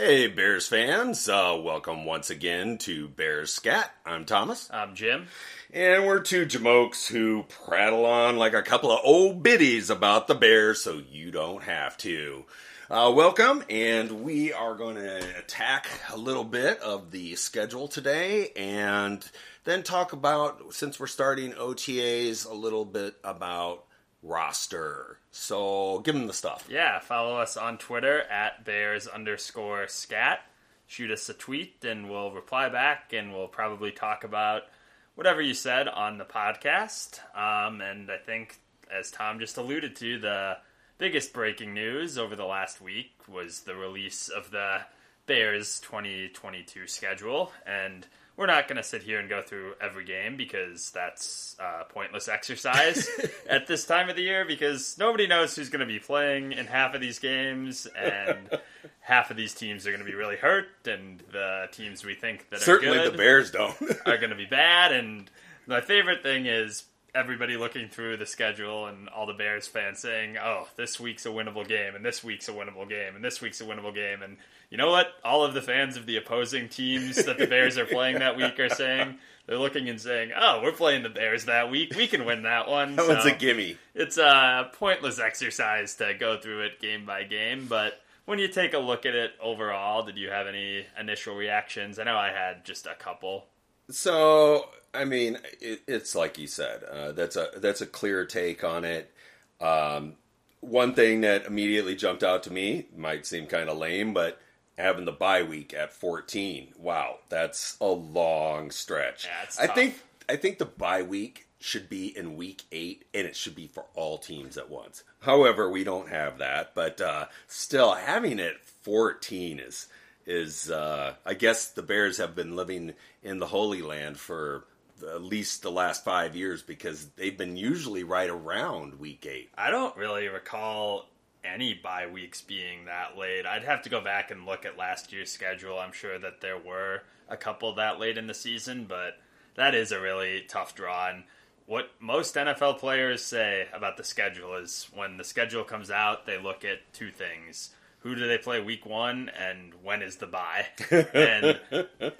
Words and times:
Hey, 0.00 0.28
Bears 0.28 0.68
fans. 0.68 1.28
Uh, 1.28 1.58
welcome 1.60 2.04
once 2.04 2.30
again 2.30 2.78
to 2.82 3.08
Bears 3.08 3.52
Scat. 3.52 3.92
I'm 4.06 4.26
Thomas. 4.26 4.70
I'm 4.72 4.94
Jim. 4.94 5.26
And 5.72 6.06
we're 6.06 6.20
two 6.20 6.46
jamokes 6.46 7.08
who 7.08 7.42
prattle 7.48 8.06
on 8.06 8.36
like 8.36 8.54
a 8.54 8.62
couple 8.62 8.92
of 8.92 9.00
old 9.02 9.42
biddies 9.42 9.90
about 9.90 10.28
the 10.28 10.36
Bears 10.36 10.80
so 10.80 11.02
you 11.10 11.32
don't 11.32 11.64
have 11.64 11.96
to. 11.96 12.44
Uh, 12.88 13.12
welcome, 13.12 13.64
and 13.68 14.22
we 14.22 14.52
are 14.52 14.76
going 14.76 14.94
to 14.94 15.36
attack 15.36 15.88
a 16.12 16.16
little 16.16 16.44
bit 16.44 16.78
of 16.78 17.10
the 17.10 17.34
schedule 17.34 17.88
today 17.88 18.50
and 18.54 19.28
then 19.64 19.82
talk 19.82 20.12
about, 20.12 20.72
since 20.72 21.00
we're 21.00 21.08
starting 21.08 21.54
OTAs, 21.54 22.48
a 22.48 22.54
little 22.54 22.84
bit 22.84 23.16
about 23.24 23.87
roster. 24.22 25.18
So 25.30 26.00
give 26.00 26.14
them 26.14 26.26
the 26.26 26.32
stuff. 26.32 26.66
Yeah, 26.70 26.98
follow 27.00 27.36
us 27.36 27.56
on 27.56 27.78
Twitter 27.78 28.22
at 28.22 28.64
bears 28.64 29.06
underscore 29.06 29.88
scat. 29.88 30.40
Shoot 30.86 31.10
us 31.10 31.28
a 31.28 31.34
tweet 31.34 31.84
and 31.84 32.10
we'll 32.10 32.32
reply 32.32 32.68
back 32.68 33.12
and 33.12 33.32
we'll 33.32 33.48
probably 33.48 33.92
talk 33.92 34.24
about 34.24 34.62
whatever 35.14 35.42
you 35.42 35.54
said 35.54 35.88
on 35.88 36.18
the 36.18 36.24
podcast. 36.24 37.18
Um, 37.36 37.80
and 37.80 38.10
I 38.10 38.18
think, 38.18 38.56
as 38.90 39.10
Tom 39.10 39.38
just 39.38 39.56
alluded 39.56 39.96
to, 39.96 40.18
the 40.18 40.56
biggest 40.96 41.32
breaking 41.32 41.74
news 41.74 42.16
over 42.16 42.34
the 42.34 42.44
last 42.44 42.80
week 42.80 43.10
was 43.28 43.60
the 43.60 43.74
release 43.74 44.28
of 44.28 44.50
the 44.50 44.78
Bears 45.26 45.80
2022 45.80 46.86
schedule. 46.86 47.52
And 47.66 48.06
we're 48.38 48.46
not 48.46 48.68
going 48.68 48.76
to 48.76 48.84
sit 48.84 49.02
here 49.02 49.18
and 49.18 49.28
go 49.28 49.42
through 49.42 49.74
every 49.80 50.04
game 50.04 50.36
because 50.36 50.90
that's 50.92 51.56
a 51.58 51.84
pointless 51.92 52.28
exercise 52.28 53.10
at 53.50 53.66
this 53.66 53.84
time 53.84 54.08
of 54.08 54.14
the 54.14 54.22
year 54.22 54.44
because 54.46 54.96
nobody 54.96 55.26
knows 55.26 55.56
who's 55.56 55.68
going 55.68 55.80
to 55.80 55.86
be 55.86 55.98
playing 55.98 56.52
in 56.52 56.66
half 56.66 56.94
of 56.94 57.00
these 57.00 57.18
games 57.18 57.88
and 58.00 58.48
half 59.00 59.32
of 59.32 59.36
these 59.36 59.54
teams 59.54 59.88
are 59.88 59.90
going 59.90 60.04
to 60.04 60.06
be 60.06 60.14
really 60.14 60.36
hurt 60.36 60.68
and 60.86 61.20
the 61.32 61.66
teams 61.72 62.04
we 62.04 62.14
think 62.14 62.48
that 62.50 62.60
certainly 62.60 62.96
are 62.96 63.02
good 63.04 63.14
the 63.14 63.18
Bears 63.18 63.50
don't. 63.50 63.76
are 64.06 64.18
going 64.18 64.30
to 64.30 64.36
be 64.36 64.46
bad. 64.46 64.92
And 64.92 65.28
my 65.66 65.80
favorite 65.80 66.22
thing 66.22 66.46
is 66.46 66.84
everybody 67.18 67.56
looking 67.56 67.88
through 67.88 68.16
the 68.16 68.26
schedule 68.26 68.86
and 68.86 69.08
all 69.08 69.26
the 69.26 69.32
Bears 69.32 69.66
fans 69.66 69.98
saying, 69.98 70.36
"Oh, 70.38 70.68
this 70.76 71.00
week's 71.00 71.26
a 71.26 71.30
winnable 71.30 71.66
game, 71.66 71.94
and 71.94 72.04
this 72.04 72.22
week's 72.22 72.48
a 72.48 72.52
winnable 72.52 72.88
game, 72.88 73.16
and 73.16 73.24
this 73.24 73.40
week's 73.40 73.60
a 73.60 73.64
winnable 73.64 73.94
game." 73.94 74.22
And 74.22 74.36
you 74.70 74.78
know 74.78 74.90
what? 74.90 75.08
All 75.24 75.44
of 75.44 75.54
the 75.54 75.62
fans 75.62 75.96
of 75.96 76.06
the 76.06 76.16
opposing 76.16 76.68
teams 76.68 77.16
that 77.24 77.38
the 77.38 77.46
Bears 77.46 77.76
are 77.76 77.86
playing 77.86 78.20
that 78.20 78.36
week 78.36 78.60
are 78.60 78.68
saying 78.68 79.18
they're 79.46 79.58
looking 79.58 79.88
and 79.88 80.00
saying, 80.00 80.30
"Oh, 80.38 80.60
we're 80.62 80.72
playing 80.72 81.02
the 81.02 81.08
Bears 81.08 81.46
that 81.46 81.70
week. 81.70 81.94
We 81.96 82.06
can 82.06 82.24
win 82.24 82.44
that 82.44 82.68
one." 82.68 82.96
that 82.96 83.08
one's 83.08 83.24
a 83.24 83.34
gimme. 83.34 83.76
It's 83.94 84.16
a 84.16 84.70
pointless 84.74 85.18
exercise 85.18 85.96
to 85.96 86.14
go 86.14 86.38
through 86.38 86.62
it 86.62 86.80
game 86.80 87.04
by 87.04 87.24
game, 87.24 87.66
but 87.68 88.00
when 88.26 88.38
you 88.38 88.46
take 88.46 88.74
a 88.74 88.78
look 88.78 89.06
at 89.06 89.14
it 89.14 89.32
overall, 89.42 90.02
did 90.04 90.18
you 90.18 90.28
have 90.28 90.46
any 90.46 90.84
initial 91.00 91.34
reactions? 91.34 91.98
I 91.98 92.04
know 92.04 92.16
I 92.16 92.28
had 92.28 92.64
just 92.64 92.86
a 92.86 92.94
couple. 92.94 93.46
So, 93.90 94.68
I 94.94 95.04
mean, 95.04 95.38
it, 95.60 95.82
it's 95.86 96.14
like 96.14 96.38
you 96.38 96.46
said. 96.46 96.82
Uh, 96.84 97.12
that's 97.12 97.36
a 97.36 97.50
that's 97.56 97.80
a 97.80 97.86
clear 97.86 98.24
take 98.24 98.64
on 98.64 98.84
it. 98.84 99.12
Um, 99.60 100.14
one 100.60 100.94
thing 100.94 101.20
that 101.22 101.46
immediately 101.46 101.94
jumped 101.94 102.22
out 102.22 102.42
to 102.44 102.52
me 102.52 102.86
might 102.96 103.26
seem 103.26 103.46
kind 103.46 103.68
of 103.68 103.78
lame, 103.78 104.12
but 104.12 104.40
having 104.76 105.04
the 105.04 105.12
bye 105.12 105.42
week 105.42 105.74
at 105.74 105.92
14, 105.92 106.74
wow, 106.78 107.18
that's 107.28 107.76
a 107.80 107.86
long 107.86 108.70
stretch. 108.70 109.26
Yeah, 109.26 109.62
I 109.62 109.66
tough. 109.66 109.74
think 109.74 110.02
I 110.28 110.36
think 110.36 110.58
the 110.58 110.64
bye 110.66 111.02
week 111.02 111.46
should 111.60 111.88
be 111.88 112.16
in 112.16 112.36
week 112.36 112.64
eight, 112.70 113.04
and 113.12 113.26
it 113.26 113.34
should 113.34 113.54
be 113.54 113.66
for 113.66 113.84
all 113.94 114.18
teams 114.18 114.56
at 114.56 114.70
once. 114.70 115.02
However, 115.20 115.68
we 115.68 115.82
don't 115.82 116.08
have 116.08 116.38
that, 116.38 116.74
but 116.74 117.00
uh, 117.00 117.26
still 117.48 117.94
having 117.94 118.38
it 118.38 118.58
14 118.82 119.58
is 119.58 119.88
is 120.28 120.70
uh, 120.70 121.14
I 121.24 121.34
guess 121.34 121.70
the 121.70 121.82
Bears 121.82 122.18
have 122.18 122.36
been 122.36 122.54
living 122.54 122.92
in 123.22 123.38
the 123.38 123.46
Holy 123.46 123.80
Land 123.80 124.18
for 124.18 124.66
at 125.02 125.22
least 125.22 125.62
the 125.62 125.70
last 125.70 126.04
five 126.04 126.36
years 126.36 126.62
because 126.62 127.06
they've 127.16 127.36
been 127.36 127.56
usually 127.56 128.04
right 128.04 128.28
around 128.28 129.00
week 129.00 129.26
eight. 129.26 129.48
I 129.56 129.70
don't 129.70 129.96
really 129.96 130.28
recall 130.28 131.08
any 131.42 131.72
bye 131.72 132.08
weeks 132.08 132.42
being 132.42 132.84
that 132.84 133.16
late. 133.16 133.46
I'd 133.46 133.64
have 133.64 133.82
to 133.82 133.88
go 133.88 134.02
back 134.02 134.30
and 134.30 134.44
look 134.44 134.66
at 134.66 134.76
last 134.76 135.12
year's 135.12 135.30
schedule. 135.30 135.78
I'm 135.78 135.92
sure 135.92 136.18
that 136.18 136.42
there 136.42 136.58
were 136.58 137.02
a 137.28 137.36
couple 137.36 137.74
that 137.74 137.98
late 137.98 138.18
in 138.18 138.26
the 138.26 138.34
season, 138.34 138.84
but 138.86 139.18
that 139.54 139.74
is 139.74 139.92
a 139.92 140.00
really 140.00 140.44
tough 140.46 140.74
draw. 140.74 141.08
And 141.08 141.24
what 141.64 141.90
most 142.00 142.34
NFL 142.34 142.78
players 142.78 143.24
say 143.24 143.68
about 143.72 143.96
the 143.96 144.04
schedule 144.04 144.56
is 144.56 144.88
when 144.94 145.16
the 145.16 145.24
schedule 145.24 145.64
comes 145.64 145.90
out, 145.90 146.26
they 146.26 146.38
look 146.38 146.64
at 146.64 146.92
two 146.92 147.10
things. 147.10 147.70
Who 148.00 148.14
do 148.14 148.26
they 148.28 148.38
play 148.38 148.60
week 148.60 148.86
one 148.86 149.28
and 149.30 149.72
when 149.82 150.02
is 150.02 150.16
the 150.16 150.26
bye? 150.26 150.66
and 150.90 151.58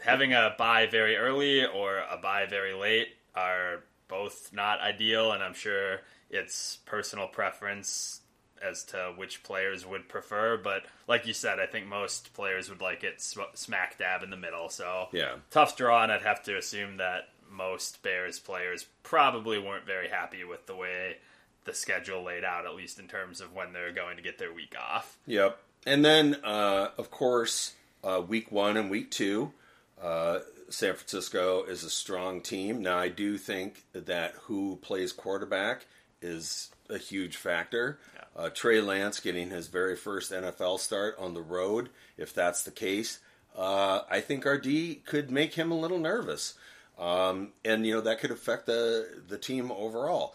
having 0.03 0.33
a 0.33 0.55
bye 0.59 0.87
very 0.91 1.17
early 1.17 1.65
or 1.65 1.99
a 2.11 2.17
bye 2.21 2.47
very 2.47 2.75
late 2.75 3.09
are 3.35 3.85
both 4.09 4.53
not 4.53 4.81
ideal, 4.81 5.33
and 5.33 5.43
I'm 5.43 5.55
sure 5.55 6.01
it's 6.31 6.79
personal 6.87 7.29
preference 7.29 8.21
as 8.61 8.83
to 8.85 9.13
which 9.17 9.43
players 9.45 9.87
would 9.87 10.09
prefer. 10.09 10.57
But 10.57 10.83
like 11.07 11.27
you 11.27 11.33
said, 11.33 11.61
I 11.61 11.67
think 11.67 11.87
most 11.87 12.35
players 12.35 12.69
would 12.69 12.81
like 12.81 13.05
it 13.05 13.21
sm- 13.21 13.41
smack 13.55 13.99
dab 13.99 14.23
in 14.25 14.31
the 14.31 14.37
middle. 14.37 14.69
So 14.71 15.09
Yeah. 15.13 15.37
tough 15.51 15.77
draw, 15.77 16.03
and 16.03 16.11
I'd 16.11 16.23
have 16.23 16.43
to 16.45 16.57
assume 16.59 16.97
that 16.97 17.29
most 17.49 18.03
Bears 18.03 18.39
players 18.41 18.87
probably 19.05 19.59
weren't 19.59 19.87
very 19.87 20.09
happy 20.09 20.43
with 20.43 20.67
the 20.67 20.75
way 20.75 21.19
the 21.65 21.73
schedule 21.75 22.23
laid 22.25 22.45
out, 22.45 22.67
at 22.67 22.75
least 22.75 22.99
in 22.99 23.07
terms 23.09 23.41
of 23.41 23.53
when 23.55 23.73
they're 23.73 23.93
going 23.93 24.17
to 24.17 24.23
get 24.23 24.39
their 24.39 24.53
week 24.53 24.75
off. 24.79 25.19
Yep. 25.27 25.59
And 25.89 26.05
then, 26.05 26.37
uh, 26.45 26.91
of 26.99 27.11
course, 27.11 27.73
uh, 28.05 28.21
week 28.21 28.53
one 28.53 28.77
and 28.77 28.91
week 28.91 29.11
two, 29.11 29.55
uh, 30.03 30.41
San 30.69 30.93
Francisco 30.93 31.65
is 31.65 31.83
a 31.83 31.89
strong 31.89 32.43
team. 32.43 32.83
Now, 32.83 32.99
I 32.99 33.09
do 33.09 33.39
think 33.39 33.85
that 33.95 34.35
who 34.43 34.77
plays 34.83 35.13
quarterback 35.13 35.87
is 36.21 36.69
a 36.91 36.99
huge 36.99 37.39
factor. 37.39 37.99
Uh, 38.37 38.51
Trey 38.51 38.83
Lance 38.83 39.19
getting 39.19 39.49
his 39.49 39.69
very 39.69 39.97
first 39.97 40.31
NFL 40.31 40.79
start 40.79 41.17
on 41.19 41.33
the 41.33 41.41
road, 41.41 41.89
if 42.19 42.35
that's 42.35 42.65
the 42.65 42.71
case, 42.71 43.21
uh, 43.57 44.03
I 44.11 44.21
think 44.21 44.45
our 44.45 44.59
D 44.59 44.97
could 45.07 45.31
make 45.31 45.55
him 45.55 45.71
a 45.73 45.79
little 45.79 45.99
nervous. 45.99 46.53
Um, 46.99 47.53
and, 47.65 47.87
you 47.87 47.95
know, 47.95 48.03
that 48.03 48.21
could 48.21 48.31
affect 48.31 48.67
the, 48.67 49.23
the 49.27 49.39
team 49.39 49.73
overall. 49.73 50.35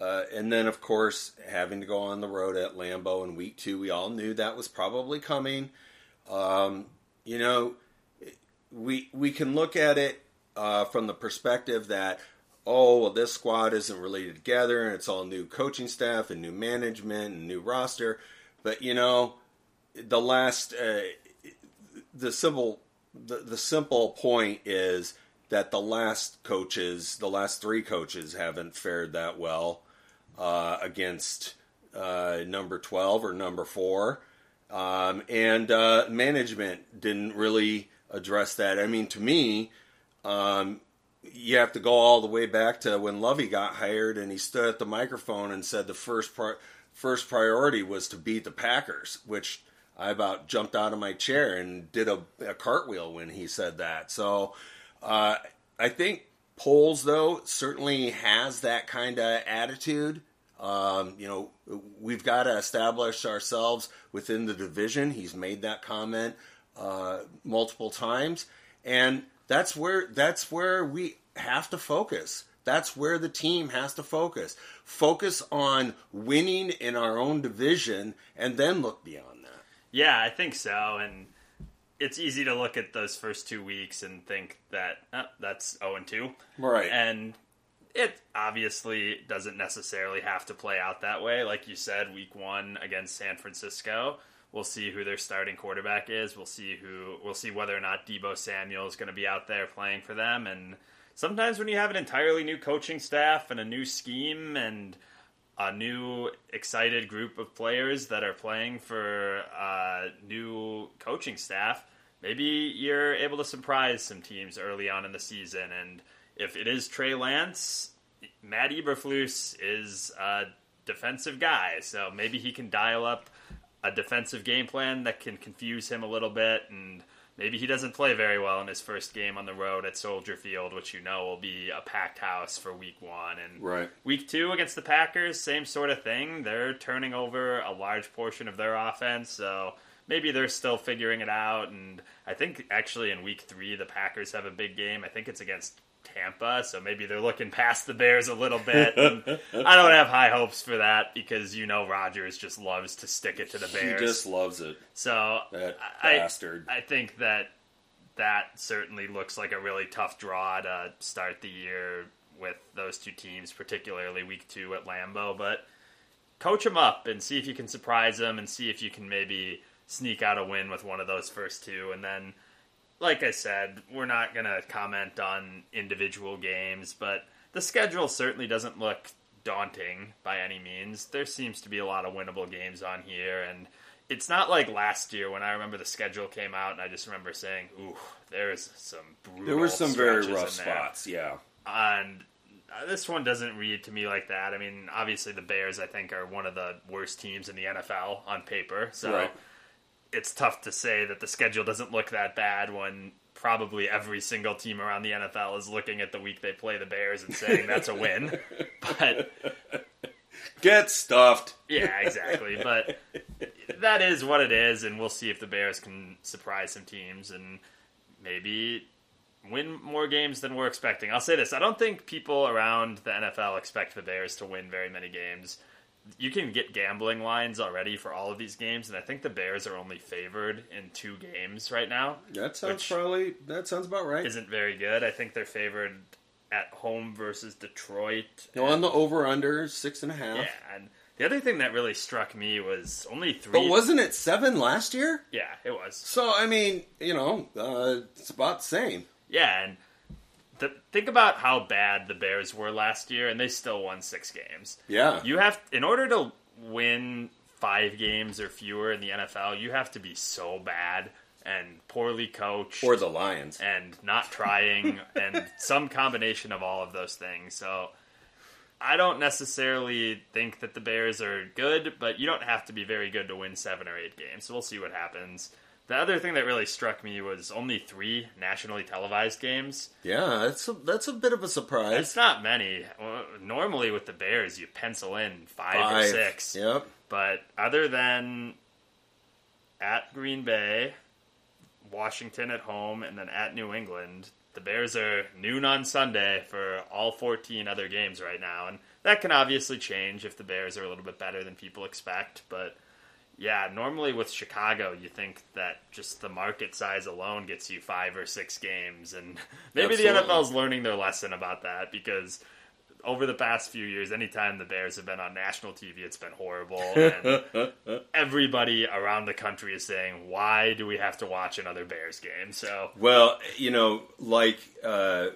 Uh, 0.00 0.24
and 0.34 0.52
then, 0.52 0.66
of 0.66 0.80
course, 0.80 1.32
having 1.48 1.80
to 1.80 1.86
go 1.86 1.98
on 1.98 2.20
the 2.20 2.28
road 2.28 2.56
at 2.56 2.76
Lambeau 2.76 3.24
in 3.24 3.34
week 3.34 3.56
two, 3.56 3.78
we 3.78 3.90
all 3.90 4.10
knew 4.10 4.34
that 4.34 4.56
was 4.56 4.68
probably 4.68 5.18
coming. 5.18 5.70
Um, 6.30 6.86
you 7.24 7.38
know, 7.38 7.74
we 8.70 9.08
we 9.12 9.30
can 9.30 9.54
look 9.54 9.74
at 9.74 9.96
it 9.96 10.22
uh, 10.54 10.84
from 10.84 11.06
the 11.06 11.14
perspective 11.14 11.88
that 11.88 12.20
oh, 12.66 12.98
well, 12.98 13.10
this 13.10 13.32
squad 13.32 13.72
isn't 13.72 14.00
really 14.00 14.32
together, 14.32 14.84
and 14.84 14.94
it's 14.94 15.08
all 15.08 15.24
new 15.24 15.46
coaching 15.46 15.88
staff 15.88 16.30
and 16.30 16.42
new 16.42 16.52
management 16.52 17.34
and 17.34 17.46
new 17.46 17.60
roster. 17.60 18.18
But 18.62 18.82
you 18.82 18.92
know, 18.92 19.34
the 19.94 20.20
last 20.20 20.74
uh, 20.74 21.00
the 22.12 22.32
simple 22.32 22.80
the, 23.14 23.36
the 23.36 23.56
simple 23.56 24.10
point 24.10 24.60
is 24.64 25.14
that 25.48 25.70
the 25.70 25.80
last 25.80 26.42
coaches, 26.42 27.16
the 27.18 27.30
last 27.30 27.62
three 27.62 27.82
coaches, 27.82 28.34
haven't 28.34 28.74
fared 28.74 29.12
that 29.12 29.38
well 29.38 29.82
uh, 30.38 30.78
against 30.82 31.54
uh, 31.94 32.40
number 32.46 32.78
twelve 32.78 33.24
or 33.24 33.32
number 33.32 33.64
four, 33.64 34.20
um, 34.70 35.22
and 35.28 35.70
uh, 35.70 36.06
management 36.10 37.00
didn't 37.00 37.34
really 37.34 37.88
address 38.10 38.54
that. 38.56 38.78
I 38.78 38.86
mean, 38.86 39.06
to 39.08 39.20
me, 39.20 39.70
um, 40.24 40.80
you 41.22 41.56
have 41.56 41.72
to 41.72 41.80
go 41.80 41.92
all 41.92 42.20
the 42.20 42.26
way 42.26 42.46
back 42.46 42.80
to 42.82 42.98
when 42.98 43.20
Lovie 43.20 43.48
got 43.48 43.74
hired, 43.74 44.18
and 44.18 44.30
he 44.30 44.38
stood 44.38 44.68
at 44.68 44.78
the 44.78 44.86
microphone 44.86 45.50
and 45.50 45.64
said 45.64 45.86
the 45.86 45.94
first 45.94 46.30
first 46.92 47.28
priority 47.28 47.82
was 47.82 48.08
to 48.08 48.16
beat 48.16 48.44
the 48.44 48.50
Packers, 48.50 49.18
which 49.26 49.62
I 49.98 50.10
about 50.10 50.48
jumped 50.48 50.76
out 50.76 50.92
of 50.92 50.98
my 50.98 51.14
chair 51.14 51.56
and 51.56 51.90
did 51.92 52.08
a, 52.08 52.20
a 52.40 52.54
cartwheel 52.54 53.12
when 53.12 53.30
he 53.30 53.46
said 53.46 53.78
that. 53.78 54.10
So 54.10 54.54
uh, 55.02 55.36
I 55.78 55.88
think 55.88 56.24
Poles, 56.56 57.04
though, 57.04 57.42
certainly 57.44 58.10
has 58.10 58.60
that 58.60 58.86
kind 58.86 59.18
of 59.18 59.42
attitude. 59.46 60.22
Um, 60.58 61.14
you 61.18 61.28
know, 61.28 61.50
we've 62.00 62.24
got 62.24 62.44
to 62.44 62.56
establish 62.56 63.26
ourselves 63.26 63.90
within 64.12 64.46
the 64.46 64.54
division. 64.54 65.10
He's 65.10 65.34
made 65.34 65.62
that 65.62 65.82
comment 65.82 66.34
uh, 66.76 67.20
multiple 67.44 67.90
times, 67.90 68.46
and 68.84 69.22
that's 69.48 69.76
where 69.76 70.06
that's 70.06 70.50
where 70.50 70.84
we 70.84 71.16
have 71.36 71.68
to 71.70 71.78
focus. 71.78 72.44
That's 72.64 72.96
where 72.96 73.18
the 73.18 73.28
team 73.28 73.68
has 73.68 73.94
to 73.94 74.02
focus. 74.02 74.56
Focus 74.84 75.42
on 75.52 75.94
winning 76.12 76.70
in 76.70 76.96
our 76.96 77.18
own 77.18 77.42
division, 77.42 78.14
and 78.36 78.56
then 78.56 78.82
look 78.82 79.04
beyond 79.04 79.44
that. 79.44 79.62
Yeah, 79.92 80.18
I 80.18 80.30
think 80.30 80.54
so. 80.54 80.98
And 81.00 81.26
it's 81.98 82.18
easy 82.18 82.44
to 82.44 82.54
look 82.54 82.76
at 82.76 82.92
those 82.92 83.16
first 83.16 83.48
two 83.48 83.64
weeks 83.64 84.02
and 84.02 84.26
think 84.26 84.60
that 84.70 84.98
uh, 85.12 85.22
oh, 85.24 85.30
that's 85.40 85.78
0 85.78 85.96
and 85.96 86.06
2. 86.06 86.30
Right. 86.58 86.90
And 86.90 87.34
it 87.94 88.20
obviously 88.34 89.20
doesn't 89.28 89.56
necessarily 89.56 90.20
have 90.20 90.46
to 90.46 90.54
play 90.54 90.78
out 90.78 91.00
that 91.00 91.22
way. 91.22 91.44
Like 91.44 91.68
you 91.68 91.76
said, 91.76 92.14
week 92.14 92.34
one 92.34 92.78
against 92.82 93.16
San 93.16 93.36
Francisco 93.36 94.18
We'll 94.56 94.64
see 94.64 94.90
who 94.90 95.04
their 95.04 95.18
starting 95.18 95.54
quarterback 95.54 96.08
is. 96.08 96.34
We'll 96.34 96.46
see 96.46 96.76
who. 96.76 97.16
We'll 97.22 97.34
see 97.34 97.50
whether 97.50 97.76
or 97.76 97.80
not 97.80 98.06
Deebo 98.06 98.38
Samuel 98.38 98.86
is 98.86 98.96
going 98.96 99.08
to 99.08 99.12
be 99.12 99.26
out 99.26 99.48
there 99.48 99.66
playing 99.66 100.00
for 100.00 100.14
them. 100.14 100.46
And 100.46 100.76
sometimes 101.14 101.58
when 101.58 101.68
you 101.68 101.76
have 101.76 101.90
an 101.90 101.96
entirely 101.96 102.42
new 102.42 102.56
coaching 102.56 102.98
staff 102.98 103.50
and 103.50 103.60
a 103.60 103.64
new 103.66 103.84
scheme 103.84 104.56
and 104.56 104.96
a 105.58 105.72
new 105.72 106.30
excited 106.50 107.08
group 107.08 107.38
of 107.38 107.54
players 107.54 108.06
that 108.08 108.22
are 108.22 108.32
playing 108.32 108.78
for 108.78 109.38
a 109.38 110.08
new 110.26 110.88
coaching 110.98 111.36
staff, 111.36 111.84
maybe 112.22 112.44
you're 112.44 113.14
able 113.14 113.38
to 113.38 113.44
surprise 113.44 114.02
some 114.02 114.20
teams 114.20 114.58
early 114.58 114.90
on 114.90 115.04
in 115.04 115.12
the 115.12 115.18
season. 115.18 115.70
And 115.72 116.02
if 116.36 116.56
it 116.56 116.66
is 116.66 116.88
Trey 116.88 117.14
Lance, 117.14 117.90
Matt 118.42 118.70
Eberflus 118.70 119.56
is 119.62 120.12
a 120.20 120.44
defensive 120.84 121.40
guy, 121.40 121.78
so 121.80 122.10
maybe 122.14 122.38
he 122.38 122.52
can 122.52 122.70
dial 122.70 123.04
up 123.04 123.30
a 123.82 123.90
defensive 123.90 124.44
game 124.44 124.66
plan 124.66 125.04
that 125.04 125.20
can 125.20 125.36
confuse 125.36 125.88
him 125.88 126.02
a 126.02 126.06
little 126.06 126.30
bit 126.30 126.62
and 126.70 127.02
maybe 127.36 127.58
he 127.58 127.66
doesn't 127.66 127.94
play 127.94 128.14
very 128.14 128.38
well 128.38 128.60
in 128.60 128.66
his 128.66 128.80
first 128.80 129.14
game 129.14 129.36
on 129.38 129.46
the 129.46 129.54
road 129.54 129.84
at 129.84 129.96
Soldier 129.96 130.36
Field, 130.36 130.72
which 130.72 130.94
you 130.94 131.00
know 131.00 131.26
will 131.26 131.40
be 131.40 131.70
a 131.70 131.80
packed 131.80 132.18
house 132.18 132.58
for 132.58 132.72
week 132.72 132.96
one. 133.00 133.36
And 133.38 133.62
right. 133.62 133.90
week 134.04 134.28
two 134.28 134.52
against 134.52 134.76
the 134.76 134.82
Packers, 134.82 135.40
same 135.40 135.64
sort 135.64 135.90
of 135.90 136.02
thing. 136.02 136.42
They're 136.42 136.74
turning 136.74 137.14
over 137.14 137.60
a 137.60 137.72
large 137.72 138.12
portion 138.12 138.48
of 138.48 138.56
their 138.56 138.74
offense, 138.74 139.30
so 139.30 139.74
maybe 140.08 140.30
they're 140.30 140.48
still 140.48 140.76
figuring 140.76 141.20
it 141.20 141.28
out. 141.28 141.70
And 141.70 142.02
I 142.26 142.34
think 142.34 142.66
actually 142.70 143.10
in 143.10 143.22
week 143.22 143.42
three, 143.42 143.76
the 143.76 143.86
Packers 143.86 144.32
have 144.32 144.44
a 144.44 144.50
big 144.50 144.76
game. 144.76 145.04
I 145.04 145.08
think 145.08 145.28
it's 145.28 145.40
against 145.40 145.80
Tampa, 146.14 146.62
so 146.64 146.80
maybe 146.80 147.06
they're 147.06 147.20
looking 147.20 147.50
past 147.50 147.86
the 147.86 147.94
Bears 147.94 148.28
a 148.28 148.34
little 148.34 148.58
bit. 148.58 148.94
I 148.96 149.76
don't 149.76 149.90
have 149.92 150.06
high 150.06 150.30
hopes 150.30 150.62
for 150.62 150.78
that 150.78 151.14
because 151.14 151.54
you 151.54 151.66
know 151.66 151.86
Rodgers 151.86 152.38
just 152.38 152.58
loves 152.58 152.96
to 152.96 153.06
stick 153.06 153.40
it 153.40 153.50
to 153.50 153.58
the 153.58 153.68
Bears. 153.68 154.00
He 154.00 154.06
just 154.06 154.26
loves 154.26 154.60
it. 154.60 154.76
So 154.94 155.40
That 155.52 155.76
I, 156.02 156.18
bastard. 156.18 156.66
I 156.68 156.80
think 156.80 157.18
that 157.18 157.48
that 158.16 158.44
certainly 158.56 159.06
looks 159.06 159.36
like 159.36 159.52
a 159.52 159.60
really 159.60 159.86
tough 159.86 160.18
draw 160.18 160.60
to 160.60 160.92
start 161.00 161.42
the 161.42 161.48
year 161.48 162.06
with 162.40 162.56
those 162.74 162.98
two 162.98 163.12
teams, 163.12 163.52
particularly 163.52 164.22
week 164.22 164.48
two 164.48 164.74
at 164.74 164.84
Lambeau. 164.86 165.36
But 165.36 165.66
coach 166.38 166.64
them 166.64 166.76
up 166.76 167.06
and 167.06 167.22
see 167.22 167.38
if 167.38 167.46
you 167.46 167.54
can 167.54 167.68
surprise 167.68 168.18
them 168.18 168.38
and 168.38 168.48
see 168.48 168.70
if 168.70 168.82
you 168.82 168.90
can 168.90 169.08
maybe 169.08 169.62
sneak 169.86 170.22
out 170.22 170.38
a 170.38 170.44
win 170.44 170.70
with 170.70 170.84
one 170.84 171.00
of 171.00 171.06
those 171.06 171.28
first 171.28 171.64
two. 171.64 171.90
And 171.92 172.02
then, 172.02 172.34
like 173.00 173.22
I 173.22 173.30
said, 173.30 173.82
we're 173.92 174.06
not 174.06 174.34
going 174.34 174.46
to 174.46 174.62
comment 174.68 175.20
on 175.20 175.64
individual 175.72 176.36
games, 176.36 176.94
but 176.98 177.24
the 177.52 177.60
schedule 177.60 178.08
certainly 178.08 178.46
doesn't 178.46 178.78
look 178.78 179.10
daunting 179.44 180.12
by 180.22 180.40
any 180.40 180.58
means. 180.58 181.06
There 181.06 181.26
seems 181.26 181.60
to 181.62 181.68
be 181.68 181.78
a 181.78 181.86
lot 181.86 182.04
of 182.04 182.14
winnable 182.14 182.50
games 182.50 182.82
on 182.82 183.02
here, 183.02 183.42
and 183.42 183.66
it's 184.08 184.28
not 184.28 184.48
like 184.50 184.68
last 184.68 185.12
year 185.12 185.30
when 185.30 185.42
I 185.42 185.52
remember 185.52 185.76
the 185.78 185.84
schedule 185.84 186.26
came 186.26 186.54
out 186.54 186.72
and 186.72 186.80
I 186.80 186.88
just 186.88 187.06
remember 187.06 187.32
saying, 187.32 187.68
"Ooh, 187.78 187.96
there's 188.30 188.70
some 188.76 189.16
brutal 189.22 189.46
There 189.46 189.56
were 189.56 189.68
some 189.68 189.92
very 189.94 190.26
rough 190.32 190.50
spots. 190.50 191.06
Yeah. 191.06 191.36
and 191.66 192.24
uh, 192.72 192.86
this 192.86 193.08
one 193.08 193.22
doesn't 193.24 193.56
read 193.56 193.84
to 193.84 193.92
me 193.92 194.06
like 194.08 194.28
that. 194.28 194.52
I 194.52 194.58
mean, 194.58 194.88
obviously 194.92 195.32
the 195.32 195.42
Bears, 195.42 195.78
I 195.78 195.86
think, 195.86 196.12
are 196.12 196.26
one 196.26 196.46
of 196.46 196.54
the 196.54 196.76
worst 196.90 197.20
teams 197.20 197.48
in 197.48 197.54
the 197.56 197.64
NFL 197.64 198.20
on 198.26 198.42
paper, 198.42 198.90
so 198.92 199.12
Right. 199.12 199.30
It's 200.12 200.34
tough 200.34 200.62
to 200.62 200.72
say 200.72 201.04
that 201.06 201.20
the 201.20 201.26
schedule 201.26 201.64
doesn't 201.64 201.92
look 201.92 202.10
that 202.10 202.34
bad 202.36 202.72
when 202.72 203.12
probably 203.34 203.88
every 203.88 204.20
single 204.20 204.54
team 204.54 204.80
around 204.80 205.02
the 205.02 205.10
NFL 205.12 205.58
is 205.58 205.68
looking 205.68 206.00
at 206.00 206.10
the 206.12 206.20
week 206.20 206.40
they 206.40 206.52
play 206.52 206.78
the 206.78 206.86
Bears 206.86 207.22
and 207.22 207.34
saying 207.34 207.66
that's 207.66 207.88
a 207.88 207.94
win. 207.94 208.38
But 208.98 209.32
Get 210.60 210.90
stuffed. 210.90 211.54
yeah, 211.68 211.98
exactly. 212.00 212.56
But 212.62 212.98
that 213.80 214.00
is 214.02 214.24
what 214.24 214.40
it 214.40 214.52
is, 214.52 214.84
and 214.84 214.98
we'll 214.98 215.08
see 215.08 215.28
if 215.30 215.40
the 215.40 215.46
Bears 215.46 215.80
can 215.80 216.16
surprise 216.22 216.72
some 216.72 216.84
teams 216.84 217.30
and 217.30 217.58
maybe 218.22 218.86
win 219.50 219.80
more 219.82 220.06
games 220.08 220.40
than 220.40 220.54
we're 220.54 220.66
expecting. 220.66 221.10
I'll 221.10 221.20
say 221.20 221.36
this: 221.36 221.52
I 221.52 221.58
don't 221.58 221.78
think 221.78 222.06
people 222.06 222.46
around 222.46 222.98
the 222.98 223.10
NFL 223.10 223.58
expect 223.58 223.94
the 223.94 224.02
Bears 224.02 224.36
to 224.36 224.46
win 224.46 224.70
very 224.70 224.88
many 224.88 225.08
games. 225.08 225.58
You 226.18 226.30
can 226.30 226.52
get 226.52 226.72
gambling 226.72 227.20
lines 227.20 227.60
already 227.60 227.96
for 227.96 228.12
all 228.12 228.30
of 228.30 228.38
these 228.38 228.56
games, 228.56 228.88
and 228.88 228.96
I 228.96 229.00
think 229.00 229.22
the 229.22 229.30
Bears 229.30 229.66
are 229.66 229.76
only 229.76 229.98
favored 229.98 230.64
in 230.76 230.90
two 230.92 231.16
games 231.16 231.70
right 231.70 231.88
now. 231.88 232.18
That 232.34 232.56
sounds 232.56 232.86
probably 232.86 233.34
that 233.46 233.68
sounds 233.68 233.86
about 233.86 234.06
right. 234.06 234.24
Isn't 234.24 234.48
very 234.48 234.76
good. 234.76 235.02
I 235.04 235.10
think 235.10 235.34
they're 235.34 235.44
favored 235.44 236.00
at 236.52 236.68
home 236.72 237.14
versus 237.14 237.54
Detroit. 237.54 238.48
Go 238.54 238.66
on 238.66 238.80
the 238.80 238.90
over 238.90 239.26
under 239.26 239.68
six 239.68 240.02
and 240.02 240.12
a 240.12 240.14
half. 240.14 240.38
Yeah, 240.38 240.74
and 240.74 240.88
the 241.16 241.24
other 241.24 241.40
thing 241.40 241.58
that 241.58 241.72
really 241.72 241.94
struck 241.94 242.34
me 242.34 242.60
was 242.60 243.06
only 243.10 243.32
three. 243.32 243.52
But 243.52 243.68
wasn't 243.68 244.00
it 244.00 244.14
seven 244.14 244.58
last 244.58 244.94
year? 244.94 245.22
yeah, 245.32 245.48
it 245.64 245.72
was. 245.72 245.96
So 245.96 246.32
I 246.34 246.46
mean, 246.46 246.84
you 247.00 247.14
know, 247.14 247.48
uh, 247.56 248.06
it's 248.16 248.30
about 248.30 248.58
the 248.58 248.64
same. 248.64 249.04
Yeah, 249.28 249.64
and 249.64 249.76
the, 250.58 250.72
think 250.92 251.08
about 251.08 251.36
how 251.36 251.60
bad 251.60 252.08
the 252.08 252.14
Bears 252.14 252.54
were 252.54 252.70
last 252.70 253.10
year, 253.10 253.28
and 253.28 253.38
they 253.38 253.48
still 253.48 253.82
won 253.82 254.02
six 254.02 254.32
games. 254.32 254.78
Yeah. 254.88 255.22
You 255.24 255.38
have, 255.38 255.60
in 255.72 255.84
order 255.84 256.08
to 256.08 256.32
win 256.62 257.30
five 257.56 257.98
games 257.98 258.40
or 258.40 258.48
fewer 258.48 258.92
in 258.92 259.00
the 259.00 259.10
NFL, 259.10 259.60
you 259.60 259.72
have 259.72 259.90
to 259.92 259.98
be 259.98 260.14
so 260.14 260.58
bad 260.58 261.10
and 261.44 261.86
poorly 261.88 262.26
coached, 262.26 262.82
or 262.82 262.96
the 262.96 263.06
Lions. 263.06 263.60
and 263.60 263.96
not 264.02 264.30
trying, 264.30 264.98
and 265.16 265.46
some 265.58 265.88
combination 265.88 266.52
of 266.52 266.62
all 266.62 266.82
of 266.82 266.92
those 266.92 267.14
things. 267.14 267.54
So. 267.54 267.88
I 268.78 268.98
don't 268.98 269.18
necessarily 269.18 270.22
think 270.34 270.60
that 270.60 270.74
the 270.74 270.80
Bears 270.80 271.22
are 271.22 271.46
good, 271.54 271.94
but 271.98 272.20
you 272.20 272.26
don't 272.26 272.42
have 272.42 272.66
to 272.66 272.74
be 272.74 272.84
very 272.84 273.08
good 273.08 273.28
to 273.28 273.34
win 273.34 273.56
seven 273.56 273.88
or 273.88 273.96
eight 273.96 274.18
games. 274.18 274.44
So 274.44 274.52
we'll 274.52 274.60
see 274.60 274.78
what 274.78 274.92
happens. 274.92 275.50
The 275.88 275.94
other 275.94 276.18
thing 276.18 276.34
that 276.34 276.44
really 276.44 276.66
struck 276.66 277.04
me 277.04 277.20
was 277.20 277.52
only 277.52 277.78
three 277.78 278.28
nationally 278.40 278.82
televised 278.82 279.40
games. 279.40 279.90
Yeah, 280.02 280.40
that's 280.46 280.66
a, 280.66 280.72
that's 280.72 281.06
a 281.06 281.12
bit 281.12 281.32
of 281.32 281.44
a 281.44 281.48
surprise. 281.48 282.00
It's 282.00 282.16
not 282.16 282.42
many. 282.42 282.84
Well, 282.98 283.24
Normally 283.40 283.92
with 283.92 284.06
the 284.06 284.12
Bears, 284.12 284.58
you 284.58 284.66
pencil 284.66 285.16
in 285.16 285.46
five, 285.46 285.92
or 285.92 286.02
six. 286.08 286.56
Yep. 286.56 286.86
But 287.08 287.40
other 287.56 287.86
than 287.86 288.54
at 289.80 290.12
Green 290.12 290.42
Bay, 290.42 290.94
Washington 291.92 292.50
at 292.50 292.60
home, 292.60 293.04
and 293.04 293.16
then 293.16 293.28
at 293.28 293.54
New 293.54 293.72
England, 293.72 294.30
the 294.54 294.60
Bears 294.60 294.96
are 294.96 295.26
noon 295.38 295.64
on 295.64 295.84
Sunday 295.84 296.42
for 296.48 296.82
all 296.90 297.12
14 297.12 297.68
other 297.68 297.88
games 297.88 298.20
right 298.20 298.40
now. 298.40 298.66
And 298.66 298.78
that 299.04 299.20
can 299.20 299.30
obviously 299.30 299.78
change 299.78 300.24
if 300.24 300.36
the 300.36 300.44
Bears 300.44 300.76
are 300.76 300.84
a 300.84 300.88
little 300.88 301.04
bit 301.04 301.18
better 301.18 301.44
than 301.44 301.54
people 301.54 301.84
expect. 301.84 302.42
But 302.48 302.76
yeah, 303.38 303.68
normally 303.72 304.12
with 304.12 304.30
Chicago, 304.30 304.92
you 304.92 305.08
think 305.08 305.42
that 305.54 305.90
just 305.90 306.20
the 306.20 306.28
market 306.28 306.74
size 306.74 307.06
alone 307.06 307.46
gets 307.46 307.70
you 307.70 307.80
five 307.80 308.16
or 308.16 308.24
six 308.26 308.56
games. 308.58 309.12
And 309.12 309.36
maybe 309.74 309.94
Absolutely. 309.94 310.20
the 310.20 310.26
NFL's 310.26 310.52
learning 310.52 310.82
their 310.82 310.96
lesson 310.96 311.32
about 311.32 311.62
that 311.62 311.92
because 311.92 312.42
over 313.04 313.26
the 313.26 313.34
past 313.34 313.70
few 313.70 313.84
years, 313.84 314.10
anytime 314.10 314.58
the 314.58 314.64
Bears 314.64 314.96
have 314.96 315.06
been 315.06 315.20
on 315.20 315.32
national 315.32 315.72
TV, 315.72 315.98
it's 315.98 316.16
been 316.16 316.32
horrible. 316.32 316.82
And 317.54 318.02
everybody 318.14 318.86
around 318.86 319.26
the 319.26 319.34
country 319.34 319.74
is 319.74 319.84
saying, 319.84 320.28
why 320.28 320.74
do 320.74 320.86
we 320.86 320.96
have 320.96 321.18
to 321.18 321.26
watch 321.26 321.58
another 321.58 321.84
Bears 321.84 322.20
game? 322.20 322.52
So, 322.52 322.90
Well, 322.98 323.38
you 323.56 323.70
know, 323.70 324.02
like 324.18 324.58
uh, 324.82 325.28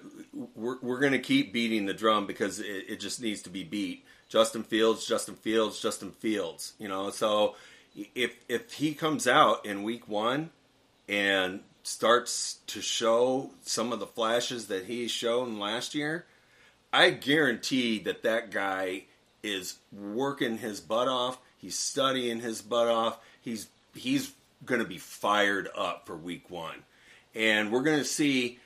we're 0.55 0.79
we're 0.81 0.99
going 0.99 1.13
to 1.13 1.19
keep 1.19 1.53
beating 1.53 1.85
the 1.85 1.93
drum 1.93 2.25
because 2.27 2.59
it, 2.59 2.85
it 2.89 2.99
just 2.99 3.21
needs 3.21 3.41
to 3.43 3.49
be 3.49 3.63
beat. 3.63 4.05
Justin 4.27 4.63
Fields, 4.63 5.05
Justin 5.05 5.35
Fields, 5.35 5.79
Justin 5.79 6.11
Fields. 6.11 6.73
You 6.79 6.87
know, 6.87 7.09
so 7.09 7.55
if 7.95 8.35
if 8.47 8.73
he 8.73 8.93
comes 8.93 9.27
out 9.27 9.65
in 9.65 9.83
week 9.83 10.07
one 10.07 10.51
and 11.07 11.61
starts 11.83 12.59
to 12.67 12.81
show 12.81 13.51
some 13.63 13.91
of 13.91 13.99
the 13.99 14.07
flashes 14.07 14.67
that 14.67 14.85
he 14.85 15.07
shown 15.07 15.59
last 15.59 15.95
year, 15.95 16.25
I 16.93 17.09
guarantee 17.11 17.99
that 17.99 18.23
that 18.23 18.51
guy 18.51 19.05
is 19.43 19.77
working 19.91 20.57
his 20.57 20.79
butt 20.79 21.07
off. 21.07 21.39
He's 21.57 21.77
studying 21.77 22.39
his 22.39 22.61
butt 22.61 22.87
off. 22.87 23.19
He's 23.41 23.67
he's 23.93 24.31
going 24.65 24.81
to 24.81 24.87
be 24.87 24.97
fired 24.97 25.69
up 25.75 26.05
for 26.05 26.15
week 26.15 26.49
1. 26.49 26.75
And 27.33 27.71
we're 27.71 27.83
going 27.83 27.99
to 27.99 28.05
see 28.05 28.59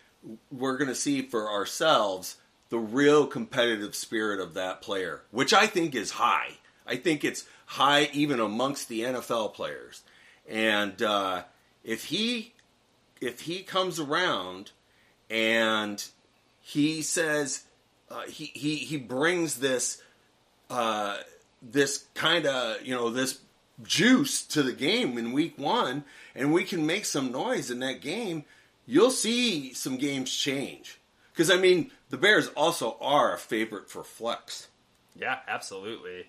we're 0.51 0.77
going 0.77 0.89
to 0.89 0.95
see 0.95 1.21
for 1.21 1.49
ourselves 1.49 2.37
the 2.69 2.79
real 2.79 3.27
competitive 3.27 3.95
spirit 3.95 4.39
of 4.39 4.55
that 4.55 4.81
player, 4.81 5.21
which 5.31 5.53
I 5.53 5.67
think 5.67 5.93
is 5.93 6.11
high. 6.11 6.57
I 6.87 6.95
think 6.95 7.23
it's 7.23 7.45
high 7.65 8.09
even 8.13 8.39
amongst 8.39 8.89
the 8.89 9.01
NFL 9.01 9.53
players. 9.53 10.03
And 10.47 11.01
uh, 11.01 11.43
if 11.83 12.05
he 12.05 12.53
if 13.21 13.41
he 13.41 13.63
comes 13.63 13.99
around 13.99 14.71
and 15.29 16.03
he 16.61 17.01
says 17.01 17.63
uh, 18.09 18.21
he, 18.23 18.45
he 18.53 18.75
he 18.77 18.97
brings 18.97 19.59
this 19.59 20.01
uh, 20.69 21.17
this 21.61 22.05
kind 22.13 22.45
of 22.45 22.81
you 22.85 22.93
know 22.93 23.09
this 23.09 23.39
juice 23.83 24.43
to 24.45 24.63
the 24.63 24.73
game 24.73 25.17
in 25.17 25.33
week 25.33 25.57
one, 25.57 26.03
and 26.35 26.53
we 26.53 26.63
can 26.63 26.85
make 26.85 27.05
some 27.05 27.31
noise 27.31 27.71
in 27.71 27.79
that 27.79 28.01
game. 28.01 28.45
You'll 28.85 29.11
see 29.11 29.73
some 29.73 29.97
games 29.97 30.33
change 30.33 30.99
because 31.33 31.49
I 31.49 31.57
mean 31.57 31.91
the 32.09 32.17
Bears 32.17 32.47
also 32.49 32.97
are 33.01 33.33
a 33.33 33.37
favorite 33.37 33.89
for 33.89 34.03
flex. 34.03 34.67
yeah, 35.19 35.39
absolutely. 35.47 36.27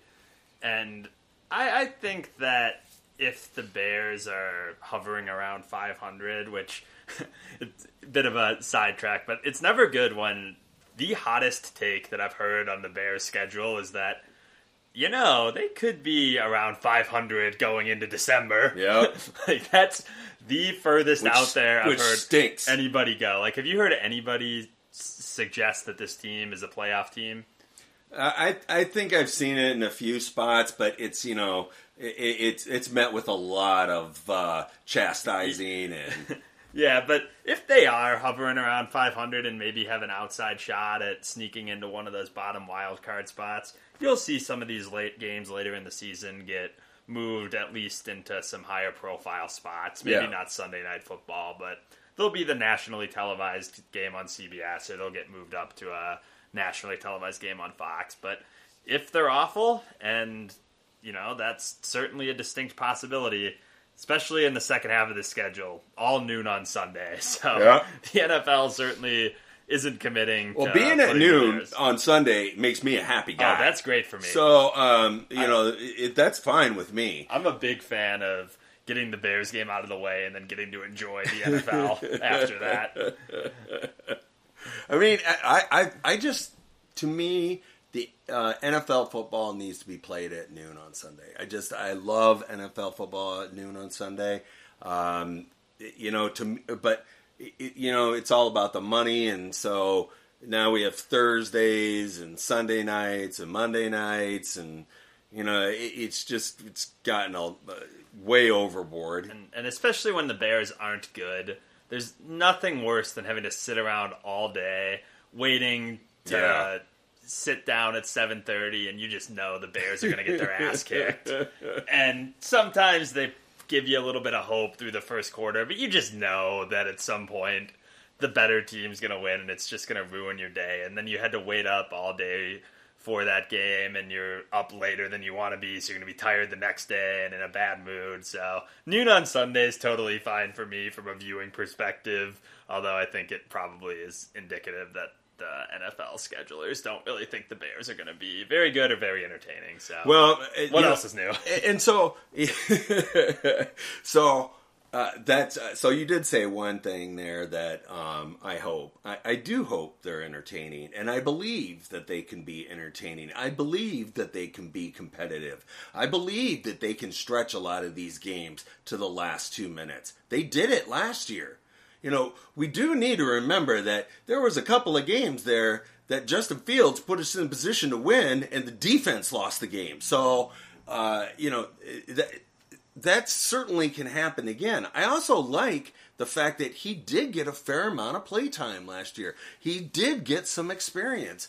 And 0.61 1.07
I, 1.51 1.81
I 1.81 1.85
think 1.85 2.37
that 2.39 2.83
if 3.17 3.53
the 3.55 3.63
Bears 3.63 4.27
are 4.27 4.75
hovering 4.79 5.29
around 5.29 5.65
500, 5.65 6.49
which 6.49 6.83
it's 7.59 7.87
a 8.03 8.05
bit 8.05 8.25
of 8.25 8.35
a 8.35 8.61
sidetrack, 8.61 9.25
but 9.25 9.39
it's 9.43 9.61
never 9.61 9.87
good 9.87 10.15
when 10.15 10.55
the 10.97 11.13
hottest 11.13 11.75
take 11.77 12.09
that 12.09 12.19
I've 12.21 12.33
heard 12.33 12.69
on 12.69 12.81
the 12.81 12.89
Bears 12.89 13.23
schedule 13.23 13.77
is 13.77 13.91
that 13.91 14.23
you 14.93 15.09
know 15.09 15.51
they 15.51 15.67
could 15.67 16.01
be 16.01 16.39
around 16.39 16.77
500 16.77 17.59
going 17.59 17.87
into 17.87 18.07
December. 18.07 18.73
Yep. 18.75 19.15
like 19.47 19.69
that's 19.71 20.03
the 20.47 20.71
furthest 20.73 21.23
Which- 21.23 21.33
out 21.33 21.53
there 21.53 21.83
I've 21.83 21.99
heard 21.99 22.17
stinks. 22.17 22.67
anybody 22.67 23.15
go. 23.15 23.37
Like, 23.39 23.55
have 23.55 23.65
you 23.67 23.77
heard 23.77 23.93
anybody 23.93 24.69
s- 24.91 25.17
suggest 25.23 25.85
that 25.85 25.97
this 25.99 26.15
team 26.15 26.51
is 26.51 26.63
a 26.63 26.67
playoff 26.67 27.11
team? 27.11 27.45
I 28.17 28.55
I 28.67 28.83
think 28.83 29.13
I've 29.13 29.29
seen 29.29 29.57
it 29.57 29.71
in 29.75 29.83
a 29.83 29.89
few 29.89 30.19
spots, 30.19 30.71
but 30.71 30.99
it's 30.99 31.23
you 31.25 31.35
know 31.35 31.69
it, 31.97 32.15
it's 32.17 32.65
it's 32.67 32.91
met 32.91 33.13
with 33.13 33.27
a 33.27 33.33
lot 33.33 33.89
of 33.89 34.29
uh, 34.29 34.65
chastising 34.85 35.93
and 35.93 36.41
Yeah, 36.73 37.03
but 37.07 37.23
if 37.43 37.65
they 37.65 37.87
are 37.87 38.17
hovering 38.17 38.57
around 38.57 38.89
500 38.89 39.45
and 39.47 39.57
maybe 39.57 39.85
have 39.85 40.03
an 40.03 40.11
outside 40.11 40.59
shot 40.59 41.01
at 41.01 41.25
sneaking 41.25 41.69
into 41.69 41.87
one 41.87 42.05
of 42.05 42.13
those 42.13 42.29
bottom 42.29 42.67
wild 42.67 43.01
card 43.01 43.27
spots, 43.27 43.73
you'll 43.99 44.17
see 44.17 44.37
some 44.37 44.61
of 44.61 44.67
these 44.67 44.91
late 44.91 45.17
games 45.19 45.49
later 45.49 45.73
in 45.73 45.85
the 45.85 45.91
season 45.91 46.43
get 46.45 46.71
moved 47.07 47.55
at 47.55 47.73
least 47.73 48.07
into 48.07 48.43
some 48.43 48.63
higher 48.63 48.91
profile 48.91 49.47
spots. 49.47 50.03
Maybe 50.03 50.17
Yeah. 50.25 50.29
not 50.29 50.51
Sunday 50.51 50.83
night 50.83 51.03
football, 51.03 51.55
but 51.57 51.81
they'll 52.15 52.29
be 52.29 52.43
the 52.43 52.53
nationally 52.53 53.07
televised 53.07 53.81
game 53.91 54.13
on 54.13 54.25
CBS 54.25 54.89
or 54.91 54.97
they'll 54.97 55.09
get 55.09 55.31
moved 55.31 55.55
up 55.55 55.75
to 55.77 55.89
a 55.91 56.19
nationally 56.57 56.97
televised 56.97 57.41
game 57.41 57.61
on 57.61 57.71
Fox. 57.71 58.17
But 58.21 58.39
if 58.85 59.11
they're 59.13 59.29
awful, 59.29 59.83
and 60.01 60.53
you 61.01 61.13
know, 61.13 61.35
that's 61.37 61.77
certainly 61.83 62.29
a 62.29 62.33
distinct 62.33 62.75
possibility, 62.75 63.55
especially 63.95 64.43
in 64.45 64.53
the 64.53 64.59
second 64.61 64.91
half 64.91 65.09
of 65.09 65.15
the 65.15 65.23
schedule, 65.23 65.81
all 65.97 66.19
noon 66.19 66.47
on 66.47 66.65
Sunday. 66.65 67.15
So 67.21 67.57
Yeah. 67.59 67.85
the 68.11 68.19
NFL 68.19 68.71
certainly 68.71 69.33
isn't 69.69 69.99
committing. 69.99 70.53
well, 70.53 70.73
being 70.73 70.99
at 70.99 71.15
noon 71.17 71.65
on 71.77 71.97
Sunday 71.97 72.53
makes 72.55 72.83
me 72.83 72.95
a 72.97 73.03
happy 73.03 73.33
Oh, 73.35 73.39
guy. 73.41 73.59
that's 73.59 73.81
great 73.81 74.05
for 74.05 74.17
me. 74.17 74.23
so 74.23 74.73
um, 74.75 75.25
you 75.29 75.45
know 75.47 75.73
it, 75.77 76.15
that's 76.15 76.39
fine 76.39 76.75
with 76.75 76.93
me. 76.93 77.27
I'm 77.29 77.45
a 77.45 77.51
big 77.53 77.81
fan 77.81 78.21
of 78.23 78.57
getting 78.85 79.11
the 79.11 79.17
Bears 79.17 79.51
game 79.51 79.69
out 79.69 79.83
of 79.83 79.89
the 79.89 79.97
way 79.97 80.25
and 80.25 80.33
then 80.33 80.45
getting 80.47 80.71
to 80.71 80.83
enjoy 80.83 81.23
the 81.25 81.41
NFL 81.59 82.21
after 82.21 82.59
that. 82.59 84.21
I 84.89 84.97
mean, 84.97 85.19
I, 85.25 85.63
I, 85.71 85.91
I 86.03 86.17
just, 86.17 86.51
to 86.95 87.07
me, 87.07 87.61
the 87.91 88.09
uh, 88.29 88.53
NFL 88.63 89.11
football 89.11 89.53
needs 89.53 89.79
to 89.79 89.87
be 89.87 89.97
played 89.97 90.33
at 90.33 90.51
noon 90.51 90.77
on 90.77 90.93
Sunday. 90.93 91.33
I 91.39 91.45
just, 91.45 91.73
I 91.73 91.93
love 91.93 92.47
NFL 92.47 92.95
football 92.95 93.41
at 93.41 93.53
noon 93.53 93.75
on 93.75 93.89
Sunday. 93.91 94.43
Um, 94.81 95.47
you 95.79 96.11
know, 96.11 96.29
to 96.29 96.59
but 96.81 97.05
you 97.59 97.91
know, 97.91 98.13
it's 98.13 98.31
all 98.31 98.47
about 98.47 98.73
the 98.73 98.81
money, 98.81 99.27
and 99.27 99.53
so 99.53 100.09
now 100.45 100.71
we 100.71 100.83
have 100.83 100.95
Thursdays 100.95 102.19
and 102.19 102.39
Sunday 102.39 102.83
nights 102.83 103.39
and 103.39 103.51
Monday 103.51 103.89
nights, 103.89 104.57
and 104.57 104.85
you 105.31 105.43
know, 105.43 105.67
it, 105.67 105.75
it's 105.75 106.23
just, 106.23 106.61
it's 106.65 106.91
gotten 107.03 107.35
all 107.35 107.59
uh, 107.67 107.73
way 108.15 108.49
overboard. 108.49 109.27
And, 109.29 109.47
and 109.55 109.67
especially 109.67 110.11
when 110.11 110.27
the 110.27 110.33
Bears 110.33 110.71
aren't 110.79 111.11
good, 111.13 111.57
there's 111.89 112.13
nothing 112.27 112.83
worse 112.83 113.13
than 113.13 113.25
having 113.25 113.43
to 113.43 113.51
sit 113.51 113.77
around 113.77 114.13
all 114.23 114.51
day 114.51 115.01
waiting 115.33 115.99
to 116.25 116.35
Yeah. 116.37 116.77
sit 117.25 117.65
down 117.65 117.95
at 117.95 118.03
7:30 118.05 118.89
and 118.89 118.99
you 118.99 119.07
just 119.07 119.29
know 119.29 119.59
the 119.59 119.67
Bears 119.67 120.03
are 120.03 120.07
going 120.09 120.23
to 120.25 120.31
get 120.31 120.37
their 120.39 120.53
ass 120.53 120.83
kicked. 120.83 121.31
And 121.91 122.33
sometimes 122.39 123.13
they 123.13 123.33
give 123.67 123.87
you 123.87 123.99
a 123.99 124.05
little 124.05 124.21
bit 124.21 124.33
of 124.33 124.45
hope 124.45 124.77
through 124.77 124.91
the 124.91 125.01
first 125.01 125.33
quarter, 125.33 125.65
but 125.65 125.75
you 125.77 125.87
just 125.89 126.13
know 126.13 126.65
that 126.65 126.87
at 126.87 126.99
some 127.01 127.27
point 127.27 127.71
the 128.19 128.27
better 128.27 128.61
team's 128.61 128.99
going 128.99 129.11
to 129.11 129.19
win 129.19 129.41
and 129.41 129.49
it's 129.49 129.67
just 129.67 129.87
going 129.87 130.01
to 130.03 130.09
ruin 130.15 130.37
your 130.39 130.49
day. 130.49 130.83
And 130.85 130.97
then 130.97 131.05
you 131.07 131.17
had 131.19 131.33
to 131.33 131.39
wait 131.39 131.67
up 131.67 131.89
all 131.91 132.15
day 132.15 132.61
for 133.07 133.23
that 133.23 133.49
game 133.49 133.95
and 133.95 134.11
you're 134.11 134.41
up 134.51 134.73
later 134.73 135.07
than 135.07 135.23
you 135.23 135.33
want 135.33 135.53
to 135.53 135.57
be, 135.57 135.79
so 135.79 135.93
you're 135.93 135.99
going 136.01 136.11
to 136.11 136.13
be 136.13 136.19
tired 136.19 136.49
the 136.49 136.57
next 136.57 136.89
day 136.89 137.23
and 137.23 137.33
in 137.33 137.41
a 137.41 137.47
bad 137.47 137.85
mood. 137.85 138.25
So 138.25 138.63
noon 138.85 139.07
on 139.07 139.25
Sunday 139.25 139.65
is 139.65 139.77
totally 139.77 140.19
fine 140.19 140.51
for 140.51 140.65
me 140.65 140.89
from 140.89 141.07
a 141.07 141.15
viewing 141.15 141.49
perspective, 141.51 142.41
although 142.69 142.97
I 142.97 143.05
think 143.05 143.31
it 143.31 143.47
probably 143.47 143.95
is 143.95 144.27
indicative 144.35 144.89
that 144.95 145.13
the 145.37 145.45
NFL 145.45 146.15
schedulers 146.17 146.83
don't 146.83 147.05
really 147.05 147.23
think 147.23 147.47
the 147.47 147.55
Bears 147.55 147.89
are 147.89 147.93
going 147.93 148.07
to 148.07 148.13
be 148.13 148.43
very 148.43 148.71
good 148.71 148.91
or 148.91 148.97
very 148.97 149.23
entertaining. 149.23 149.79
So 149.79 149.95
Well, 150.05 150.35
what 150.39 150.59
you 150.59 150.69
know, 150.81 150.89
else 150.89 151.05
is 151.05 151.15
new? 151.15 151.31
and 151.65 151.81
so 151.81 152.17
so 154.03 154.51
uh, 154.93 155.11
that's 155.25 155.57
uh, 155.57 155.75
so 155.75 155.89
you 155.89 156.05
did 156.05 156.25
say 156.25 156.45
one 156.45 156.79
thing 156.79 157.17
there 157.17 157.45
that 157.45 157.83
um, 157.91 158.37
I 158.41 158.57
hope 158.57 158.97
I, 159.03 159.17
I 159.25 159.35
do 159.35 159.65
hope 159.65 160.01
they're 160.01 160.23
entertaining, 160.23 160.91
and 160.95 161.11
I 161.11 161.19
believe 161.19 161.89
that 161.89 162.07
they 162.07 162.21
can 162.21 162.43
be 162.43 162.69
entertaining. 162.69 163.31
I 163.33 163.49
believe 163.49 164.13
that 164.13 164.31
they 164.31 164.47
can 164.47 164.69
be 164.69 164.89
competitive. 164.89 165.65
I 165.93 166.05
believe 166.05 166.63
that 166.63 166.79
they 166.79 166.93
can 166.93 167.11
stretch 167.11 167.53
a 167.53 167.59
lot 167.59 167.83
of 167.83 167.95
these 167.95 168.17
games 168.17 168.63
to 168.85 168.95
the 168.95 169.09
last 169.09 169.53
two 169.53 169.67
minutes. 169.67 170.13
They 170.29 170.43
did 170.43 170.69
it 170.69 170.87
last 170.87 171.29
year. 171.29 171.59
You 172.01 172.11
know, 172.11 172.33
we 172.55 172.67
do 172.67 172.95
need 172.95 173.17
to 173.17 173.25
remember 173.25 173.81
that 173.81 174.07
there 174.25 174.39
was 174.39 174.55
a 174.55 174.61
couple 174.61 174.95
of 174.95 175.05
games 175.05 175.43
there 175.43 175.83
that 176.07 176.27
Justin 176.27 176.59
Fields 176.59 177.01
put 177.01 177.19
us 177.19 177.35
in 177.35 177.45
a 177.45 177.49
position 177.49 177.89
to 177.89 177.97
win, 177.97 178.47
and 178.51 178.65
the 178.65 178.71
defense 178.71 179.33
lost 179.33 179.59
the 179.59 179.67
game. 179.67 179.99
So, 179.99 180.51
uh, 180.87 181.25
you 181.37 181.49
know, 181.49 181.67
that 182.07 182.31
that 183.01 183.29
certainly 183.29 183.89
can 183.89 184.07
happen 184.07 184.47
again. 184.47 184.87
I 184.93 185.03
also 185.03 185.37
like 185.39 185.93
the 186.17 186.25
fact 186.25 186.59
that 186.59 186.73
he 186.73 186.93
did 186.93 187.31
get 187.31 187.47
a 187.47 187.51
fair 187.51 187.87
amount 187.87 188.17
of 188.17 188.25
playtime 188.25 188.87
last 188.87 189.17
year. 189.17 189.35
He 189.59 189.79
did 189.79 190.23
get 190.23 190.47
some 190.47 190.71
experience. 190.71 191.47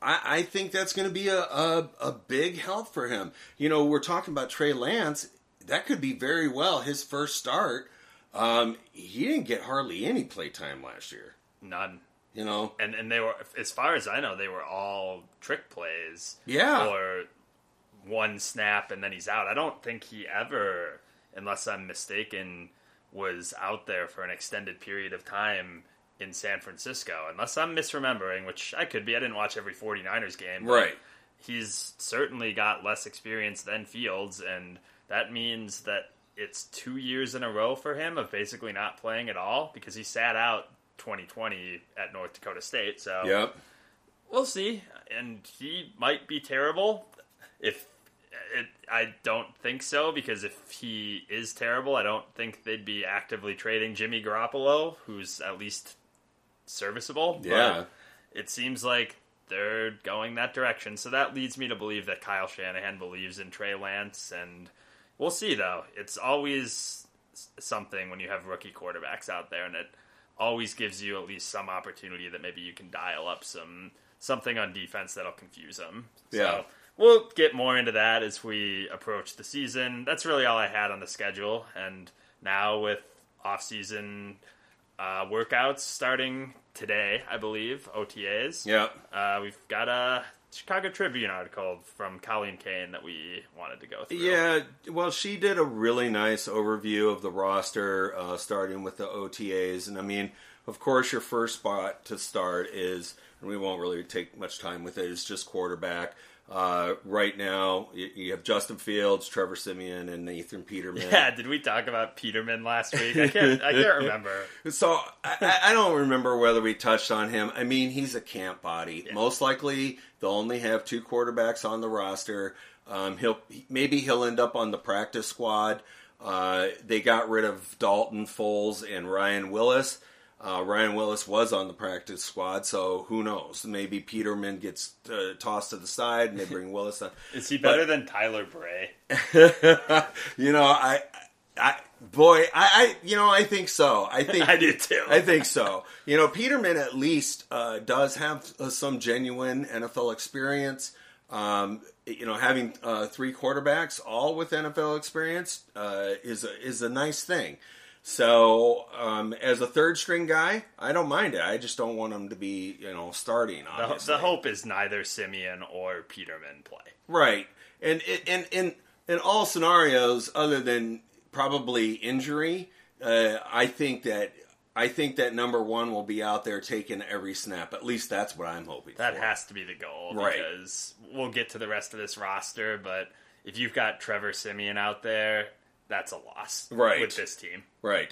I, 0.00 0.20
I 0.24 0.42
think 0.42 0.72
that's 0.72 0.92
going 0.92 1.08
to 1.08 1.14
be 1.14 1.28
a, 1.28 1.40
a, 1.40 1.90
a 2.00 2.12
big 2.12 2.58
help 2.58 2.92
for 2.92 3.08
him. 3.08 3.32
You 3.58 3.68
know, 3.68 3.84
we're 3.84 4.00
talking 4.00 4.32
about 4.32 4.50
Trey 4.50 4.72
Lance. 4.72 5.28
That 5.66 5.86
could 5.86 6.00
be 6.00 6.12
very 6.12 6.48
well 6.48 6.80
his 6.80 7.02
first 7.02 7.36
start. 7.36 7.90
Um, 8.34 8.76
he 8.92 9.26
didn't 9.26 9.46
get 9.46 9.62
hardly 9.62 10.04
any 10.04 10.24
playtime 10.24 10.82
last 10.82 11.12
year. 11.12 11.34
None. 11.62 12.00
You 12.34 12.44
know, 12.44 12.74
And 12.78 12.94
and 12.94 13.10
they 13.10 13.18
were, 13.18 13.34
as 13.58 13.72
far 13.72 13.94
as 13.94 14.06
I 14.06 14.20
know, 14.20 14.36
they 14.36 14.48
were 14.48 14.62
all 14.62 15.22
trick 15.40 15.70
plays. 15.70 16.36
Yeah. 16.44 16.86
Or 16.86 17.24
one 18.06 18.38
snap 18.38 18.90
and 18.90 19.02
then 19.02 19.12
he's 19.12 19.28
out. 19.28 19.46
I 19.46 19.54
don't 19.54 19.82
think 19.82 20.04
he 20.04 20.26
ever, 20.26 21.00
unless 21.34 21.66
I'm 21.66 21.86
mistaken, 21.86 22.70
was 23.12 23.54
out 23.60 23.86
there 23.86 24.06
for 24.06 24.22
an 24.22 24.30
extended 24.30 24.80
period 24.80 25.12
of 25.12 25.24
time 25.24 25.82
in 26.20 26.32
San 26.32 26.60
Francisco. 26.60 27.26
Unless 27.30 27.56
I'm 27.56 27.74
misremembering, 27.74 28.46
which 28.46 28.74
I 28.76 28.84
could 28.84 29.04
be. 29.04 29.16
I 29.16 29.20
didn't 29.20 29.36
watch 29.36 29.56
every 29.56 29.74
49ers 29.74 30.38
game. 30.38 30.64
Right. 30.66 30.96
He's 31.38 31.94
certainly 31.98 32.52
got 32.52 32.84
less 32.84 33.06
experience 33.06 33.62
than 33.62 33.84
Fields, 33.84 34.40
and 34.40 34.78
that 35.08 35.32
means 35.32 35.82
that 35.82 36.10
it's 36.36 36.64
two 36.64 36.96
years 36.96 37.34
in 37.34 37.42
a 37.42 37.50
row 37.50 37.74
for 37.74 37.94
him 37.94 38.18
of 38.18 38.30
basically 38.30 38.72
not 38.72 39.00
playing 39.00 39.28
at 39.28 39.36
all 39.36 39.70
because 39.74 39.94
he 39.94 40.02
sat 40.02 40.36
out 40.36 40.68
2020 40.98 41.80
at 41.96 42.12
North 42.12 42.34
Dakota 42.34 42.60
State. 42.60 43.00
So 43.00 43.22
yep. 43.24 43.56
we'll 44.30 44.44
see. 44.44 44.82
And 45.16 45.40
he 45.58 45.92
might 45.98 46.26
be 46.26 46.40
terrible. 46.40 47.06
If 47.60 47.86
it, 48.54 48.66
I 48.90 49.14
don't 49.22 49.54
think 49.58 49.82
so 49.82 50.12
because 50.12 50.44
if 50.44 50.70
he 50.70 51.24
is 51.28 51.52
terrible, 51.52 51.96
I 51.96 52.02
don't 52.02 52.24
think 52.34 52.64
they'd 52.64 52.84
be 52.84 53.04
actively 53.04 53.54
trading 53.54 53.94
Jimmy 53.94 54.22
Garoppolo, 54.22 54.96
who's 55.06 55.40
at 55.40 55.58
least 55.58 55.96
serviceable. 56.66 57.40
Yeah. 57.42 57.84
it 58.32 58.50
seems 58.50 58.84
like 58.84 59.16
they're 59.48 59.92
going 60.02 60.34
that 60.36 60.54
direction. 60.54 60.96
So 60.96 61.10
that 61.10 61.34
leads 61.34 61.56
me 61.56 61.68
to 61.68 61.76
believe 61.76 62.06
that 62.06 62.20
Kyle 62.20 62.46
Shanahan 62.48 62.98
believes 62.98 63.38
in 63.38 63.50
Trey 63.50 63.74
Lance, 63.74 64.32
and 64.36 64.68
we'll 65.18 65.30
see. 65.30 65.54
Though 65.54 65.84
it's 65.96 66.16
always 66.16 67.06
something 67.58 68.10
when 68.10 68.20
you 68.20 68.28
have 68.28 68.46
rookie 68.46 68.72
quarterbacks 68.72 69.28
out 69.28 69.50
there, 69.50 69.64
and 69.64 69.74
it 69.74 69.86
always 70.38 70.74
gives 70.74 71.02
you 71.02 71.20
at 71.20 71.26
least 71.26 71.48
some 71.48 71.68
opportunity 71.68 72.28
that 72.28 72.42
maybe 72.42 72.60
you 72.60 72.72
can 72.72 72.90
dial 72.90 73.28
up 73.28 73.44
some 73.44 73.92
something 74.18 74.58
on 74.58 74.72
defense 74.72 75.14
that'll 75.14 75.32
confuse 75.32 75.76
them. 75.76 76.06
Yeah. 76.30 76.50
So 76.50 76.64
we'll 76.96 77.28
get 77.34 77.54
more 77.54 77.76
into 77.76 77.92
that 77.92 78.22
as 78.22 78.42
we 78.42 78.88
approach 78.88 79.36
the 79.36 79.44
season. 79.44 80.04
That's 80.04 80.26
really 80.26 80.46
all 80.46 80.58
I 80.58 80.68
had 80.68 80.90
on 80.90 81.00
the 81.00 81.06
schedule, 81.06 81.66
and 81.76 82.10
now 82.42 82.80
with 82.80 83.00
off-season 83.44 84.36
uh, 84.98 85.26
workouts 85.26 85.80
starting 85.80 86.54
today, 86.74 87.22
I 87.30 87.36
believe 87.36 87.88
OTAs. 87.96 88.66
Yep. 88.66 88.92
Uh, 89.12 89.40
we've 89.42 89.58
got 89.68 89.88
a 89.88 90.24
Chicago 90.52 90.88
Tribune 90.90 91.30
article 91.30 91.80
from 91.96 92.18
Colleen 92.18 92.56
Kane 92.56 92.92
that 92.92 93.02
we 93.02 93.42
wanted 93.58 93.80
to 93.80 93.86
go 93.86 94.04
through. 94.04 94.18
Yeah, 94.18 94.60
well, 94.90 95.10
she 95.10 95.36
did 95.36 95.58
a 95.58 95.64
really 95.64 96.08
nice 96.08 96.48
overview 96.48 97.12
of 97.12 97.22
the 97.22 97.30
roster, 97.30 98.16
uh, 98.16 98.36
starting 98.36 98.82
with 98.82 98.96
the 98.96 99.06
OTAs. 99.06 99.86
And 99.86 99.98
I 99.98 100.02
mean, 100.02 100.32
of 100.66 100.80
course, 100.80 101.12
your 101.12 101.20
first 101.20 101.56
spot 101.56 102.04
to 102.06 102.18
start 102.18 102.68
is, 102.72 103.14
and 103.40 103.50
we 103.50 103.56
won't 103.56 103.80
really 103.80 104.02
take 104.02 104.38
much 104.38 104.58
time 104.58 104.82
with 104.82 104.98
it, 104.98 105.10
is 105.10 105.24
just 105.24 105.46
quarterback. 105.46 106.14
Uh, 106.48 106.94
right 107.04 107.36
now, 107.36 107.88
you, 107.92 108.08
you 108.14 108.30
have 108.30 108.44
Justin 108.44 108.76
Fields, 108.76 109.26
Trevor 109.26 109.56
Siemian, 109.56 110.08
and 110.08 110.24
Nathan 110.24 110.62
Peterman. 110.62 111.08
Yeah, 111.10 111.34
did 111.34 111.48
we 111.48 111.58
talk 111.58 111.88
about 111.88 112.16
Peterman 112.16 112.62
last 112.62 112.94
week? 112.94 113.16
I 113.16 113.28
can't. 113.28 113.62
I 113.62 113.72
can't 113.72 113.96
remember. 114.02 114.30
So 114.70 114.96
I, 115.24 115.58
I 115.64 115.72
don't 115.72 115.96
remember 115.96 116.36
whether 116.38 116.60
we 116.60 116.74
touched 116.74 117.10
on 117.10 117.30
him. 117.30 117.50
I 117.56 117.64
mean, 117.64 117.90
he's 117.90 118.14
a 118.14 118.20
camp 118.20 118.62
body. 118.62 119.06
Most 119.12 119.40
likely, 119.40 119.98
they'll 120.20 120.30
only 120.30 120.60
have 120.60 120.84
two 120.84 121.02
quarterbacks 121.02 121.68
on 121.68 121.80
the 121.80 121.88
roster. 121.88 122.54
Um, 122.86 123.18
he'll 123.18 123.38
maybe 123.68 123.98
he'll 123.98 124.22
end 124.22 124.38
up 124.38 124.54
on 124.54 124.70
the 124.70 124.78
practice 124.78 125.26
squad. 125.26 125.82
Uh, 126.20 126.68
they 126.86 127.00
got 127.00 127.28
rid 127.28 127.44
of 127.44 127.76
Dalton 127.80 128.26
Foles 128.26 128.84
and 128.88 129.10
Ryan 129.10 129.50
Willis. 129.50 129.98
Uh, 130.38 130.62
Ryan 130.62 130.94
Willis 130.94 131.26
was 131.26 131.52
on 131.52 131.66
the 131.66 131.72
practice 131.72 132.22
squad, 132.22 132.66
so 132.66 133.06
who 133.08 133.22
knows? 133.22 133.64
Maybe 133.64 134.00
Peterman 134.00 134.58
gets 134.58 134.92
uh, 135.10 135.32
tossed 135.38 135.70
to 135.70 135.76
the 135.76 135.86
side 135.86 136.30
and 136.30 136.38
they 136.38 136.44
bring 136.44 136.72
Willis 136.72 137.00
on. 137.00 137.10
Is 137.34 137.48
he 137.48 137.56
better 137.56 137.86
than 137.86 138.04
Tyler 138.04 138.44
Bray? 138.44 138.90
you 140.36 140.52
know, 140.52 140.64
I, 140.64 141.00
I, 141.56 141.76
boy, 142.12 142.40
I, 142.54 142.68
I, 142.72 142.96
you 143.02 143.16
know, 143.16 143.30
I 143.30 143.44
think 143.44 143.68
so. 143.68 144.06
I 144.10 144.22
think 144.24 144.48
I 144.48 144.56
do 144.56 144.72
too. 144.74 145.02
I 145.08 145.20
think 145.20 145.46
so. 145.46 145.84
You 146.04 146.16
know, 146.16 146.28
Peterman 146.28 146.76
at 146.76 146.94
least 146.94 147.44
uh, 147.50 147.78
does 147.78 148.16
have 148.16 148.52
uh, 148.58 148.70
some 148.70 149.00
genuine 149.00 149.64
NFL 149.64 150.12
experience. 150.12 150.92
Um, 151.30 151.80
you 152.06 152.24
know, 152.24 152.34
having 152.34 152.74
uh, 152.82 153.06
three 153.06 153.32
quarterbacks, 153.32 154.00
all 154.06 154.36
with 154.36 154.50
NFL 154.50 154.96
experience, 154.96 155.62
uh, 155.74 156.10
is 156.22 156.44
a, 156.44 156.62
is 156.62 156.82
a 156.82 156.88
nice 156.88 157.24
thing. 157.24 157.56
So, 158.08 158.84
um, 158.96 159.32
as 159.32 159.60
a 159.60 159.66
third 159.66 159.98
string 159.98 160.26
guy, 160.26 160.64
I 160.78 160.92
don't 160.92 161.08
mind 161.08 161.34
it. 161.34 161.40
I 161.40 161.58
just 161.58 161.76
don't 161.76 161.96
want 161.96 162.12
him 162.12 162.28
to 162.28 162.36
be, 162.36 162.76
you 162.78 162.94
know, 162.94 163.10
starting. 163.10 163.64
The, 163.64 163.70
Obviously, 163.82 164.14
the 164.14 164.18
hope 164.18 164.46
is 164.46 164.64
neither 164.64 165.02
Siemian 165.02 165.64
or 165.64 166.02
Peterman 166.02 166.62
play. 166.62 166.78
right? 167.08 167.48
And 167.82 168.00
in 168.28 168.44
in 168.52 168.74
in 169.08 169.18
all 169.18 169.44
scenarios, 169.44 170.30
other 170.36 170.60
than 170.60 171.00
probably 171.32 171.94
injury, 171.94 172.70
uh, 173.02 173.38
I 173.52 173.66
think 173.66 174.04
that 174.04 174.32
I 174.76 174.86
think 174.86 175.16
that 175.16 175.34
number 175.34 175.60
one 175.60 175.92
will 175.92 176.04
be 176.04 176.22
out 176.22 176.44
there 176.44 176.60
taking 176.60 177.02
every 177.02 177.34
snap. 177.34 177.74
At 177.74 177.84
least 177.84 178.08
that's 178.08 178.36
what 178.36 178.46
I'm 178.46 178.66
hoping. 178.66 178.94
That 178.98 179.14
for. 179.16 179.20
has 179.20 179.46
to 179.46 179.54
be 179.54 179.64
the 179.64 179.74
goal 179.74 180.14
Right. 180.14 180.36
because 180.36 180.94
we'll 181.12 181.32
get 181.32 181.48
to 181.50 181.58
the 181.58 181.66
rest 181.66 181.92
of 181.92 181.98
this 181.98 182.16
roster, 182.16 182.78
but 182.78 183.08
if 183.44 183.58
you've 183.58 183.74
got 183.74 183.98
Trevor 183.98 184.32
Siemian 184.32 184.78
out 184.78 185.02
there, 185.02 185.48
that's 185.88 186.12
a 186.12 186.16
loss 186.18 186.68
Right. 186.70 187.00
with 187.00 187.14
this 187.16 187.36
team. 187.36 187.62
Right. 187.82 188.10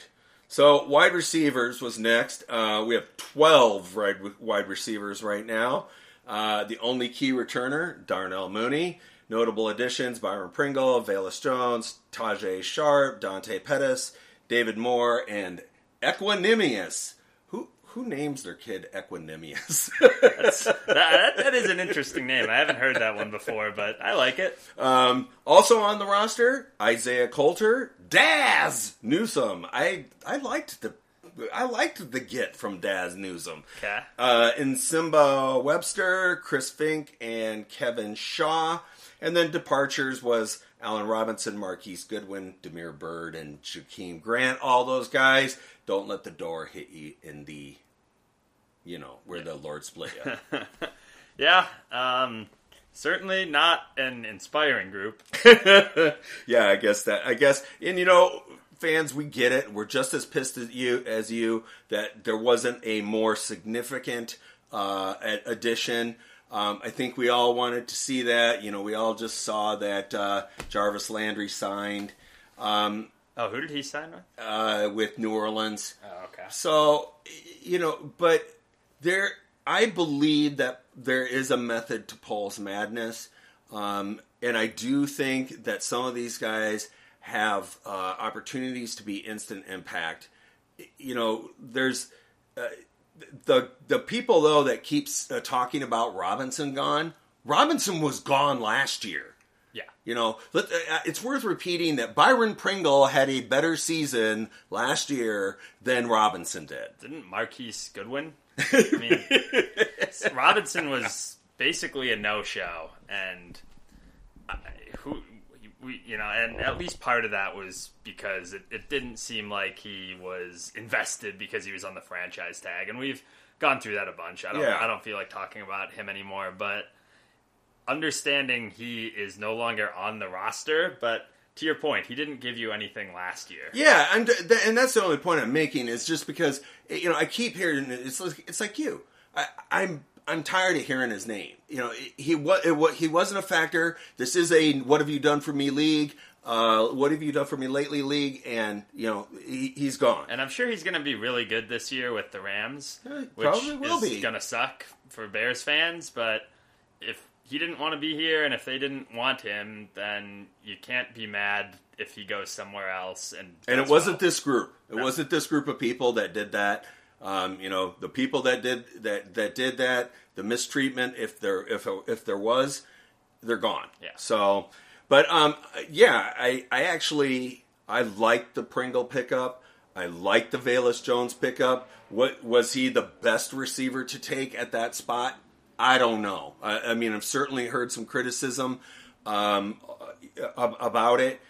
So 0.48 0.84
wide 0.84 1.12
receivers 1.14 1.80
was 1.80 1.98
next. 1.98 2.44
Uh, 2.48 2.84
we 2.86 2.94
have 2.94 3.16
twelve 3.16 3.96
wide 3.96 4.18
wide 4.38 4.68
receivers 4.68 5.22
right 5.22 5.44
now. 5.44 5.86
Uh, 6.26 6.64
the 6.64 6.78
only 6.78 7.08
key 7.08 7.32
returner, 7.32 8.04
Darnell 8.06 8.48
Mooney. 8.48 9.00
Notable 9.28 9.68
additions: 9.68 10.18
Byron 10.18 10.50
Pringle, 10.50 11.02
Velus 11.02 11.40
Jones, 11.40 11.98
Tajaé 12.12 12.62
Sharpe, 12.62 13.20
Dante 13.20 13.58
Pettis, 13.58 14.12
David 14.48 14.76
Moore, 14.76 15.24
and 15.28 15.62
Equanimeous. 16.02 17.14
Who 17.94 18.04
names 18.04 18.42
their 18.42 18.54
kid 18.54 18.88
Equanimeous? 18.92 19.90
that, 20.00 20.84
that, 20.86 21.36
that 21.36 21.54
is 21.54 21.70
an 21.70 21.78
interesting 21.78 22.26
name. 22.26 22.50
I 22.50 22.56
haven't 22.56 22.78
heard 22.78 22.96
that 22.96 23.14
one 23.14 23.30
before, 23.30 23.70
but 23.70 24.02
I 24.02 24.14
like 24.14 24.40
it. 24.40 24.58
Um, 24.76 25.28
also 25.46 25.80
on 25.80 26.00
the 26.00 26.06
roster, 26.06 26.72
Isaiah 26.82 27.28
Coulter, 27.28 27.92
Dazz 28.08 28.96
Newsome. 29.00 29.66
I 29.72 30.06
I 30.26 30.38
liked 30.38 30.82
the 30.82 30.94
I 31.52 31.64
liked 31.64 32.10
the 32.10 32.20
get 32.20 32.56
from 32.56 32.80
Dazz 32.80 33.16
Newsome. 33.16 33.62
Okay. 33.78 34.00
Uh, 34.18 34.50
Nsimba 34.58 35.62
Webster, 35.62 36.36
Chris 36.42 36.70
Fink, 36.70 37.16
and 37.20 37.68
Kevin 37.68 38.14
Shaw. 38.14 38.80
And 39.20 39.36
then 39.36 39.50
departures 39.50 40.22
was 40.22 40.62
Allen 40.82 41.06
Robinson, 41.06 41.56
Marquise 41.56 42.04
Goodwin, 42.04 42.54
Damiere 42.62 42.92
Byrd, 42.92 43.34
and 43.34 43.62
Jakeem 43.62 44.20
Grant. 44.20 44.60
All 44.60 44.84
those 44.84 45.08
guys. 45.08 45.58
Don't 45.86 46.08
let 46.08 46.24
the 46.24 46.30
door 46.30 46.66
hit 46.66 46.90
you 46.90 47.14
in 47.22 47.44
the, 47.44 47.76
you 48.84 48.98
know, 48.98 49.16
where 49.26 49.40
the 49.42 49.54
Lord 49.54 49.84
split 49.84 50.10
you. 50.24 50.60
Yeah, 51.36 51.66
um, 51.90 52.46
certainly 52.92 53.44
not 53.44 53.80
an 53.96 54.24
inspiring 54.24 54.92
group. 54.92 55.20
yeah, 56.46 56.68
I 56.68 56.76
guess 56.76 57.02
that. 57.04 57.26
I 57.26 57.34
guess, 57.34 57.66
and 57.82 57.98
you 57.98 58.04
know, 58.04 58.44
fans, 58.78 59.12
we 59.12 59.24
get 59.24 59.50
it. 59.50 59.72
We're 59.74 59.84
just 59.84 60.14
as 60.14 60.24
pissed 60.26 60.56
as 60.58 60.70
you 60.70 61.02
as 61.06 61.32
you 61.32 61.64
that 61.88 62.22
there 62.22 62.36
wasn't 62.36 62.78
a 62.84 63.00
more 63.00 63.34
significant 63.34 64.38
uh, 64.72 65.14
addition. 65.44 66.14
Um, 66.52 66.80
I 66.84 66.90
think 66.90 67.16
we 67.16 67.30
all 67.30 67.54
wanted 67.56 67.88
to 67.88 67.96
see 67.96 68.22
that. 68.22 68.62
You 68.62 68.70
know, 68.70 68.82
we 68.82 68.94
all 68.94 69.14
just 69.16 69.40
saw 69.40 69.74
that 69.74 70.14
uh, 70.14 70.44
Jarvis 70.68 71.10
Landry 71.10 71.48
signed 71.48 72.12
um, 72.60 73.08
Oh, 73.36 73.48
who 73.48 73.60
did 73.60 73.70
he 73.70 73.82
sign 73.82 74.12
with? 74.12 74.20
uh, 74.38 74.88
with 74.94 75.18
New 75.18 75.32
Orleans. 75.34 75.94
Oh, 76.04 76.26
okay. 76.26 76.44
So, 76.50 77.10
you 77.60 77.80
know, 77.80 78.12
but 78.18 78.48
there, 79.04 79.30
I 79.66 79.86
believe 79.86 80.56
that 80.56 80.82
there 80.96 81.26
is 81.26 81.50
a 81.50 81.56
method 81.56 82.08
to 82.08 82.16
Poles' 82.16 82.58
madness, 82.58 83.28
um, 83.72 84.20
and 84.42 84.58
I 84.58 84.66
do 84.66 85.06
think 85.06 85.64
that 85.64 85.82
some 85.82 86.04
of 86.04 86.14
these 86.14 86.38
guys 86.38 86.88
have 87.20 87.78
uh, 87.86 87.88
opportunities 88.18 88.94
to 88.96 89.02
be 89.02 89.16
instant 89.16 89.64
impact. 89.68 90.28
You 90.98 91.14
know, 91.14 91.50
there's 91.58 92.08
uh, 92.56 92.66
the 93.46 93.70
the 93.88 93.98
people 93.98 94.40
though 94.42 94.64
that 94.64 94.82
keeps 94.82 95.30
uh, 95.30 95.40
talking 95.40 95.82
about 95.82 96.14
Robinson 96.14 96.74
gone. 96.74 97.14
Robinson 97.44 98.00
was 98.00 98.20
gone 98.20 98.60
last 98.60 99.04
year. 99.04 99.34
Yeah. 99.72 99.84
You 100.04 100.14
know, 100.14 100.38
let- 100.52 100.66
uh, 100.66 101.00
it's 101.04 101.22
worth 101.22 101.44
repeating 101.44 101.96
that 101.96 102.14
Byron 102.14 102.54
Pringle 102.54 103.06
had 103.06 103.28
a 103.28 103.40
better 103.40 103.76
season 103.76 104.50
last 104.70 105.10
year 105.10 105.58
than 105.82 106.08
Robinson 106.08 106.66
did. 106.66 106.88
Didn't 107.00 107.26
Marquise 107.28 107.90
Goodwin? 107.92 108.34
I 108.58 108.96
mean, 108.98 109.20
Robinson 110.34 110.90
was 110.90 111.36
basically 111.56 112.12
a 112.12 112.16
no-show, 112.16 112.90
and 113.08 113.60
I, 114.48 114.56
who 114.98 115.22
we, 115.82 116.00
you 116.06 116.16
know, 116.16 116.24
and 116.24 116.56
at 116.60 116.78
least 116.78 117.00
part 117.00 117.24
of 117.24 117.32
that 117.32 117.56
was 117.56 117.90
because 118.04 118.52
it, 118.52 118.62
it 118.70 118.88
didn't 118.88 119.18
seem 119.18 119.50
like 119.50 119.78
he 119.78 120.16
was 120.20 120.72
invested 120.76 121.38
because 121.38 121.64
he 121.64 121.72
was 121.72 121.84
on 121.84 121.94
the 121.94 122.00
franchise 122.00 122.60
tag, 122.60 122.88
and 122.88 122.98
we've 122.98 123.22
gone 123.58 123.80
through 123.80 123.94
that 123.94 124.08
a 124.08 124.12
bunch. 124.12 124.44
I 124.44 124.52
don't, 124.52 124.62
Yeah. 124.62 124.78
I 124.80 124.86
don't 124.86 125.02
feel 125.02 125.16
like 125.16 125.30
talking 125.30 125.62
about 125.62 125.92
him 125.92 126.08
anymore, 126.08 126.52
but 126.56 126.84
understanding 127.86 128.70
he 128.70 129.06
is 129.06 129.38
no 129.38 129.54
longer 129.54 129.92
on 129.92 130.18
the 130.18 130.28
roster, 130.28 130.96
but. 131.00 131.26
To 131.56 131.66
your 131.66 131.76
point, 131.76 132.06
he 132.06 132.14
didn't 132.16 132.40
give 132.40 132.58
you 132.58 132.72
anything 132.72 133.14
last 133.14 133.50
year. 133.50 133.62
Yeah, 133.72 134.08
and 134.12 134.26
th- 134.26 134.60
and 134.66 134.76
that's 134.76 134.94
the 134.94 135.04
only 135.04 135.18
point 135.18 135.40
I'm 135.40 135.52
making 135.52 135.86
is 135.88 136.04
just 136.04 136.26
because 136.26 136.60
you 136.90 137.08
know 137.08 137.14
I 137.14 137.26
keep 137.26 137.54
hearing 137.56 137.86
it's 137.90 138.20
like, 138.20 138.44
it's 138.48 138.60
like 138.60 138.78
you. 138.78 139.02
I, 139.36 139.46
I'm 139.70 140.04
I'm 140.26 140.42
tired 140.42 140.76
of 140.76 140.82
hearing 140.82 141.10
his 141.10 141.26
name. 141.28 141.52
You 141.68 141.76
know, 141.78 141.92
he 142.16 142.34
what 142.34 142.94
he 142.94 143.06
wasn't 143.08 143.38
a 143.38 143.42
factor. 143.42 143.96
This 144.16 144.34
is 144.34 144.50
a 144.50 144.80
what 144.80 145.00
have 145.00 145.08
you 145.08 145.20
done 145.20 145.40
for 145.40 145.52
me 145.52 145.70
league. 145.70 146.16
Uh, 146.44 146.88
what 146.88 147.10
have 147.10 147.22
you 147.22 147.32
done 147.32 147.46
for 147.46 147.56
me 147.56 147.68
lately 147.68 148.02
league? 148.02 148.42
And 148.44 148.82
you 148.92 149.06
know 149.06 149.28
he, 149.46 149.68
he's 149.76 149.96
gone. 149.96 150.26
And 150.28 150.42
I'm 150.42 150.48
sure 150.48 150.68
he's 150.68 150.82
going 150.82 150.94
to 150.94 151.00
be 151.00 151.14
really 151.14 151.44
good 151.44 151.68
this 151.68 151.90
year 151.92 152.12
with 152.12 152.32
the 152.32 152.40
Rams, 152.40 152.98
Yeah, 153.06 153.22
which 153.36 153.46
probably 153.46 153.76
will 153.76 154.02
is 154.02 154.10
be. 154.10 154.20
going 154.20 154.34
to 154.34 154.40
suck 154.40 154.84
for 155.08 155.26
Bears 155.28 155.62
fans. 155.62 156.10
But 156.10 156.42
if 157.00 157.24
he 157.44 157.58
didn't 157.58 157.78
want 157.78 157.92
to 157.94 158.00
be 158.00 158.14
here, 158.14 158.44
and 158.44 158.52
if 158.54 158.64
they 158.64 158.78
didn't 158.78 159.14
want 159.14 159.42
him, 159.42 159.88
then 159.94 160.46
you 160.64 160.76
can't 160.80 161.14
be 161.14 161.26
mad 161.26 161.76
if 161.98 162.14
he 162.14 162.24
goes 162.24 162.50
somewhere 162.50 162.90
else. 162.90 163.32
And 163.38 163.54
and 163.68 163.78
it 163.80 163.88
wasn't 163.88 164.14
well. 164.20 164.26
this 164.28 164.40
group. 164.40 164.74
It 164.90 164.96
No. 164.96 165.04
wasn't 165.04 165.30
this 165.30 165.46
group 165.46 165.68
of 165.68 165.78
people 165.78 166.12
that 166.14 166.32
did 166.32 166.52
that. 166.52 166.84
Um, 167.22 167.58
you 167.60 167.70
know, 167.70 167.94
the 168.00 168.08
people 168.08 168.42
that 168.42 168.62
did 168.62 168.84
that 169.02 169.34
that 169.34 169.54
did 169.54 169.76
that, 169.78 170.10
the 170.34 170.42
mistreatment, 170.42 171.14
if 171.16 171.38
there 171.40 171.66
if 171.66 171.86
if 172.06 172.24
there 172.24 172.38
was, 172.38 172.82
they're 173.42 173.56
gone. 173.56 173.88
Yeah. 174.02 174.10
So, 174.16 174.70
but 175.08 175.30
um, 175.30 175.54
yeah, 175.90 176.32
I 176.38 176.66
I 176.72 176.84
actually 176.84 177.64
I 177.88 178.02
liked 178.02 178.54
the 178.54 178.62
Pringle 178.62 179.04
pickup. 179.04 179.62
I 179.96 180.06
liked 180.06 180.50
the 180.50 180.58
Velus 180.58 181.02
Jones 181.02 181.34
pickup. 181.34 181.88
What 182.08 182.42
was 182.44 182.72
he 182.72 182.88
the 182.88 183.02
best 183.22 183.52
receiver 183.52 184.04
to 184.04 184.18
take 184.18 184.54
at 184.58 184.72
that 184.72 184.94
spot? 184.94 185.38
I 185.78 185.98
don't 185.98 186.22
know. 186.22 186.54
I, 186.62 186.80
I 186.80 186.94
mean, 186.94 187.12
I've 187.12 187.24
certainly 187.24 187.66
heard 187.66 187.90
some 187.90 188.04
criticism 188.06 188.80
um, 189.26 189.80
about 190.56 191.20
it. 191.20 191.40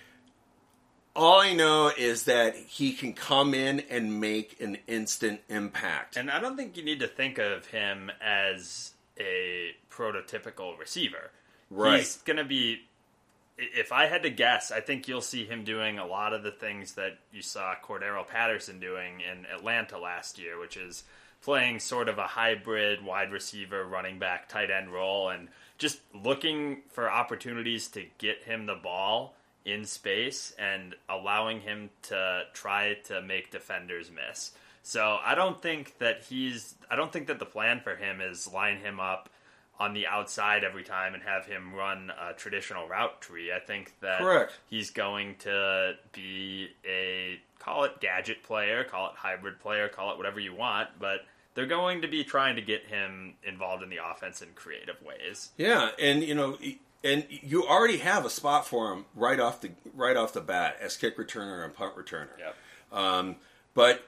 All 1.17 1.41
I 1.41 1.53
know 1.53 1.93
is 1.97 2.25
that 2.25 2.57
he 2.57 2.93
can 2.93 3.13
come 3.13 3.55
in 3.55 3.81
and 3.89 4.21
make 4.21 4.61
an 4.61 4.79
instant 4.89 5.41
impact. 5.49 6.17
And 6.17 6.31
I 6.31 6.41
don't 6.41 6.57
think 6.57 6.77
you 6.77 6.85
need 6.85 7.01
to 7.01 7.07
think 7.07 7.39
of 7.39 7.67
him 7.67 8.11
as 8.21 8.93
a 9.19 9.71
prototypical 9.91 10.77
receiver. 10.79 11.31
Right. 11.71 11.99
He's 11.99 12.17
going 12.19 12.39
to 12.39 12.45
be. 12.45 12.81
If 13.57 13.93
I 13.93 14.07
had 14.07 14.25
to 14.25 14.31
guess, 14.31 14.73
I 14.73 14.81
think 14.81 15.07
you'll 15.07 15.21
see 15.21 15.45
him 15.45 15.63
doing 15.63 16.01
a 16.01 16.07
lot 16.07 16.33
of 16.33 16.43
the 16.43 16.51
things 16.51 16.95
that 16.95 17.19
you 17.33 17.41
saw 17.41 17.75
Cordarrelle 17.81 18.27
Patterson 18.27 18.81
doing 18.81 19.21
in 19.21 19.47
Atlanta 19.47 19.97
last 19.97 20.41
year, 20.41 20.59
which 20.59 20.77
is 20.77 21.05
playing 21.45 21.79
sort 21.79 22.09
of 22.09 22.19
a 22.19 22.27
hybrid 22.27 23.05
wide 23.05 23.31
receiver, 23.31 23.85
running 23.85 24.19
back, 24.19 24.49
tight 24.49 24.71
end 24.71 24.91
role, 24.91 25.29
and 25.29 25.49
just 25.77 26.01
looking 26.15 26.79
for 26.91 27.11
opportunities 27.11 27.89
to 27.89 28.05
get 28.19 28.43
him 28.45 28.67
the 28.67 28.75
ball 28.75 29.35
in 29.65 29.85
space 29.85 30.55
and 30.59 30.95
allowing 31.09 31.61
him 31.61 31.91
to 32.03 32.43
try 32.53 32.95
to 33.05 33.21
make 33.23 33.51
defenders 33.51 34.11
miss. 34.11 34.53
So 34.83 35.19
I 35.25 35.35
don't 35.35 35.61
think 35.61 35.99
that 35.99 36.23
he's 36.23 36.75
I 36.91 36.97
don't 36.97 37.13
think 37.13 37.27
that 37.29 37.39
the 37.39 37.47
plan 37.47 37.81
for 37.81 37.97
him 37.97 38.21
is 38.21 38.53
line 38.53 38.79
him 38.79 39.01
up 39.01 39.29
on 39.79 39.93
the 39.93 40.07
outside 40.07 40.63
every 40.63 40.85
time 40.85 41.15
and 41.15 41.23
have 41.23 41.47
him 41.47 41.75
run 41.75 42.11
a 42.11 42.33
traditional 42.35 42.87
route 42.87 43.21
tree. 43.21 43.53
I 43.53 43.59
think 43.59 43.93
that 44.01 44.19
Correct. 44.19 44.53
he's 44.69 44.91
going 44.91 45.37
to 45.41 45.95
be 46.13 46.69
a 46.87 47.41
call 47.59 47.85
it 47.85 48.01
gadget 48.01 48.43
player, 48.43 48.85
call 48.85 49.09
it 49.09 49.13
hybrid 49.17 49.59
player, 49.61 49.89
call 49.89 50.13
it 50.13 50.17
whatever 50.17 50.39
you 50.39 50.55
want, 50.55 50.91
but 51.01 51.21
they're 51.55 51.67
going 51.67 52.03
to 52.03 52.09
be 52.09 52.25
trying 52.25 52.57
to 52.57 52.63
get 52.63 52.87
him 52.87 53.35
involved 53.47 53.83
in 53.83 53.91
the 53.91 53.99
offense 54.11 54.43
in 54.43 54.49
creative 54.55 54.97
ways. 55.03 55.51
Yeah, 55.57 55.91
and 56.01 56.23
you 56.23 56.35
know, 56.35 56.59
and 57.03 57.27
you 57.29 57.67
already 57.67 57.99
have 57.99 58.25
a 58.25 58.31
spot 58.31 58.67
for 58.67 58.93
him 58.93 59.05
right 59.15 59.39
off 59.39 59.61
the 59.61 59.71
right 59.95 60.17
off 60.17 60.33
the 60.33 60.41
bat 60.41 60.77
as 60.81 60.97
kick 60.97 61.17
returner 61.17 61.65
and 61.65 61.75
punt 61.75 61.97
returner. 61.97 62.39
Yep. 62.39 62.57
Um, 62.93 63.37
but 63.75 64.07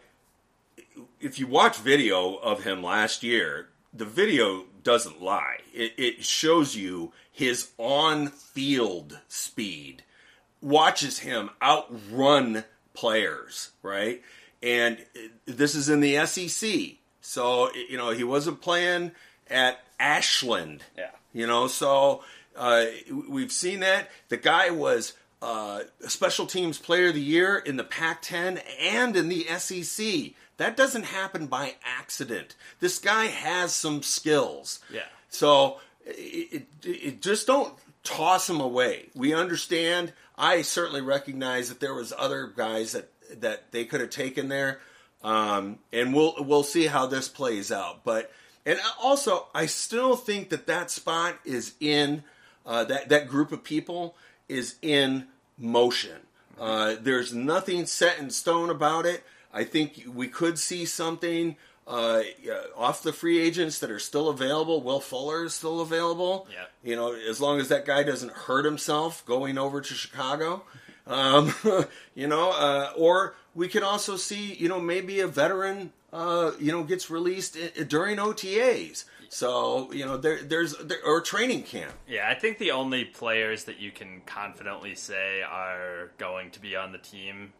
if 1.21 1.39
you 1.39 1.47
watch 1.47 1.79
video 1.79 2.35
of 2.35 2.65
him 2.65 2.83
last 2.83 3.23
year, 3.23 3.69
the 3.93 4.05
video 4.05 4.65
doesn't 4.83 5.23
lie. 5.23 5.59
It, 5.75 5.95
it 5.97 6.25
shows 6.25 6.77
you 6.77 7.13
his 7.31 7.71
on-field 7.79 9.21
speed. 9.29 10.05
Watches 10.63 11.21
him 11.21 11.51
outrun 11.63 12.65
players, 12.95 13.71
right? 13.83 14.23
And 14.63 15.05
this 15.45 15.75
is 15.75 15.89
in 15.89 16.01
the 16.01 16.25
SEC. 16.27 16.97
So, 17.27 17.73
you 17.75 17.97
know, 17.97 18.11
he 18.11 18.23
wasn't 18.23 18.61
playing 18.61 19.11
at 19.51 19.81
Ashland. 19.99 20.85
Yeah. 20.97 21.11
You 21.35 21.47
know, 21.47 21.67
so 21.67 22.23
uh, 22.55 22.85
we've 23.29 23.51
seen 23.51 23.81
that. 23.81 24.09
The 24.29 24.37
guy 24.37 24.71
was 24.71 25.12
uh, 25.43 25.81
a 26.05 26.09
special 26.09 26.47
teams 26.47 26.79
player 26.79 27.09
of 27.09 27.15
the 27.15 27.21
year 27.21 27.59
in 27.59 27.77
the 27.77 27.85
Pac 27.85 28.23
10 28.23 28.61
and 28.81 29.17
in 29.17 29.29
the 29.29 29.45
SEC. 29.59 30.35
That 30.59 30.77
doesn't 30.77 31.05
happen 31.05 31.47
by 31.47 31.75
accident. 31.85 32.55
This 32.79 32.99
guy 32.99 33.25
has 33.27 33.75
some 33.75 34.03
skills. 34.03 34.79
Yeah. 34.89 35.03
So 35.29 35.81
it, 36.07 36.62
it, 36.83 36.89
it 36.89 37.23
just 37.23 37.49
don't 37.49 37.75
toss 38.05 38.49
him 38.49 38.61
away. 38.61 39.09
We 39.17 39.35
understand. 39.35 40.12
I 40.39 40.62
certainly 40.62 41.03
recognize 41.03 41.71
that 41.71 41.81
there 41.81 41.93
was 41.93 42.12
other 42.17 42.47
guys 42.47 42.93
that 42.93 43.11
that 43.41 43.73
they 43.73 43.85
could 43.85 44.01
have 44.01 44.11
taken 44.11 44.49
there, 44.49 44.79
um, 45.27 45.81
and 45.93 46.15
we'll 46.15 46.37
we'll 46.39 46.62
see 46.62 46.87
how 46.87 47.07
this 47.07 47.29
plays 47.29 47.73
out. 47.73 48.05
But 48.05 48.31
and 48.65 48.79
also, 49.03 49.49
I 49.53 49.67
still 49.67 50.15
think 50.15 50.51
that 50.51 50.69
that 50.69 50.89
spot 50.89 51.39
is 51.45 51.75
in 51.81 52.23
uh, 52.65 52.85
that 52.85 53.09
that 53.09 53.29
group 53.29 53.51
of 53.51 53.65
people 53.65 54.15
is 54.49 54.77
in 54.83 55.27
motion. 55.59 56.21
Uh, 56.59 56.95
there's 57.01 57.35
nothing 57.35 57.87
set 57.87 58.21
in 58.21 58.31
stone 58.31 58.71
about 58.71 59.05
it. 59.05 59.25
I 59.53 59.65
think 59.65 60.05
we 60.15 60.29
could 60.29 60.61
see 60.61 60.85
something 60.85 61.57
uh, 61.89 62.23
off 62.77 63.03
the 63.03 63.12
free 63.12 63.41
agents 63.41 63.81
that 63.81 63.91
are 63.91 63.99
still 63.99 64.29
available. 64.29 64.81
Will 64.81 65.01
Fuller 65.01 65.45
is 65.45 65.55
still 65.55 65.81
available. 65.81 66.47
Yeah. 66.53 66.67
You 66.85 66.95
know, 66.95 67.12
as 67.15 67.41
long 67.41 67.59
as 67.59 67.69
that 67.69 67.85
guy 67.85 68.05
doesn't 68.05 68.33
hurt 68.33 68.65
himself 68.65 69.27
going 69.27 69.59
over 69.59 69.81
to 69.81 69.95
Chicago. 69.95 70.62
Um, 71.07 71.55
you 72.14 72.27
know, 72.27 72.51
uh, 72.51 72.92
or 72.97 73.35
we 73.55 73.69
could 73.69 73.83
also 73.83 74.16
see, 74.16 74.55
you 74.55 74.69
know, 74.69 74.81
maybe 74.81 75.21
a 75.21 75.27
veteran, 75.27 75.92
uh, 76.12 76.53
you 76.59 76.73
know, 76.73 76.83
gets 76.85 77.11
released 77.11 77.57
i- 77.57 77.83
during 77.85 78.16
OTAs. 78.19 79.05
So, 79.29 79.92
you 79.92 80.05
know, 80.05 80.16
there, 80.16 80.42
there's, 80.42 80.77
there, 80.79 81.05
or 81.05 81.21
training 81.21 81.64
camp. 81.64 81.92
Yeah, 82.09 82.29
I 82.29 82.35
think 82.35 82.59
the 82.59 82.71
only 82.71 83.05
players 83.05 83.64
that 83.64 83.79
you 83.81 83.90
can 83.90 84.23
confidently 84.25 84.95
say 84.95 85.42
are 85.42 86.12
going 86.19 86.51
to 86.53 86.61
be 86.61 86.77
on 86.77 86.92
the 86.92 86.99
team 86.99 87.53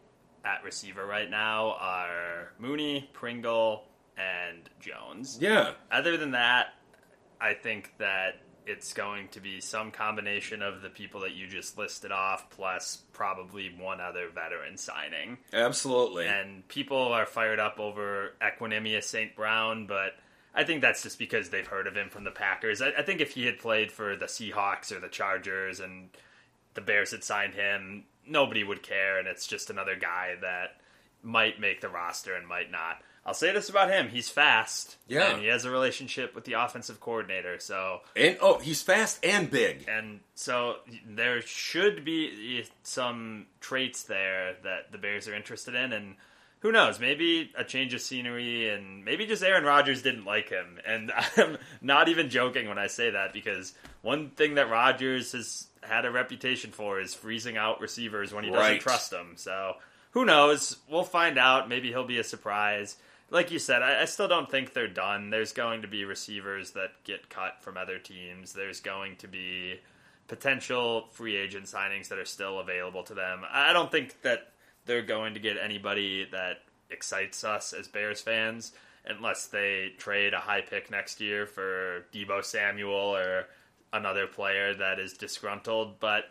at 0.45 0.63
receiver 0.63 1.05
right 1.05 1.29
now 1.29 1.71
are 1.79 2.53
Mooney, 2.57 3.09
Pringle, 3.13 3.83
and 4.17 4.69
Jones. 4.79 5.37
Yeah. 5.41 5.71
Other 5.91 6.15
than 6.17 6.31
that, 6.31 6.67
I 7.39 7.53
think 7.53 7.93
that 7.97 8.41
it's 8.67 8.93
going 8.93 9.29
to 9.29 9.39
be 9.39 9.61
some 9.61 9.91
combination 9.91 10.61
of 10.61 10.81
the 10.81 10.89
people 10.89 11.21
that 11.21 11.33
you 11.33 11.47
just 11.47 11.77
listed 11.77 12.11
off, 12.11 12.49
plus 12.49 13.01
probably 13.13 13.73
one 13.79 14.01
other 14.01 14.29
veteran 14.29 14.77
signing. 14.77 15.37
Absolutely. 15.53 16.27
And 16.27 16.67
people 16.67 16.97
are 16.97 17.25
fired 17.25 17.59
up 17.59 17.79
over 17.79 18.33
Equanimeous 18.41 19.03
St. 19.03 19.35
Brown, 19.35 19.87
but 19.87 20.13
I 20.53 20.63
think 20.63 20.81
that's 20.81 21.03
just 21.03 21.19
because 21.19 21.49
they've 21.49 21.67
heard 21.67 21.87
of 21.87 21.95
him 21.95 22.09
from 22.09 22.23
the 22.23 22.31
Packers. 22.31 22.81
I, 22.81 22.89
I 22.97 23.03
think 23.03 23.21
if 23.21 23.31
he 23.31 23.45
had 23.45 23.59
played 23.59 23.91
for 23.91 24.15
the 24.15 24.25
Seahawks 24.25 24.91
or 24.91 24.99
the 24.99 25.07
Chargers 25.07 25.79
and 25.79 26.09
the 26.73 26.81
Bears 26.81 27.11
had 27.11 27.23
signed 27.23 27.53
him, 27.53 28.05
nobody 28.27 28.63
would 28.63 28.83
care, 28.83 29.19
and 29.19 29.27
it's 29.27 29.47
just 29.47 29.69
another 29.69 29.95
guy 29.95 30.35
that 30.41 30.81
might 31.23 31.59
make 31.59 31.81
the 31.81 31.89
roster 31.89 32.33
and 32.35 32.47
might 32.47 32.71
not. 32.71 33.01
I'll 33.27 33.33
say 33.33 33.51
this 33.51 33.67
about 33.69 33.89
him: 33.91 34.07
he's 34.07 34.29
fast, 34.29 34.95
Yeah. 35.07 35.31
and 35.33 35.41
he 35.41 35.47
has 35.47 35.65
a 35.65 35.69
relationship 35.69 36.33
with 36.33 36.45
the 36.45 36.53
offensive 36.53 36.99
coordinator. 37.01 37.59
So, 37.59 37.99
And, 38.15 38.37
oh, 38.41 38.57
he's 38.59 38.81
fast 38.81 39.23
and 39.23 39.51
big. 39.51 39.85
and 39.89 40.21
so 40.33 40.77
there 41.05 41.41
should 41.41 42.05
be 42.05 42.65
some 42.83 43.47
traits 43.59 44.03
there 44.03 44.55
that 44.63 44.91
the 44.93 44.97
Bears 44.97 45.27
are 45.27 45.35
interested 45.35 45.75
in, 45.75 45.91
and 45.91 46.15
who 46.61 46.71
knows? 46.71 46.99
Maybe 46.99 47.51
a 47.55 47.63
change 47.63 47.93
of 47.93 48.01
scenery, 48.01 48.69
and 48.69 49.03
maybe 49.05 49.25
just 49.27 49.43
Aaron 49.43 49.63
Rodgers 49.65 50.01
didn't 50.01 50.25
like 50.25 50.49
him. 50.49 50.79
And 50.87 51.11
I'm 51.37 51.57
not 51.81 52.07
even 52.09 52.29
joking 52.29 52.67
when 52.69 52.79
I 52.79 52.87
say 52.87 53.09
that 53.11 53.33
because 53.33 53.73
one 54.01 54.29
thing 54.31 54.55
that 54.55 54.69
Rodgers 54.69 55.33
has 55.33 55.67
had 55.81 56.05
a 56.05 56.11
reputation 56.11 56.71
for 56.71 56.99
is 56.99 57.13
freezing 57.13 57.57
out 57.57 57.79
receivers 57.81 58.33
when 58.33 58.43
he 58.45 58.49
doesn't 58.51 58.79
trust 58.79 59.11
them. 59.11 59.33
So 59.35 59.73
who 60.11 60.25
knows? 60.25 60.77
We'll 60.89 61.03
find 61.03 61.37
out. 61.37 61.69
Maybe 61.69 61.89
he'll 61.89 62.07
be 62.07 62.17
a 62.19 62.23
surprise. 62.23 62.95
Like 63.29 63.51
you 63.51 63.59
said, 63.59 63.81
I, 63.81 64.01
I 64.01 64.05
still 64.05 64.27
don't 64.27 64.49
think 64.49 64.73
they're 64.73 64.87
done. 64.87 65.29
There's 65.29 65.53
going 65.53 65.81
to 65.81 65.87
be 65.87 66.05
receivers 66.05 66.71
that 66.71 67.03
get 67.03 67.29
cut 67.29 67.61
from 67.61 67.77
other 67.77 67.99
teams. 67.99 68.53
There's 68.53 68.79
going 68.79 69.17
to 69.17 69.27
be 69.27 69.79
potential 70.27 71.07
free 71.11 71.35
agent 71.35 71.65
signings 71.65 72.07
that 72.09 72.19
are 72.19 72.25
still 72.25 72.59
available 72.59 73.03
to 73.03 73.13
them. 73.13 73.43
I 73.51 73.73
don't 73.73 73.91
think 73.91 74.21
that 74.21 74.51
they're 74.85 75.01
going 75.01 75.33
to 75.33 75.39
get 75.39 75.57
anybody 75.61 76.27
that 76.31 76.59
excites 76.89 77.43
us 77.43 77.73
as 77.73 77.87
Bears 77.87 78.21
fans 78.21 78.71
unless 79.05 79.47
they 79.47 79.93
trade 79.97 80.33
a 80.33 80.39
high 80.39 80.61
pick 80.61 80.91
next 80.91 81.21
year 81.21 81.45
for 81.45 82.05
Deebo 82.13 82.43
Samuel 82.43 83.15
or 83.15 83.47
another 83.93 84.27
player 84.27 84.73
that 84.75 84.99
is 84.99 85.13
disgruntled. 85.13 85.99
But 85.99 86.25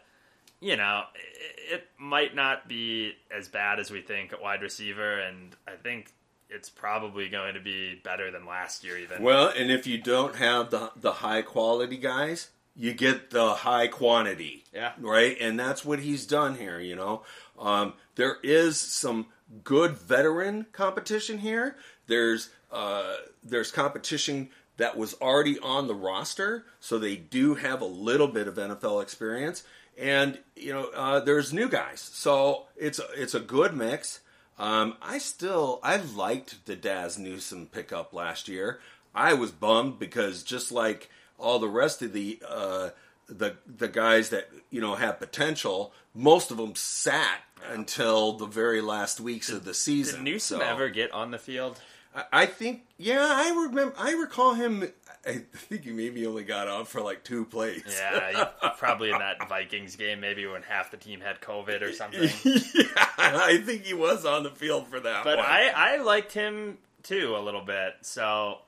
you 0.60 0.76
know, 0.76 1.02
it, 1.14 1.74
it 1.74 1.86
might 1.98 2.34
not 2.34 2.68
be 2.68 3.12
as 3.34 3.48
bad 3.48 3.78
as 3.78 3.90
we 3.90 4.00
think 4.00 4.32
at 4.32 4.42
wide 4.42 4.62
receiver, 4.62 5.20
and 5.20 5.54
I 5.68 5.76
think 5.76 6.12
it's 6.48 6.68
probably 6.68 7.28
going 7.28 7.54
to 7.54 7.60
be 7.60 8.00
better 8.02 8.30
than 8.30 8.46
last 8.46 8.84
year, 8.84 8.98
even. 8.98 9.22
Well, 9.22 9.48
and 9.48 9.70
if 9.70 9.86
you 9.86 9.98
don't 9.98 10.36
have 10.36 10.70
the 10.70 10.92
the 10.96 11.12
high 11.12 11.42
quality 11.42 11.96
guys, 11.96 12.50
you 12.74 12.92
get 12.92 13.30
the 13.30 13.54
high 13.54 13.88
quantity. 13.88 14.64
Yeah. 14.72 14.92
Right? 15.00 15.36
And 15.40 15.58
that's 15.58 15.84
what 15.84 16.00
he's 16.00 16.26
done 16.26 16.56
here, 16.56 16.78
you 16.78 16.96
know. 16.96 17.22
Um, 17.58 17.94
there 18.16 18.36
is 18.42 18.78
some 18.78 19.26
good 19.64 19.96
veteran 19.96 20.66
competition 20.72 21.38
here. 21.38 21.76
There's 22.06 22.50
uh, 22.70 23.14
there's 23.42 23.70
competition 23.70 24.50
that 24.76 24.96
was 24.96 25.14
already 25.14 25.58
on 25.58 25.86
the 25.86 25.94
roster, 25.94 26.66
so 26.80 26.98
they 26.98 27.16
do 27.16 27.54
have 27.54 27.80
a 27.80 27.86
little 27.86 28.28
bit 28.28 28.46
of 28.46 28.56
NFL 28.56 29.02
experience. 29.02 29.64
And 29.98 30.38
you 30.54 30.72
know, 30.72 30.90
uh, 30.94 31.20
there's 31.20 31.52
new 31.52 31.68
guys, 31.68 32.00
so 32.00 32.66
it's 32.76 33.00
it's 33.16 33.34
a 33.34 33.40
good 33.40 33.74
mix. 33.74 34.20
Um, 34.58 34.96
I 35.02 35.18
still 35.18 35.80
I 35.82 35.96
liked 35.96 36.64
the 36.66 36.76
Dazz 36.76 37.18
Newsome 37.18 37.66
pickup 37.66 38.12
last 38.12 38.48
year. 38.48 38.80
I 39.14 39.34
was 39.34 39.50
bummed 39.50 39.98
because 39.98 40.42
just 40.42 40.72
like 40.72 41.10
all 41.38 41.58
the 41.58 41.68
rest 41.68 42.02
of 42.02 42.12
the 42.12 42.40
uh, 42.48 42.90
the 43.28 43.56
the 43.66 43.88
guys 43.88 44.30
that 44.30 44.48
you 44.70 44.80
know 44.80 44.94
have 44.94 45.18
potential, 45.18 45.92
most 46.14 46.50
of 46.50 46.56
them 46.56 46.74
sat 46.74 47.40
until 47.70 48.32
the 48.32 48.46
very 48.46 48.80
last 48.80 49.20
weeks 49.20 49.50
of 49.50 49.64
the 49.64 49.74
season. 49.74 50.24
Did 50.24 50.32
Newsome 50.32 50.60
So, 50.60 50.66
ever 50.66 50.88
get 50.88 51.10
on 51.12 51.30
the 51.30 51.38
field? 51.38 51.80
I, 52.14 52.24
I 52.32 52.46
think 52.46 52.86
yeah, 52.96 53.26
I 53.30 53.50
remember. 53.50 53.94
I 53.98 54.12
recall 54.12 54.54
him. 54.54 54.90
I 55.26 55.42
think 55.52 55.84
he 55.84 55.90
maybe 55.90 56.24
only 56.26 56.44
got 56.44 56.68
on 56.68 56.84
for 56.84 57.00
like 57.00 57.24
two 57.24 57.44
plays. 57.44 57.82
Yeah, 57.88 58.50
probably 58.78 59.10
in 59.10 59.18
that 59.18 59.48
Vikings 59.48 59.96
game, 59.96 60.20
maybe 60.20 60.46
when 60.46 60.62
half 60.62 60.90
the 60.90 60.96
team 60.96 61.20
had 61.20 61.40
COVID 61.40 61.82
or 61.82 61.92
something. 61.92 62.22
yeah, 62.44 63.08
I 63.18 63.60
think 63.64 63.84
he 63.84 63.94
was 63.94 64.24
on 64.24 64.44
the 64.44 64.50
field 64.50 64.86
for 64.88 65.00
that. 65.00 65.24
But 65.24 65.38
one. 65.38 65.46
I, 65.46 65.72
I 65.74 65.96
liked 65.98 66.32
him 66.32 66.78
too 67.02 67.36
a 67.36 67.40
little 67.40 67.62
bit. 67.62 67.94
So 68.02 68.58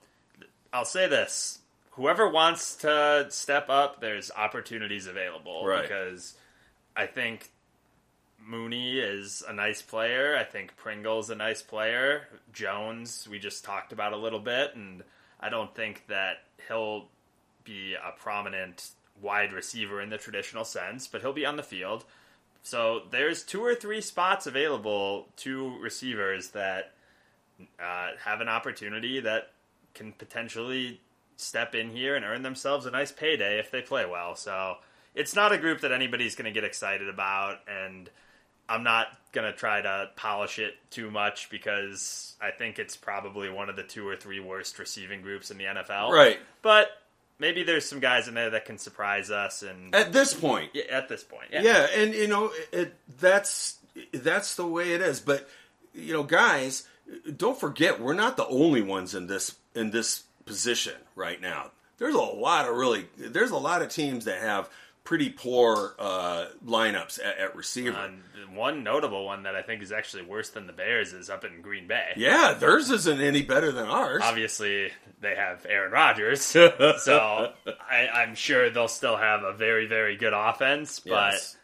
I'll 0.73 0.85
say 0.85 1.09
this: 1.09 1.61
whoever 1.93 2.29
wants 2.29 2.77
to 2.77 3.27
step 3.31 3.69
up, 3.69 4.01
there's 4.01 4.31
opportunities 4.37 5.07
available. 5.07 5.65
Right. 5.65 5.83
Because 5.83 6.35
I 6.97 7.07
think 7.07 7.51
Mooney 8.45 8.99
is 8.99 9.45
a 9.47 9.53
nice 9.53 9.83
player. 9.83 10.37
I 10.37 10.45
think 10.45 10.77
Pringle's 10.77 11.31
a 11.31 11.35
nice 11.35 11.63
player. 11.63 12.27
Jones, 12.53 13.29
we 13.31 13.39
just 13.39 13.65
talked 13.65 13.93
about 13.93 14.13
a 14.13 14.17
little 14.17 14.41
bit, 14.41 14.75
and 14.75 15.03
I 15.41 15.49
don't 15.49 15.75
think 15.75 16.07
that 16.09 16.39
he'll 16.67 17.07
be 17.65 17.95
a 17.95 18.13
prominent 18.19 18.91
wide 19.21 19.53
receiver 19.53 20.01
in 20.01 20.11
the 20.11 20.19
traditional 20.19 20.65
sense, 20.65 21.07
but 21.07 21.21
he'll 21.21 21.33
be 21.33 21.47
on 21.47 21.57
the 21.57 21.63
field. 21.63 22.05
So 22.63 23.03
there's 23.11 23.43
two 23.43 23.65
or 23.65 23.75
three 23.75 24.01
spots 24.01 24.47
available 24.47 25.29
to 25.39 25.79
receivers 25.79 26.51
that 26.51 26.93
uh, 27.83 28.11
have 28.25 28.41
an 28.41 28.49
opportunity 28.49 29.21
that 29.21 29.51
can 29.95 30.13
potentially 30.13 31.01
step 31.37 31.75
in 31.75 31.91
here 31.91 32.17
and 32.17 32.25
earn 32.25 32.43
themselves 32.43 32.85
a 32.87 32.91
nice 32.91 33.13
payday 33.13 33.59
if 33.59 33.71
they 33.71 33.81
play 33.81 34.05
well. 34.05 34.35
So 34.35 34.77
it's 35.15 35.35
not 35.35 35.53
a 35.53 35.59
group 35.59 35.81
that 35.81 35.93
anybody's 35.93 36.35
going 36.35 36.45
to 36.45 36.53
get 36.53 36.65
excited 36.65 37.09
about, 37.09 37.59
and 37.67 38.11
I'm 38.69 38.83
not 38.83 39.09
going 39.33 39.51
to 39.51 39.57
try 39.57 39.81
to 39.81 40.11
polish 40.17 40.59
it 40.59 40.75
too 40.91 41.11
much 41.11 41.51
because 41.51 42.35
I 42.41 42.51
think 42.51 42.79
it's 42.79 42.97
probably 42.97 43.51
one 43.51 43.69
of 43.69 43.77
the 43.77 43.83
two 43.83 44.07
or 44.07 44.17
three 44.17 44.41
worst 44.41 44.79
receiving 44.79 45.23
groups 45.23 45.51
in 45.51 45.59
the 45.59 45.65
NFL. 45.65 46.11
Right. 46.11 46.39
But 46.63 46.89
maybe 47.39 47.63
there's 47.63 47.87
some 47.87 48.01
guys 48.01 48.29
in 48.29 48.35
there 48.35 48.51
that 48.51 48.65
can 48.65 48.79
surprise 48.79 49.31
us 49.31 49.63
and 49.63 49.95
At 49.95 50.13
this 50.13 50.35
point, 50.35 50.71
yeah, 50.75 50.85
at 50.91 51.09
this 51.09 51.25
point. 51.25 51.49
Yeah. 51.53 51.63
Yeah, 51.63 51.87
and 51.95 52.15
you 52.15 52.29
know 52.29 52.53
it, 52.73 52.95
that's 53.21 53.79
that's 54.13 54.57
the 54.57 54.67
way 54.67 54.93
it 54.93 55.01
is. 55.01 55.21
But 55.21 55.49
you 55.95 56.13
know, 56.13 56.23
guys, 56.23 56.87
don't 57.37 57.59
forget 57.59 58.01
we're 58.01 58.15
not 58.15 58.37
the 58.37 58.47
only 58.47 58.83
ones 58.83 59.15
in 59.15 59.27
this 59.27 59.57
in 59.75 59.91
this 59.91 60.25
position 60.47 60.95
right 61.15 61.41
now. 61.41 61.71
There's 61.99 62.15
a 62.15 62.19
lot 62.19 62.69
of 62.69 62.77
really 62.77 63.07
there's 63.17 63.51
a 63.51 63.57
lot 63.57 63.83
of 63.83 63.89
teams 63.89 64.25
that 64.27 64.41
have 64.41 64.69
pretty 65.09 65.31
poor 65.31 65.95
uh, 65.99 66.45
lineups 66.67 67.19
at, 67.19 67.39
at 67.39 67.57
receiver. 67.57 68.11
One 68.55 68.85
notable 68.85 69.25
one 69.25 69.45
that 69.45 69.55
I 69.55 69.63
think 69.63 69.81
is 69.83 69.91
actually 69.91 70.25
worse 70.25 70.51
than 70.51 70.67
the 70.67 70.73
Bears 70.75 71.15
is 71.15 71.31
up 71.31 71.47
in 71.47 71.63
Green 71.63 71.87
Bay. 71.89 72.11
yeah, 72.15 72.53
theirs 72.53 72.91
isn't 72.91 73.19
any 73.19 73.41
better 73.41 73.73
than 73.73 73.87
ours. 73.87 74.21
Obviously, 74.23 74.91
they 75.23 75.35
have 75.35 75.65
Aaron 75.67 75.93
Rodgers, 75.93 76.43
so 76.43 77.53
I, 77.91 78.09
I'm 78.09 78.35
sure 78.35 78.69
they'll 78.69 78.87
still 78.87 79.17
have 79.17 79.45
a 79.45 79.55
very, 79.55 79.87
very 79.87 80.15
good 80.19 80.35
offense. 80.35 81.01
But 81.01 81.33
Yes. 81.33 81.57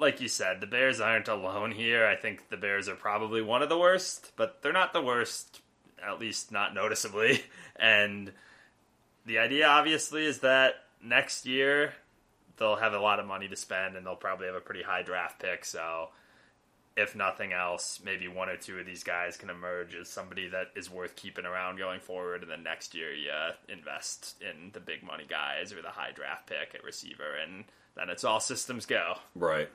like 0.00 0.20
you 0.20 0.26
said, 0.26 0.60
the 0.60 0.66
Bears 0.66 1.00
aren't 1.00 1.28
alone 1.28 1.70
here. 1.70 2.06
I 2.08 2.16
think 2.16 2.48
the 2.48 2.56
Bears 2.56 2.88
are 2.88 2.96
probably 2.96 3.40
one 3.40 3.62
of 3.62 3.68
the 3.68 3.78
worst, 3.78 4.32
but 4.34 4.62
they're 4.62 4.72
not 4.72 4.92
the 4.92 5.02
worst, 5.02 5.60
at 6.04 6.18
least 6.18 6.50
not 6.50 6.74
noticeably. 6.74 7.44
And 7.76 8.32
the 9.26 9.38
idea, 9.38 9.66
obviously, 9.66 10.24
is 10.26 10.40
that 10.40 10.74
next 11.02 11.46
year 11.46 11.94
they'll 12.62 12.76
have 12.76 12.94
a 12.94 13.00
lot 13.00 13.18
of 13.18 13.26
money 13.26 13.48
to 13.48 13.56
spend 13.56 13.96
and 13.96 14.06
they'll 14.06 14.14
probably 14.14 14.46
have 14.46 14.54
a 14.54 14.60
pretty 14.60 14.82
high 14.82 15.02
draft 15.02 15.40
pick. 15.40 15.64
So, 15.64 16.08
if 16.96 17.16
nothing 17.16 17.52
else, 17.52 18.00
maybe 18.04 18.28
one 18.28 18.48
or 18.48 18.56
two 18.56 18.78
of 18.78 18.86
these 18.86 19.02
guys 19.02 19.36
can 19.36 19.50
emerge 19.50 19.94
as 19.94 20.08
somebody 20.08 20.48
that 20.48 20.68
is 20.76 20.90
worth 20.90 21.16
keeping 21.16 21.46
around 21.46 21.78
going 21.78 22.00
forward. 22.00 22.42
And 22.42 22.50
then 22.50 22.62
next 22.62 22.94
year, 22.94 23.12
you 23.14 23.30
invest 23.68 24.36
in 24.42 24.70
the 24.72 24.80
big 24.80 25.02
money 25.02 25.24
guys 25.28 25.72
or 25.72 25.82
the 25.82 25.88
high 25.88 26.12
draft 26.14 26.46
pick 26.46 26.74
at 26.74 26.84
receiver, 26.84 27.34
and 27.42 27.64
then 27.96 28.10
it's 28.10 28.24
all 28.24 28.40
systems 28.40 28.84
go. 28.84 29.14
Right. 29.34 29.70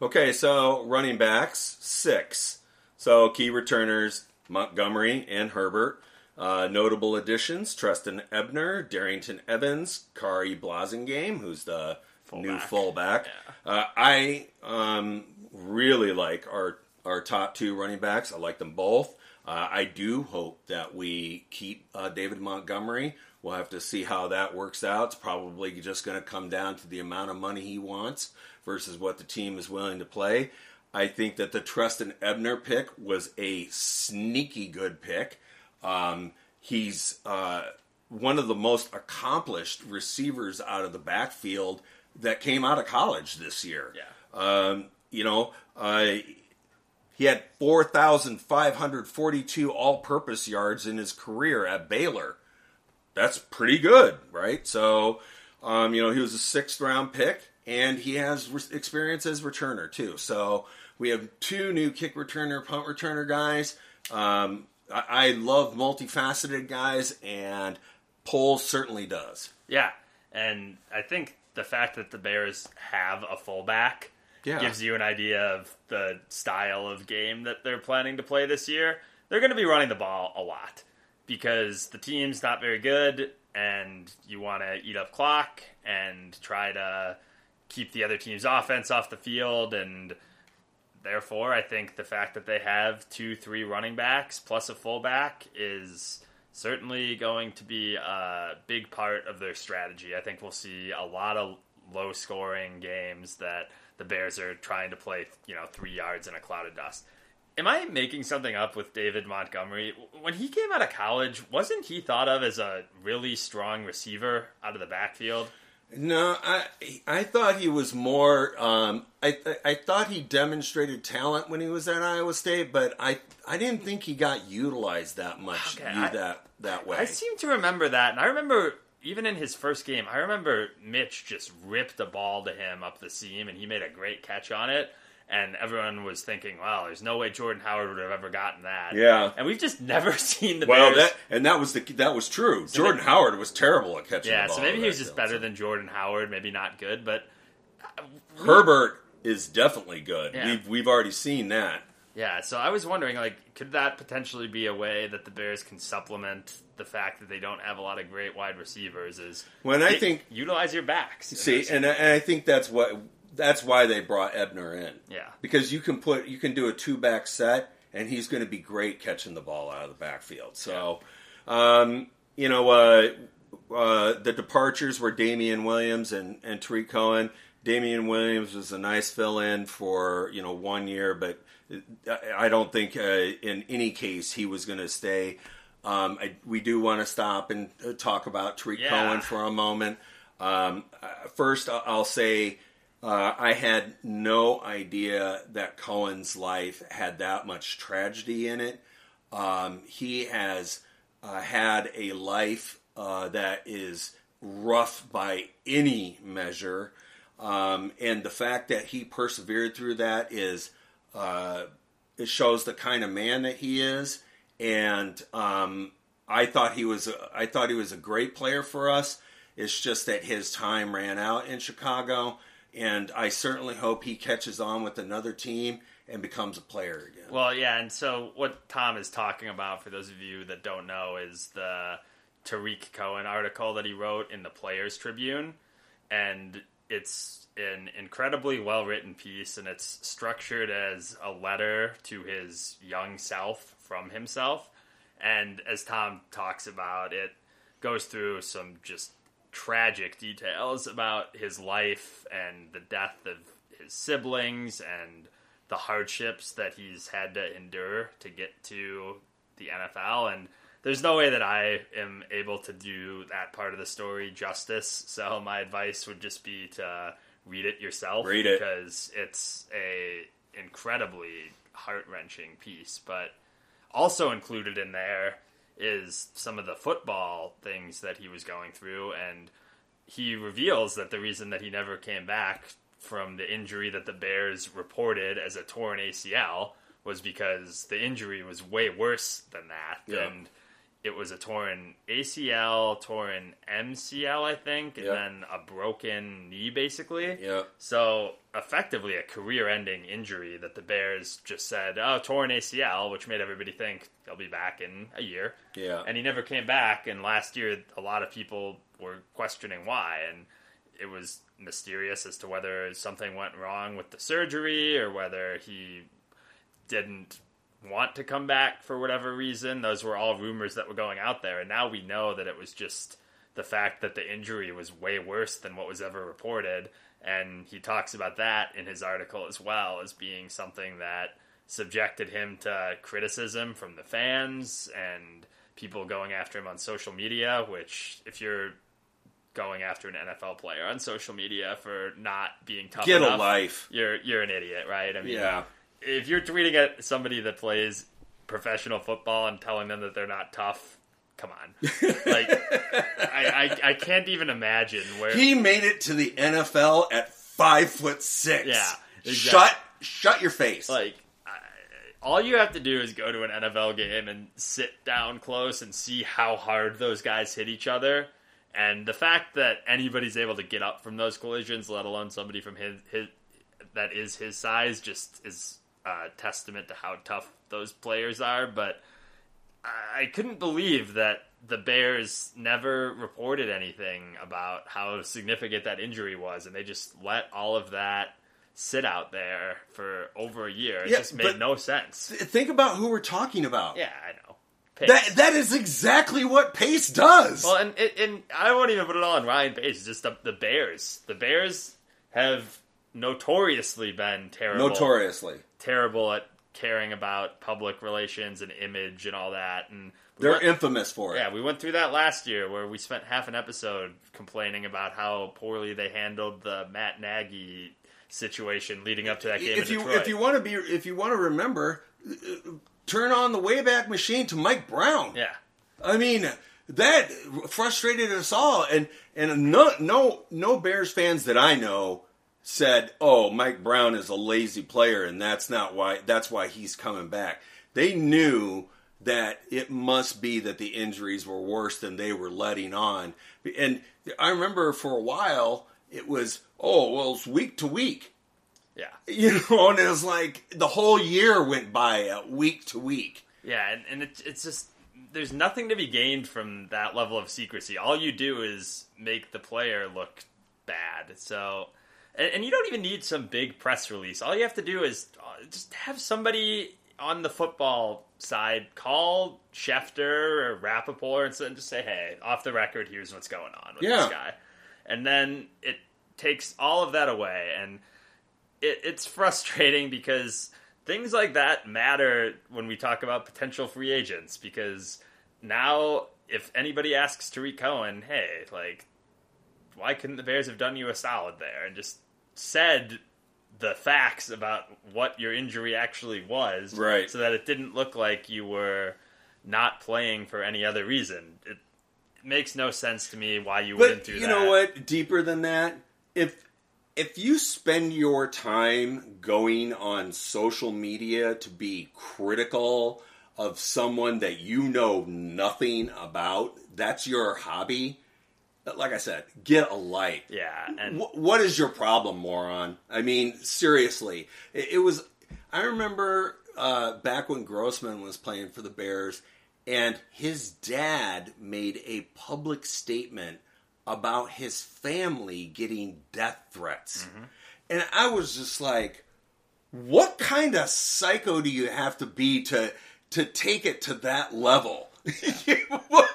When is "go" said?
363.12-363.30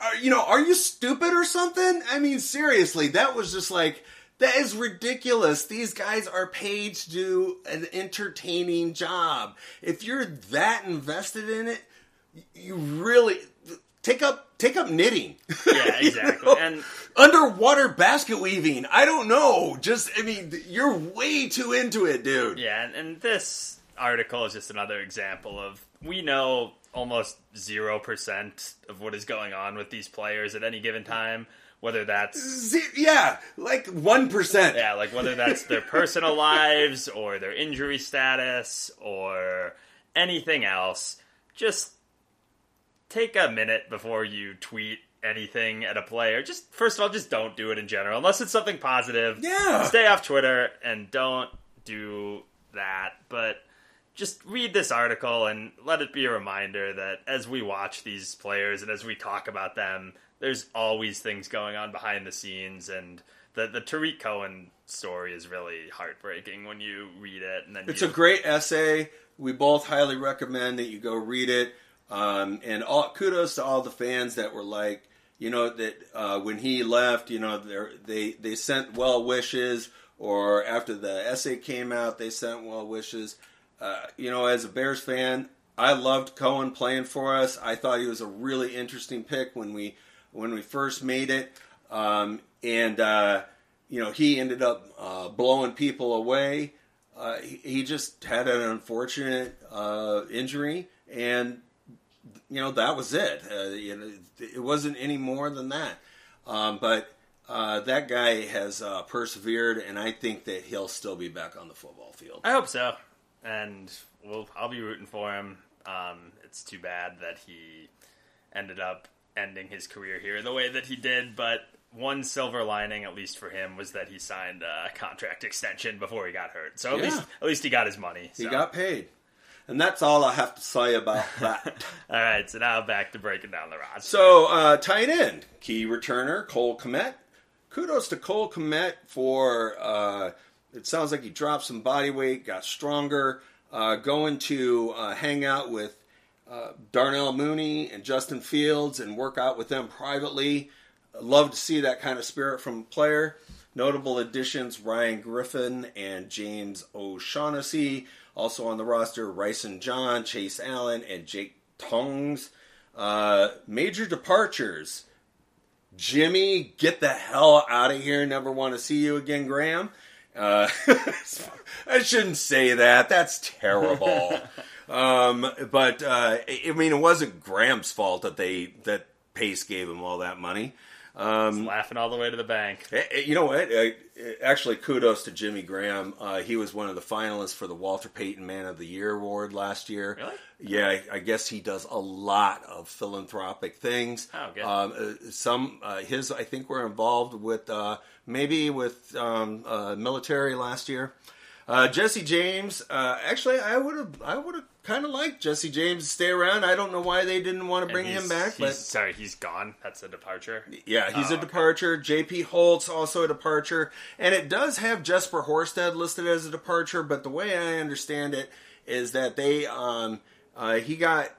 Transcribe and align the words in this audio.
are- 0.00 0.16
you 0.16 0.30
know, 0.30 0.42
are 0.42 0.60
you 0.60 0.74
stupid 0.74 1.32
or 1.32 1.44
something? 1.44 2.02
I 2.10 2.18
mean, 2.18 2.38
seriously, 2.40 3.08
that 3.08 3.34
was 3.36 3.52
just 3.52 3.70
like 3.70 4.04
that 4.38 4.56
is 4.56 4.74
ridiculous. 4.76 5.66
These 5.66 5.94
guys 5.94 6.26
are 6.26 6.46
paid 6.46 6.94
to 6.96 7.10
do 7.10 7.56
an 7.70 7.86
entertaining 7.92 8.94
job. 8.94 9.56
If 9.82 10.02
you're 10.04 10.24
that 10.50 10.84
invested 10.86 11.48
in 11.48 11.68
it, 11.68 11.80
you 12.54 12.74
really 12.76 13.38
take 14.02 14.22
up 14.22 14.56
take 14.58 14.76
up 14.76 14.90
knitting. 14.90 15.36
yeah, 15.66 15.84
You 16.00 16.08
exactly. 16.08 16.46
know? 16.46 16.56
And 16.58 16.82
underwater 17.16 17.88
basket 17.88 18.40
weaving. 18.40 18.86
I 18.90 19.04
don't 19.04 19.28
know. 19.28 19.76
Just 19.80 20.10
I 20.18 20.22
mean, 20.22 20.52
you're 20.68 20.96
way 20.96 21.48
too 21.48 21.72
into 21.72 22.06
it, 22.06 22.24
dude. 22.24 22.58
Yeah, 22.58 22.84
and, 22.84 22.94
and 22.94 23.20
this 23.20 23.78
article 23.96 24.44
is 24.46 24.54
just 24.54 24.70
another 24.70 24.98
example 24.98 25.60
of 25.60 25.84
we 26.02 26.20
know 26.22 26.72
almost 26.94 27.36
0% 27.54 28.74
of 28.88 29.00
what 29.00 29.14
is 29.14 29.24
going 29.24 29.52
on 29.52 29.76
with 29.76 29.90
these 29.90 30.08
players 30.08 30.54
at 30.54 30.62
any 30.64 30.80
given 30.80 31.04
time, 31.04 31.46
whether 31.80 32.04
that's 32.04 32.40
Z- 32.40 32.80
yeah, 32.96 33.38
like 33.56 33.86
one 33.88 34.28
percent. 34.30 34.76
yeah, 34.76 34.94
like 34.94 35.12
whether 35.12 35.34
that's 35.34 35.64
their 35.64 35.80
personal 35.82 36.34
lives 36.36 37.08
or 37.08 37.38
their 37.38 37.52
injury 37.54 37.98
status 37.98 38.90
or 39.00 39.74
anything 40.16 40.64
else. 40.64 41.16
Just 41.54 41.92
take 43.08 43.36
a 43.36 43.50
minute 43.50 43.90
before 43.90 44.24
you 44.24 44.54
tweet 44.54 44.98
anything 45.22 45.84
at 45.84 45.96
a 45.96 46.02
player. 46.02 46.42
Just 46.42 46.72
first 46.72 46.98
of 46.98 47.02
all, 47.02 47.08
just 47.08 47.30
don't 47.30 47.56
do 47.56 47.70
it 47.70 47.78
in 47.78 47.86
general 47.88 48.16
unless 48.18 48.40
it's 48.40 48.50
something 48.52 48.78
positive. 48.78 49.38
Yeah. 49.40 49.84
Stay 49.84 50.06
off 50.06 50.22
Twitter 50.22 50.70
and 50.82 51.10
don't 51.10 51.50
do 51.84 52.42
that. 52.74 53.10
But 53.28 53.56
just 54.14 54.44
read 54.44 54.72
this 54.72 54.92
article 54.92 55.46
and 55.46 55.72
let 55.84 56.02
it 56.02 56.12
be 56.12 56.24
a 56.24 56.30
reminder 56.30 56.92
that 56.94 57.18
as 57.26 57.48
we 57.48 57.62
watch 57.62 58.04
these 58.04 58.34
players 58.34 58.82
and 58.82 58.90
as 58.90 59.04
we 59.04 59.14
talk 59.14 59.48
about 59.48 59.74
them, 59.74 60.12
there's 60.38 60.66
always 60.74 61.18
things 61.20 61.48
going 61.48 61.76
on 61.76 61.92
behind 61.92 62.26
the 62.26 62.32
scenes 62.32 62.88
and 62.88 63.22
the 63.54 63.66
the 63.66 63.80
Tarik 63.80 64.20
Cohen 64.20 64.70
story 64.86 65.32
is 65.32 65.48
really 65.48 65.88
heartbreaking 65.92 66.64
when 66.64 66.80
you 66.80 67.08
read 67.18 67.42
it 67.42 67.66
and 67.66 67.74
then 67.74 67.84
It's 67.88 68.02
you, 68.02 68.08
a 68.08 68.10
great 68.10 68.42
essay. 68.44 69.10
We 69.38 69.52
both 69.52 69.86
highly 69.86 70.16
recommend 70.16 70.78
that 70.78 70.84
you 70.84 70.98
go 70.98 71.14
read 71.14 71.48
it. 71.50 71.74
Um, 72.10 72.60
and 72.64 72.84
all, 72.84 73.10
kudos 73.10 73.54
to 73.56 73.64
all 73.64 73.80
the 73.80 73.90
fans 73.90 74.34
that 74.34 74.54
were 74.54 74.62
like, 74.62 75.08
you 75.38 75.50
know, 75.50 75.70
that 75.70 75.96
uh, 76.14 76.40
when 76.40 76.58
he 76.58 76.82
left, 76.84 77.30
you 77.30 77.38
know, 77.38 77.58
they 77.58 78.32
they 78.32 78.54
sent 78.54 78.94
well 78.94 79.24
wishes, 79.24 79.88
or 80.18 80.64
after 80.64 80.94
the 80.94 81.26
essay 81.26 81.56
came 81.56 81.90
out, 81.90 82.18
they 82.18 82.30
sent 82.30 82.64
well 82.64 82.86
wishes. 82.86 83.36
Uh, 83.80 84.06
you 84.16 84.30
know, 84.30 84.46
as 84.46 84.64
a 84.64 84.68
Bears 84.68 85.00
fan, 85.00 85.48
I 85.76 85.92
loved 85.92 86.36
Cohen 86.36 86.70
playing 86.70 87.04
for 87.04 87.36
us. 87.36 87.58
I 87.60 87.74
thought 87.74 88.00
he 88.00 88.06
was 88.06 88.20
a 88.20 88.26
really 88.26 88.74
interesting 88.76 89.24
pick 89.24 89.54
when 89.54 89.74
we 89.74 89.96
when 90.32 90.52
we 90.52 90.62
first 90.62 91.02
made 91.02 91.30
it, 91.30 91.52
um, 91.90 92.40
and 92.62 92.98
uh, 92.98 93.42
you 93.88 94.02
know, 94.02 94.10
he 94.10 94.40
ended 94.40 94.62
up 94.62 94.86
uh, 94.98 95.28
blowing 95.28 95.72
people 95.72 96.14
away. 96.14 96.72
Uh, 97.16 97.38
he, 97.38 97.56
he 97.56 97.84
just 97.84 98.24
had 98.24 98.48
an 98.48 98.60
unfortunate 98.60 99.56
uh, 99.70 100.22
injury, 100.30 100.88
and 101.12 101.60
you 102.50 102.60
know 102.60 102.70
that 102.72 102.96
was 102.96 103.12
it. 103.14 103.42
Uh, 103.50 103.70
you 103.70 103.96
know, 103.96 104.10
it 104.38 104.62
wasn't 104.62 104.96
any 104.98 105.16
more 105.16 105.50
than 105.50 105.68
that. 105.68 105.98
Um, 106.46 106.78
but 106.80 107.14
that 107.48 108.08
guy 108.08 108.42
has 108.42 108.82
persevered, 109.08 109.78
and 109.78 109.98
I 109.98 110.12
think 110.12 110.44
that 110.44 110.62
he'll 110.62 110.88
still 110.88 111.16
be 111.16 111.28
back 111.28 111.56
on 111.60 111.68
the 111.68 111.74
football 111.74 112.12
field. 112.12 112.40
I 112.44 112.52
hope 112.52 112.68
so, 112.68 112.94
and 113.44 113.92
well, 114.24 114.48
I'll 114.56 114.68
be 114.68 114.80
rooting 114.80 115.06
for 115.06 115.32
him. 115.34 115.58
Um, 115.86 116.32
it's 116.44 116.64
too 116.64 116.78
bad 116.78 117.18
that 117.20 117.38
he 117.46 117.88
ended 118.54 118.80
up 118.80 119.06
ending 119.36 119.68
his 119.68 119.86
career 119.86 120.18
here 120.18 120.40
the 120.42 120.52
way 120.52 120.70
that 120.70 120.86
he 120.86 120.96
did, 120.96 121.36
but 121.36 121.60
one 121.92 122.24
silver 122.24 122.64
lining, 122.64 123.04
at 123.04 123.14
least 123.14 123.38
for 123.38 123.50
him, 123.50 123.76
was 123.76 123.92
that 123.92 124.08
he 124.08 124.18
signed 124.18 124.62
a 124.62 124.88
contract 124.96 125.44
extension 125.44 125.98
before 125.98 126.26
he 126.26 126.32
got 126.32 126.50
hurt. 126.50 126.78
So 126.80 126.92
at 126.94 126.98
Yeah. 126.98 127.04
least 127.04 127.22
at 127.42 127.46
least 127.48 127.62
he 127.64 127.70
got 127.70 127.86
his 127.86 127.98
money. 127.98 128.32
He 128.36 128.46
got 128.46 128.72
paid, 128.72 129.08
and 129.68 129.80
that's 129.80 130.02
all 130.02 130.24
I 130.24 130.32
have 130.32 130.54
to 130.54 130.60
say 130.62 130.94
about 130.94 131.24
that. 131.40 131.84
All 132.08 132.16
right, 132.16 132.48
so 132.48 132.58
now 132.58 132.80
back 132.80 133.12
to 133.12 133.18
breaking 133.18 133.50
down 133.50 133.70
the 133.70 133.78
roster. 133.78 134.02
So, 134.08 134.46
uh, 134.46 134.76
tight 134.78 135.08
end, 135.08 135.46
key 135.60 135.84
returner, 135.84 136.46
Cole 136.48 136.78
Kmet. 136.78 137.14
Kudos 137.70 138.06
to 138.08 138.16
Cole 138.16 138.48
Kmet 138.50 138.94
for, 139.06 139.74
uh, 139.80 140.30
it 140.74 140.86
sounds 140.86 141.12
like 141.12 141.22
he 141.22 141.30
dropped 141.30 141.64
some 141.64 141.80
body 141.80 142.10
weight, 142.10 142.44
got 142.44 142.64
stronger, 142.64 143.42
uh, 143.72 143.96
going 143.96 144.38
to 144.38 144.92
uh, 144.92 145.14
hang 145.14 145.44
out 145.44 145.70
with 145.70 145.96
uh, 146.50 146.72
Darnell 146.92 147.32
Mooney 147.32 147.90
and 147.90 148.04
Justin 148.04 148.40
Fields 148.40 149.00
and 149.00 149.16
work 149.16 149.38
out 149.38 149.56
with 149.56 149.68
them 149.68 149.88
privately. 149.88 150.70
Love 151.20 151.50
to 151.52 151.56
see 151.56 151.80
that 151.80 152.00
kind 152.00 152.18
of 152.18 152.24
spirit 152.24 152.60
from 152.60 152.80
a 152.80 152.82
player. 152.82 153.36
Notable 153.74 154.18
additions 154.18 154.80
Ryan 154.80 155.20
Griffin 155.20 155.86
and 155.96 156.28
James 156.28 156.84
O'Shaughnessy. 156.94 158.06
Also 158.34 158.66
on 158.66 158.78
the 158.78 158.84
roster, 158.84 159.32
Rysen 159.32 159.80
John, 159.80 160.24
Chase 160.24 160.60
Allen, 160.60 161.02
and 161.08 161.26
Jake 161.26 161.56
Tonges. 161.78 162.50
Uh, 162.96 163.48
major 163.66 164.06
departures. 164.06 165.04
Jimmy, 165.96 166.74
get 166.76 167.00
the 167.00 167.08
hell 167.08 167.64
out 167.68 167.90
of 167.90 168.00
here. 168.00 168.26
Never 168.26 168.50
want 168.50 168.74
to 168.74 168.78
see 168.78 168.98
you 168.98 169.16
again, 169.16 169.46
Graham. 169.46 169.90
Uh, 170.36 170.68
I 171.86 172.00
shouldn't 172.00 172.36
say 172.36 172.74
that. 172.74 173.08
That's 173.08 173.38
terrible. 173.58 174.40
um, 174.88 175.46
but 175.70 176.02
uh, 176.02 176.38
I 176.48 176.72
mean, 176.74 176.92
it 176.92 176.98
wasn't 176.98 177.42
Graham's 177.42 177.92
fault 177.92 178.22
that 178.22 178.36
they 178.36 178.74
that 178.84 179.06
Pace 179.34 179.62
gave 179.64 179.88
him 179.88 180.02
all 180.02 180.18
that 180.18 180.38
money. 180.38 180.74
Um, 181.16 181.64
laughing 181.66 181.96
all 181.96 182.10
the 182.10 182.16
way 182.16 182.28
to 182.28 182.36
the 182.36 182.42
bank. 182.42 182.88
Eh, 182.90 183.02
eh, 183.12 183.20
You 183.20 183.36
know 183.36 183.44
what? 183.44 183.70
Actually, 184.42 184.76
kudos 184.76 185.22
to 185.24 185.30
Jimmy 185.30 185.62
Graham. 185.62 186.14
Uh, 186.18 186.40
he 186.40 186.56
was 186.56 186.74
one 186.74 186.88
of 186.88 186.96
the 186.96 187.00
finalists 187.00 187.54
for 187.54 187.68
the 187.68 187.74
Walter 187.74 188.08
Payton 188.08 188.44
Man 188.44 188.66
of 188.66 188.78
the 188.78 188.86
Year 188.86 189.12
award 189.12 189.52
last 189.52 189.88
year. 189.88 190.16
Really? 190.18 190.34
Yeah, 190.66 190.88
I, 190.88 191.02
I 191.16 191.18
guess 191.18 191.48
he 191.48 191.60
does 191.60 191.84
a 191.90 191.98
lot 191.98 192.64
of 192.64 192.88
philanthropic 192.88 193.76
things. 193.76 194.28
Oh, 194.34 194.50
good. 194.54 194.64
Um, 194.64 194.92
uh, 194.96 195.30
some 195.30 195.78
uh, 195.82 195.98
his, 195.98 196.30
I 196.32 196.44
think, 196.44 196.68
were 196.68 196.86
involved 196.86 197.34
with 197.34 197.68
uh, 197.70 197.98
maybe 198.26 198.70
with 198.70 199.14
um, 199.16 199.64
uh, 199.66 199.94
military 199.96 200.54
last 200.54 200.88
year. 200.88 201.12
Uh, 201.66 201.88
Jesse 201.88 202.22
James. 202.22 202.82
Uh, 202.90 203.18
actually, 203.24 203.58
I 203.58 203.78
would 203.78 203.96
have, 203.96 204.22
I 204.22 204.36
would 204.36 204.54
have 204.54 204.64
kind 204.82 205.06
of 205.06 205.10
liked 205.12 205.40
Jesse 205.40 205.70
James 205.70 206.04
to 206.04 206.10
stay 206.10 206.28
around. 206.28 206.62
I 206.62 206.74
don't 206.74 206.92
know 206.92 207.00
why 207.00 207.24
they 207.24 207.40
didn't 207.42 207.66
want 207.68 207.86
to 207.88 207.92
bring 207.92 208.04
him 208.04 208.28
back, 208.28 208.56
he's- 208.56 208.58
but 208.58 208.74
sorry, 208.74 209.14
he's 209.14 209.34
gone. 209.34 209.74
That's 209.82 210.02
a 210.02 210.08
departure. 210.08 210.64
yeah, 210.84 211.06
he's 211.10 211.30
Oh, 211.30 211.34
a 211.34 211.38
okay. 211.38 211.40
departure. 211.46 211.96
J.P. 211.96 212.42
Holtz 212.42 212.86
also 212.90 213.24
a 213.24 213.28
departure, 213.28 213.90
and 214.18 214.34
it 214.34 214.50
does 214.50 214.76
have 214.78 215.02
Jesper 215.02 215.44
Horsted 215.44 215.94
listed 215.94 216.26
as 216.26 216.44
a 216.44 216.50
departure. 216.50 217.02
But 217.02 217.22
the 217.22 217.30
way 217.30 217.56
I 217.56 217.80
understand 217.80 218.34
it 218.34 218.50
is 218.86 219.12
that 219.12 219.36
they 219.36 219.64
um, 219.64 220.20
uh, 220.56 220.74
he 220.76 220.96
got 220.96 221.30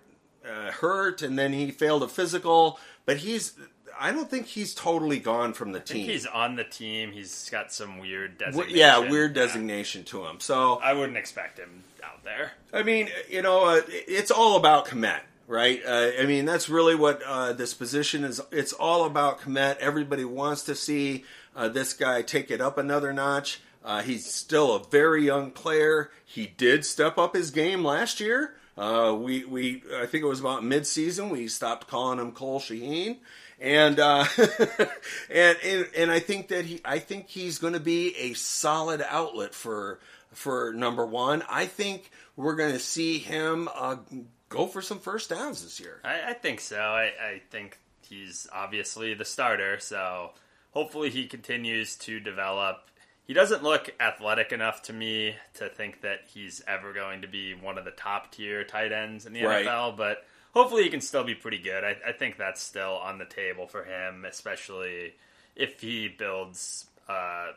uh, 0.45 0.72
hurt 0.72 1.22
and 1.22 1.38
then 1.38 1.53
he 1.53 1.72
failed 1.72 2.03
a 2.03 2.07
physical, 2.07 2.80
but 3.05 3.18
he's 3.18 3.53
I 3.99 4.11
don't 4.11 4.30
think 4.30 4.47
he's 4.47 4.74
totally 4.74 5.20
gone 5.20 5.53
from 5.53 5.72
the 5.72 5.80
I 5.80 5.84
think 5.84 6.01
team. 6.05 6.09
he's 6.09 6.26
on 6.26 6.55
the 6.55 6.63
team. 6.66 7.11
He's 7.11 7.49
got 7.49 7.72
some 7.72 7.99
weird 7.99 8.38
designation. 8.38 8.78
yeah, 8.78 8.99
weird 8.99 9.34
designation 9.34 10.03
to 10.05 10.26
him. 10.26 10.39
So 10.39 10.76
I 10.84 10.93
wouldn't 10.93 11.18
expect 11.18 11.57
him 11.59 11.84
out 12.03 12.24
there. 12.24 12.51
I 12.74 12.84
mean, 12.84 13.09
you 13.30 13.41
know, 13.41 13.66
uh, 13.66 13.82
it's 13.88 14.32
all 14.32 14.57
about 14.57 14.88
Kmet, 14.88 15.22
right? 15.47 15.82
Uh, 15.86 16.11
I 16.20 16.26
mean, 16.26 16.43
that's 16.45 16.68
really 16.68 16.95
what 16.95 17.22
uh, 17.24 17.53
this 17.53 17.74
position 17.74 18.24
is. 18.26 18.41
It's 18.51 18.74
all 18.74 19.05
about 19.05 19.39
Kmet. 19.41 19.78
Everybody 19.78 20.26
wants 20.26 20.63
to 20.63 20.76
see 20.76 21.24
uh, 21.55 21.70
this 21.70 21.93
guy 21.93 22.22
take 22.22 22.51
it 22.51 22.59
up 22.59 22.78
another 22.78 23.13
notch. 23.13 23.61
Uh, 23.84 24.01
he's 24.01 24.26
still 24.26 24.76
a 24.76 24.84
very 24.84 25.24
young 25.26 25.51
player. 25.51 26.11
He 26.26 26.47
did 26.47 26.84
step 26.86 27.18
up 27.18 27.34
his 27.36 27.49
game 27.51 27.84
last 27.86 28.20
year. 28.20 28.55
Uh, 28.78 29.15
we 29.17 29.45
we 29.45 29.84
I 29.95 30.05
think 30.05 30.23
it 30.23 30.28
was 30.28 30.41
about 30.41 30.63
mid-season 30.63 31.30
we 31.30 31.47
stopped 31.47 31.88
calling 31.88 32.19
him 32.19 32.34
Cole 32.34 32.59
Shaheen, 32.59 33.17
and 33.59 33.99
uh, 33.99 34.26
and, 35.30 35.57
and 35.63 35.88
and 35.97 36.11
I 36.11 36.19
think 36.19 36.49
that 36.49 36.65
he 36.65 36.82
I 36.84 36.99
think 36.99 37.30
he's 37.30 37.57
going 37.57 37.73
to 37.73 37.80
be 37.80 38.15
a 38.17 38.34
solid 38.34 39.01
outlet 39.07 39.53
for 39.53 39.99
for 40.34 40.73
number 40.73 41.05
one. 41.05 41.43
I 41.49 41.65
think 41.65 42.11
we're 42.36 42.55
going 42.55 42.73
to 42.73 42.80
see 42.80 43.17
him 43.17 43.69
uh, 43.73 43.95
go 44.49 44.67
for 44.67 44.82
some 44.82 44.99
first 44.99 45.30
downs 45.30 45.63
this 45.63 45.80
year. 45.80 46.01
I, 46.03 46.32
I 46.32 46.34
think 46.34 46.59
so. 46.59 46.78
I, 46.78 47.05
I 47.05 47.41
think 47.49 47.78
he's 48.07 48.47
obviously 48.51 49.13
the 49.13 49.26
starter, 49.26 49.80
so 49.80 50.32
hopefully 50.71 51.09
he 51.09 51.28
continues 51.28 51.95
to 51.97 52.19
develop. 52.19 52.89
He 53.26 53.34
doesn't 53.34 53.63
look 53.63 53.89
athletic 53.99 54.51
enough 54.51 54.84
to 54.84 54.93
me 54.93 55.36
to 55.55 55.67
think 55.69 56.01
that 56.01 56.19
he's 56.28 56.61
ever 56.67 56.93
going 56.93 57.21
to 57.23 57.28
be 57.28 57.53
one 57.55 57.78
of 57.78 57.86
the 57.86 57.91
top 57.91 58.32
tier 58.32 58.63
tight 58.63 58.91
ends 58.91 59.26
in 59.26 59.34
the 59.34 59.43
Right. 59.43 59.65
NFL, 59.65 59.97
but 59.97 60.26
hopefully 60.53 60.84
he 60.84 60.89
can 60.89 61.01
still 61.01 61.23
be 61.23 61.34
pretty 61.36 61.57
good. 61.59 61.84
I, 61.84 61.95
I 62.07 62.11
think 62.11 62.38
that's 62.38 62.61
still 62.61 62.97
on 62.97 63.17
the 63.17 63.26
table 63.26 63.67
for 63.67 63.84
him, 63.84 64.26
especially 64.26 65.15
if 65.55 65.82
he 65.82 66.07
builds 66.07 66.86
uh, 67.09 67.47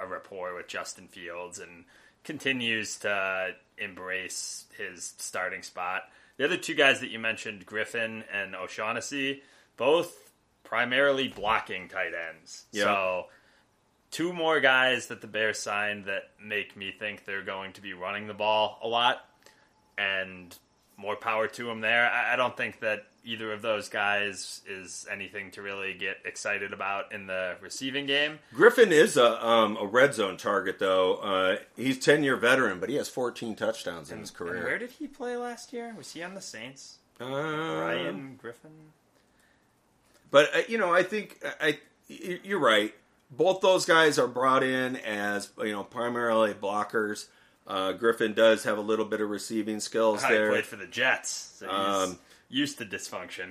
a 0.00 0.06
rapport 0.06 0.54
with 0.56 0.66
Justin 0.66 1.06
Fields 1.08 1.58
and 1.60 1.84
continues 2.24 2.98
to 2.98 3.50
embrace 3.78 4.66
his 4.76 5.14
starting 5.18 5.62
spot. 5.62 6.02
The 6.38 6.44
other 6.44 6.56
two 6.56 6.74
guys 6.74 7.00
that 7.00 7.10
you 7.10 7.18
mentioned, 7.18 7.66
Griffin 7.66 8.24
and 8.32 8.54
O'Shaughnessy, 8.56 9.42
both 9.76 10.32
primarily 10.64 11.28
blocking 11.28 11.88
tight 11.88 12.12
ends. 12.30 12.64
Yeah. 12.72 12.84
So 12.84 13.26
two 14.10 14.32
more 14.32 14.60
guys 14.60 15.06
that 15.08 15.20
the 15.20 15.26
Bears 15.26 15.58
signed 15.58 16.06
that 16.06 16.30
make 16.42 16.76
me 16.76 16.92
think 16.92 17.24
they're 17.24 17.44
going 17.44 17.72
to 17.74 17.82
be 17.82 17.92
running 17.92 18.26
the 18.26 18.34
ball 18.34 18.78
a 18.82 18.88
lot, 18.88 19.24
and 19.96 20.56
more 20.96 21.16
power 21.16 21.46
to 21.46 21.64
them 21.64 21.80
there. 21.80 22.10
I, 22.10 22.34
I 22.34 22.36
don't 22.36 22.56
think 22.56 22.80
that 22.80 23.06
either 23.24 23.52
of 23.52 23.62
those 23.62 23.88
guys 23.88 24.62
is 24.66 25.06
anything 25.10 25.50
to 25.52 25.62
really 25.62 25.94
get 25.94 26.16
excited 26.24 26.72
about 26.72 27.12
in 27.12 27.26
the 27.26 27.56
receiving 27.60 28.06
game. 28.06 28.38
Griffin 28.54 28.90
is 28.90 29.16
a 29.16 29.46
um, 29.46 29.76
a 29.76 29.86
red 29.86 30.14
zone 30.14 30.36
target 30.36 30.78
though. 30.78 31.16
Uh, 31.16 31.56
he's 31.76 31.98
ten 31.98 32.22
year 32.22 32.36
veteran, 32.36 32.80
but 32.80 32.88
he 32.88 32.96
has 32.96 33.08
14 33.08 33.54
touchdowns 33.54 34.10
in 34.10 34.18
his 34.20 34.30
career. 34.30 34.64
where 34.64 34.78
did 34.78 34.92
he 34.92 35.06
play 35.06 35.36
last 35.36 35.72
year? 35.72 35.94
Was 35.96 36.12
he 36.12 36.22
on 36.22 36.34
the 36.34 36.40
Saints? 36.40 36.98
Uh, 37.20 37.26
Ryan 37.26 38.36
Griffin. 38.40 38.70
But 40.30 40.54
uh, 40.54 40.60
you 40.68 40.78
know, 40.78 40.92
I 40.92 41.02
think 41.02 41.40
I, 41.60 41.68
I 41.68 41.78
you're 42.08 42.58
right. 42.58 42.94
Both 43.30 43.60
those 43.60 43.84
guys 43.84 44.18
are 44.18 44.28
brought 44.28 44.62
in 44.62 44.96
as 44.96 45.50
you 45.58 45.72
know 45.72 45.84
primarily 45.84 46.54
blockers. 46.54 47.26
Uh, 47.66 47.92
Griffin 47.92 48.32
does 48.32 48.64
have 48.64 48.78
a 48.78 48.82
little 48.82 49.04
bit 49.04 49.20
of 49.20 49.28
receiving 49.28 49.78
skills 49.80 50.24
I 50.24 50.32
there, 50.32 50.50
played 50.50 50.64
for 50.66 50.76
the 50.76 50.86
Jets, 50.86 51.56
so 51.58 51.66
he's 51.66 52.08
Um, 52.10 52.18
used 52.48 52.78
to 52.78 52.86
dysfunction. 52.86 53.50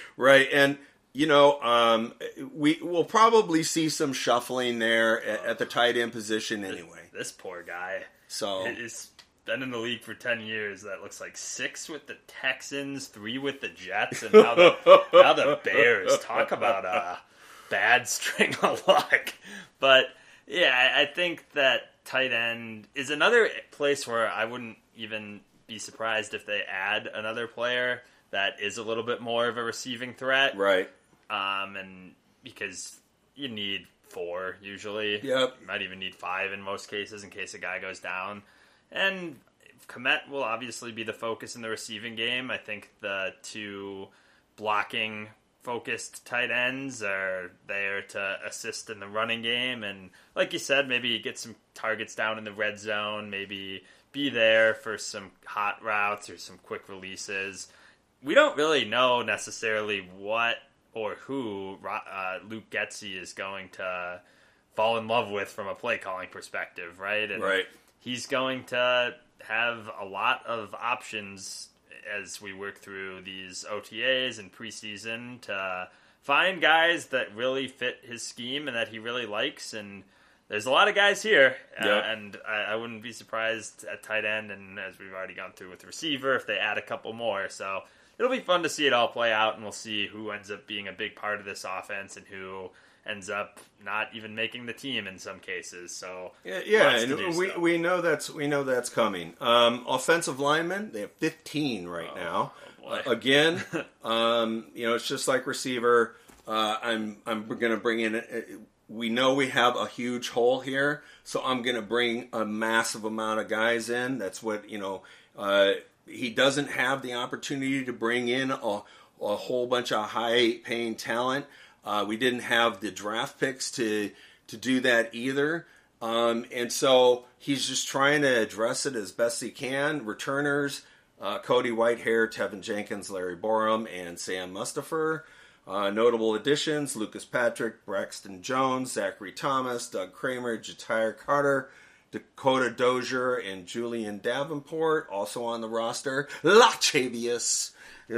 right? 0.16 0.48
And 0.52 0.78
you 1.12 1.26
know, 1.26 1.60
um, 1.60 2.14
we 2.54 2.78
will 2.80 3.04
probably 3.04 3.64
see 3.64 3.88
some 3.88 4.12
shuffling 4.12 4.78
there 4.78 5.20
at, 5.24 5.44
at 5.44 5.58
the 5.58 5.66
tight 5.66 5.96
end 5.96 6.12
position 6.12 6.64
anyway. 6.64 7.08
this 7.12 7.32
poor 7.32 7.64
guy. 7.64 8.02
So 8.28 8.64
He's 8.66 9.10
been 9.44 9.64
in 9.64 9.72
the 9.72 9.78
league 9.78 10.02
for 10.02 10.14
10 10.14 10.40
years. 10.42 10.82
That 10.82 11.02
looks 11.02 11.20
like 11.20 11.36
six 11.36 11.88
with 11.88 12.06
the 12.06 12.16
Texans, 12.28 13.08
three 13.08 13.38
with 13.38 13.60
the 13.60 13.68
Jets, 13.70 14.22
and 14.22 14.32
now 14.32 14.54
the, 14.54 14.76
now 15.12 15.32
the 15.32 15.58
Bears. 15.64 16.16
Talk 16.20 16.52
about 16.52 16.84
a 16.84 17.18
bad 17.70 18.06
string 18.08 18.54
of 18.62 18.86
luck. 18.86 19.32
But 19.78 20.06
yeah, 20.46 20.92
I, 20.96 21.02
I 21.02 21.06
think 21.06 21.52
that 21.52 22.04
tight 22.04 22.32
end 22.32 22.88
is 22.94 23.10
another 23.10 23.48
place 23.70 24.06
where 24.06 24.28
I 24.28 24.44
wouldn't 24.44 24.76
even 24.96 25.40
be 25.66 25.78
surprised 25.78 26.34
if 26.34 26.44
they 26.44 26.62
add 26.68 27.08
another 27.12 27.46
player 27.46 28.02
that 28.30 28.60
is 28.60 28.76
a 28.76 28.82
little 28.82 29.02
bit 29.02 29.20
more 29.20 29.48
of 29.48 29.56
a 29.56 29.62
receiving 29.62 30.14
threat. 30.14 30.56
right, 30.56 30.88
Um, 31.30 31.76
and 31.76 32.12
because 32.42 32.98
you 33.34 33.48
need 33.48 33.86
four 34.10 34.56
usually. 34.60 35.20
Yep. 35.22 35.56
You 35.60 35.66
might 35.66 35.82
even 35.82 35.98
need 35.98 36.14
five 36.14 36.52
in 36.52 36.60
most 36.60 36.90
cases 36.90 37.24
in 37.24 37.30
case 37.30 37.54
a 37.54 37.58
guy 37.58 37.78
goes 37.78 38.00
down. 38.00 38.42
And 38.92 39.36
Kmet 39.88 40.28
will 40.28 40.42
obviously 40.42 40.92
be 40.92 41.04
the 41.04 41.12
focus 41.12 41.56
in 41.56 41.62
the 41.62 41.68
receiving 41.68 42.16
game. 42.16 42.50
I 42.50 42.58
think 42.58 42.90
the 43.00 43.34
two 43.42 44.08
blocking 44.56 45.28
focused 45.62 46.24
tight 46.24 46.50
ends 46.50 47.02
are 47.02 47.50
there 47.66 48.00
to 48.02 48.38
assist 48.46 48.88
in 48.88 48.98
the 48.98 49.06
running 49.06 49.42
game 49.42 49.84
and 49.84 50.10
like 50.34 50.52
you 50.52 50.58
said 50.58 50.88
maybe 50.88 51.18
get 51.18 51.38
some 51.38 51.54
targets 51.74 52.14
down 52.14 52.38
in 52.38 52.44
the 52.44 52.52
red 52.52 52.78
zone 52.78 53.28
maybe 53.28 53.84
be 54.12 54.30
there 54.30 54.74
for 54.74 54.96
some 54.96 55.30
hot 55.44 55.82
routes 55.84 56.30
or 56.30 56.38
some 56.38 56.58
quick 56.62 56.88
releases 56.88 57.68
we 58.22 58.34
don't 58.34 58.56
really 58.56 58.84
know 58.84 59.22
necessarily 59.22 60.08
what 60.18 60.56
or 60.92 61.14
who 61.14 61.78
uh, 61.88 62.38
Luke 62.48 62.68
Getsy 62.70 63.20
is 63.20 63.32
going 63.32 63.68
to 63.70 64.20
fall 64.74 64.98
in 64.98 65.08
love 65.08 65.30
with 65.30 65.48
from 65.48 65.68
a 65.68 65.74
play 65.74 65.98
calling 65.98 66.28
perspective, 66.28 66.98
right? 66.98 67.30
And 67.30 67.42
right. 67.42 67.64
he's 68.00 68.26
going 68.26 68.64
to 68.64 69.14
have 69.40 69.90
a 70.00 70.04
lot 70.04 70.44
of 70.46 70.74
options 70.74 71.68
as 72.20 72.40
we 72.40 72.52
work 72.52 72.78
through 72.78 73.22
these 73.22 73.64
OTAs 73.70 74.38
and 74.38 74.52
preseason 74.52 75.40
to 75.42 75.88
find 76.22 76.60
guys 76.60 77.06
that 77.06 77.34
really 77.34 77.68
fit 77.68 77.98
his 78.02 78.22
scheme 78.22 78.68
and 78.68 78.76
that 78.76 78.88
he 78.88 78.98
really 78.98 79.26
likes. 79.26 79.74
And 79.74 80.04
there's 80.48 80.66
a 80.66 80.70
lot 80.70 80.88
of 80.88 80.94
guys 80.94 81.22
here, 81.22 81.56
uh, 81.80 81.88
and 81.88 82.36
I, 82.46 82.72
I 82.72 82.76
wouldn't 82.76 83.02
be 83.02 83.12
surprised 83.12 83.84
at 83.84 84.02
tight 84.02 84.24
end, 84.24 84.50
and 84.50 84.78
as 84.78 84.98
we've 84.98 85.12
already 85.12 85.34
gone 85.34 85.52
through 85.52 85.70
with 85.70 85.84
receiver, 85.84 86.34
if 86.34 86.46
they 86.46 86.58
add 86.58 86.76
a 86.76 86.82
couple 86.82 87.12
more. 87.12 87.48
So 87.48 87.82
it'll 88.18 88.32
be 88.32 88.40
fun 88.40 88.64
to 88.64 88.68
see 88.68 88.86
it 88.86 88.92
all 88.92 89.08
play 89.08 89.32
out, 89.32 89.54
and 89.54 89.62
we'll 89.62 89.72
see 89.72 90.08
who 90.08 90.30
ends 90.30 90.50
up 90.50 90.66
being 90.66 90.88
a 90.88 90.92
big 90.92 91.14
part 91.14 91.38
of 91.38 91.44
this 91.44 91.64
offense 91.64 92.16
and 92.16 92.26
who 92.26 92.70
ends 93.06 93.30
up 93.30 93.60
not 93.84 94.08
even 94.14 94.34
making 94.34 94.66
the 94.66 94.72
team 94.72 95.06
in 95.06 95.18
some 95.18 95.38
cases. 95.40 95.94
So 95.94 96.32
Yeah, 96.44 96.60
yeah, 96.66 96.96
and 96.96 97.36
we, 97.36 97.50
we 97.56 97.78
know 97.78 98.00
that's 98.00 98.30
we 98.30 98.46
know 98.46 98.62
that's 98.62 98.88
coming. 98.90 99.34
Um, 99.40 99.84
offensive 99.88 100.38
linemen, 100.40 100.92
they 100.92 101.00
have 101.00 101.12
15 101.12 101.88
right 101.88 102.14
now. 102.14 102.52
oh. 102.84 102.90
Uh, 102.90 103.02
again, 103.06 103.62
um, 104.04 104.66
you 104.74 104.86
know, 104.86 104.94
it's 104.94 105.06
just 105.06 105.28
like 105.28 105.46
receiver. 105.46 106.16
Uh, 106.46 106.76
I'm 106.82 107.18
I'm 107.26 107.46
going 107.46 107.72
to 107.72 107.76
bring 107.76 108.00
in. 108.00 108.16
uh, 108.16 108.22
We 108.88 109.08
know 109.08 109.34
we 109.34 109.48
have 109.50 109.76
a 109.76 109.86
huge 109.86 110.30
hole 110.30 110.60
here, 110.60 111.04
so 111.22 111.40
I'm 111.44 111.62
going 111.62 111.76
to 111.76 111.82
bring 111.82 112.28
a 112.32 112.44
massive 112.44 113.04
amount 113.04 113.38
of 113.40 113.48
guys 113.48 113.88
in. 113.88 114.18
That's 114.18 114.42
what 114.42 114.68
you 114.68 114.78
know. 114.78 115.02
Uh, 115.38 115.72
he 116.06 116.30
doesn't 116.30 116.70
have 116.70 117.02
the 117.02 117.14
opportunity 117.14 117.84
to 117.84 117.92
bring 117.92 118.26
in 118.28 118.50
a, 118.50 118.82
a 119.20 119.36
whole 119.36 119.68
bunch 119.68 119.92
of 119.92 120.06
high 120.06 120.54
paying 120.64 120.96
talent. 120.96 121.46
Uh, 121.84 122.04
we 122.06 122.16
didn't 122.16 122.40
have 122.40 122.80
the 122.80 122.90
draft 122.90 123.38
picks 123.40 123.70
to 123.72 124.10
to 124.48 124.56
do 124.56 124.80
that 124.80 125.14
either. 125.14 125.66
Um, 126.02 126.44
and 126.52 126.72
so 126.72 127.24
he's 127.38 127.66
just 127.66 127.86
trying 127.86 128.22
to 128.22 128.40
address 128.40 128.86
it 128.86 128.96
as 128.96 129.12
best 129.12 129.40
he 129.40 129.50
can. 129.50 130.04
Returners, 130.04 130.82
uh, 131.20 131.38
Cody 131.38 131.70
Whitehair, 131.70 132.32
Teven 132.32 132.62
Jenkins, 132.62 133.10
Larry 133.10 133.36
Borom, 133.36 133.86
and 133.92 134.18
Sam 134.18 134.52
Mustipher. 134.52 135.22
Uh, 135.66 135.90
notable 135.90 136.34
additions 136.34 136.96
Lucas 136.96 137.24
Patrick, 137.24 137.84
Braxton 137.84 138.42
Jones, 138.42 138.92
Zachary 138.92 139.30
Thomas, 139.30 139.88
Doug 139.88 140.12
Kramer, 140.12 140.58
Ja'Tyre 140.58 141.16
Carter, 141.16 141.70
Dakota 142.10 142.70
Dozier, 142.70 143.36
and 143.36 143.66
Julian 143.66 144.18
Davenport, 144.18 145.08
also 145.10 145.44
on 145.44 145.60
the 145.60 145.68
roster. 145.68 146.28
Lachavious 146.42 147.72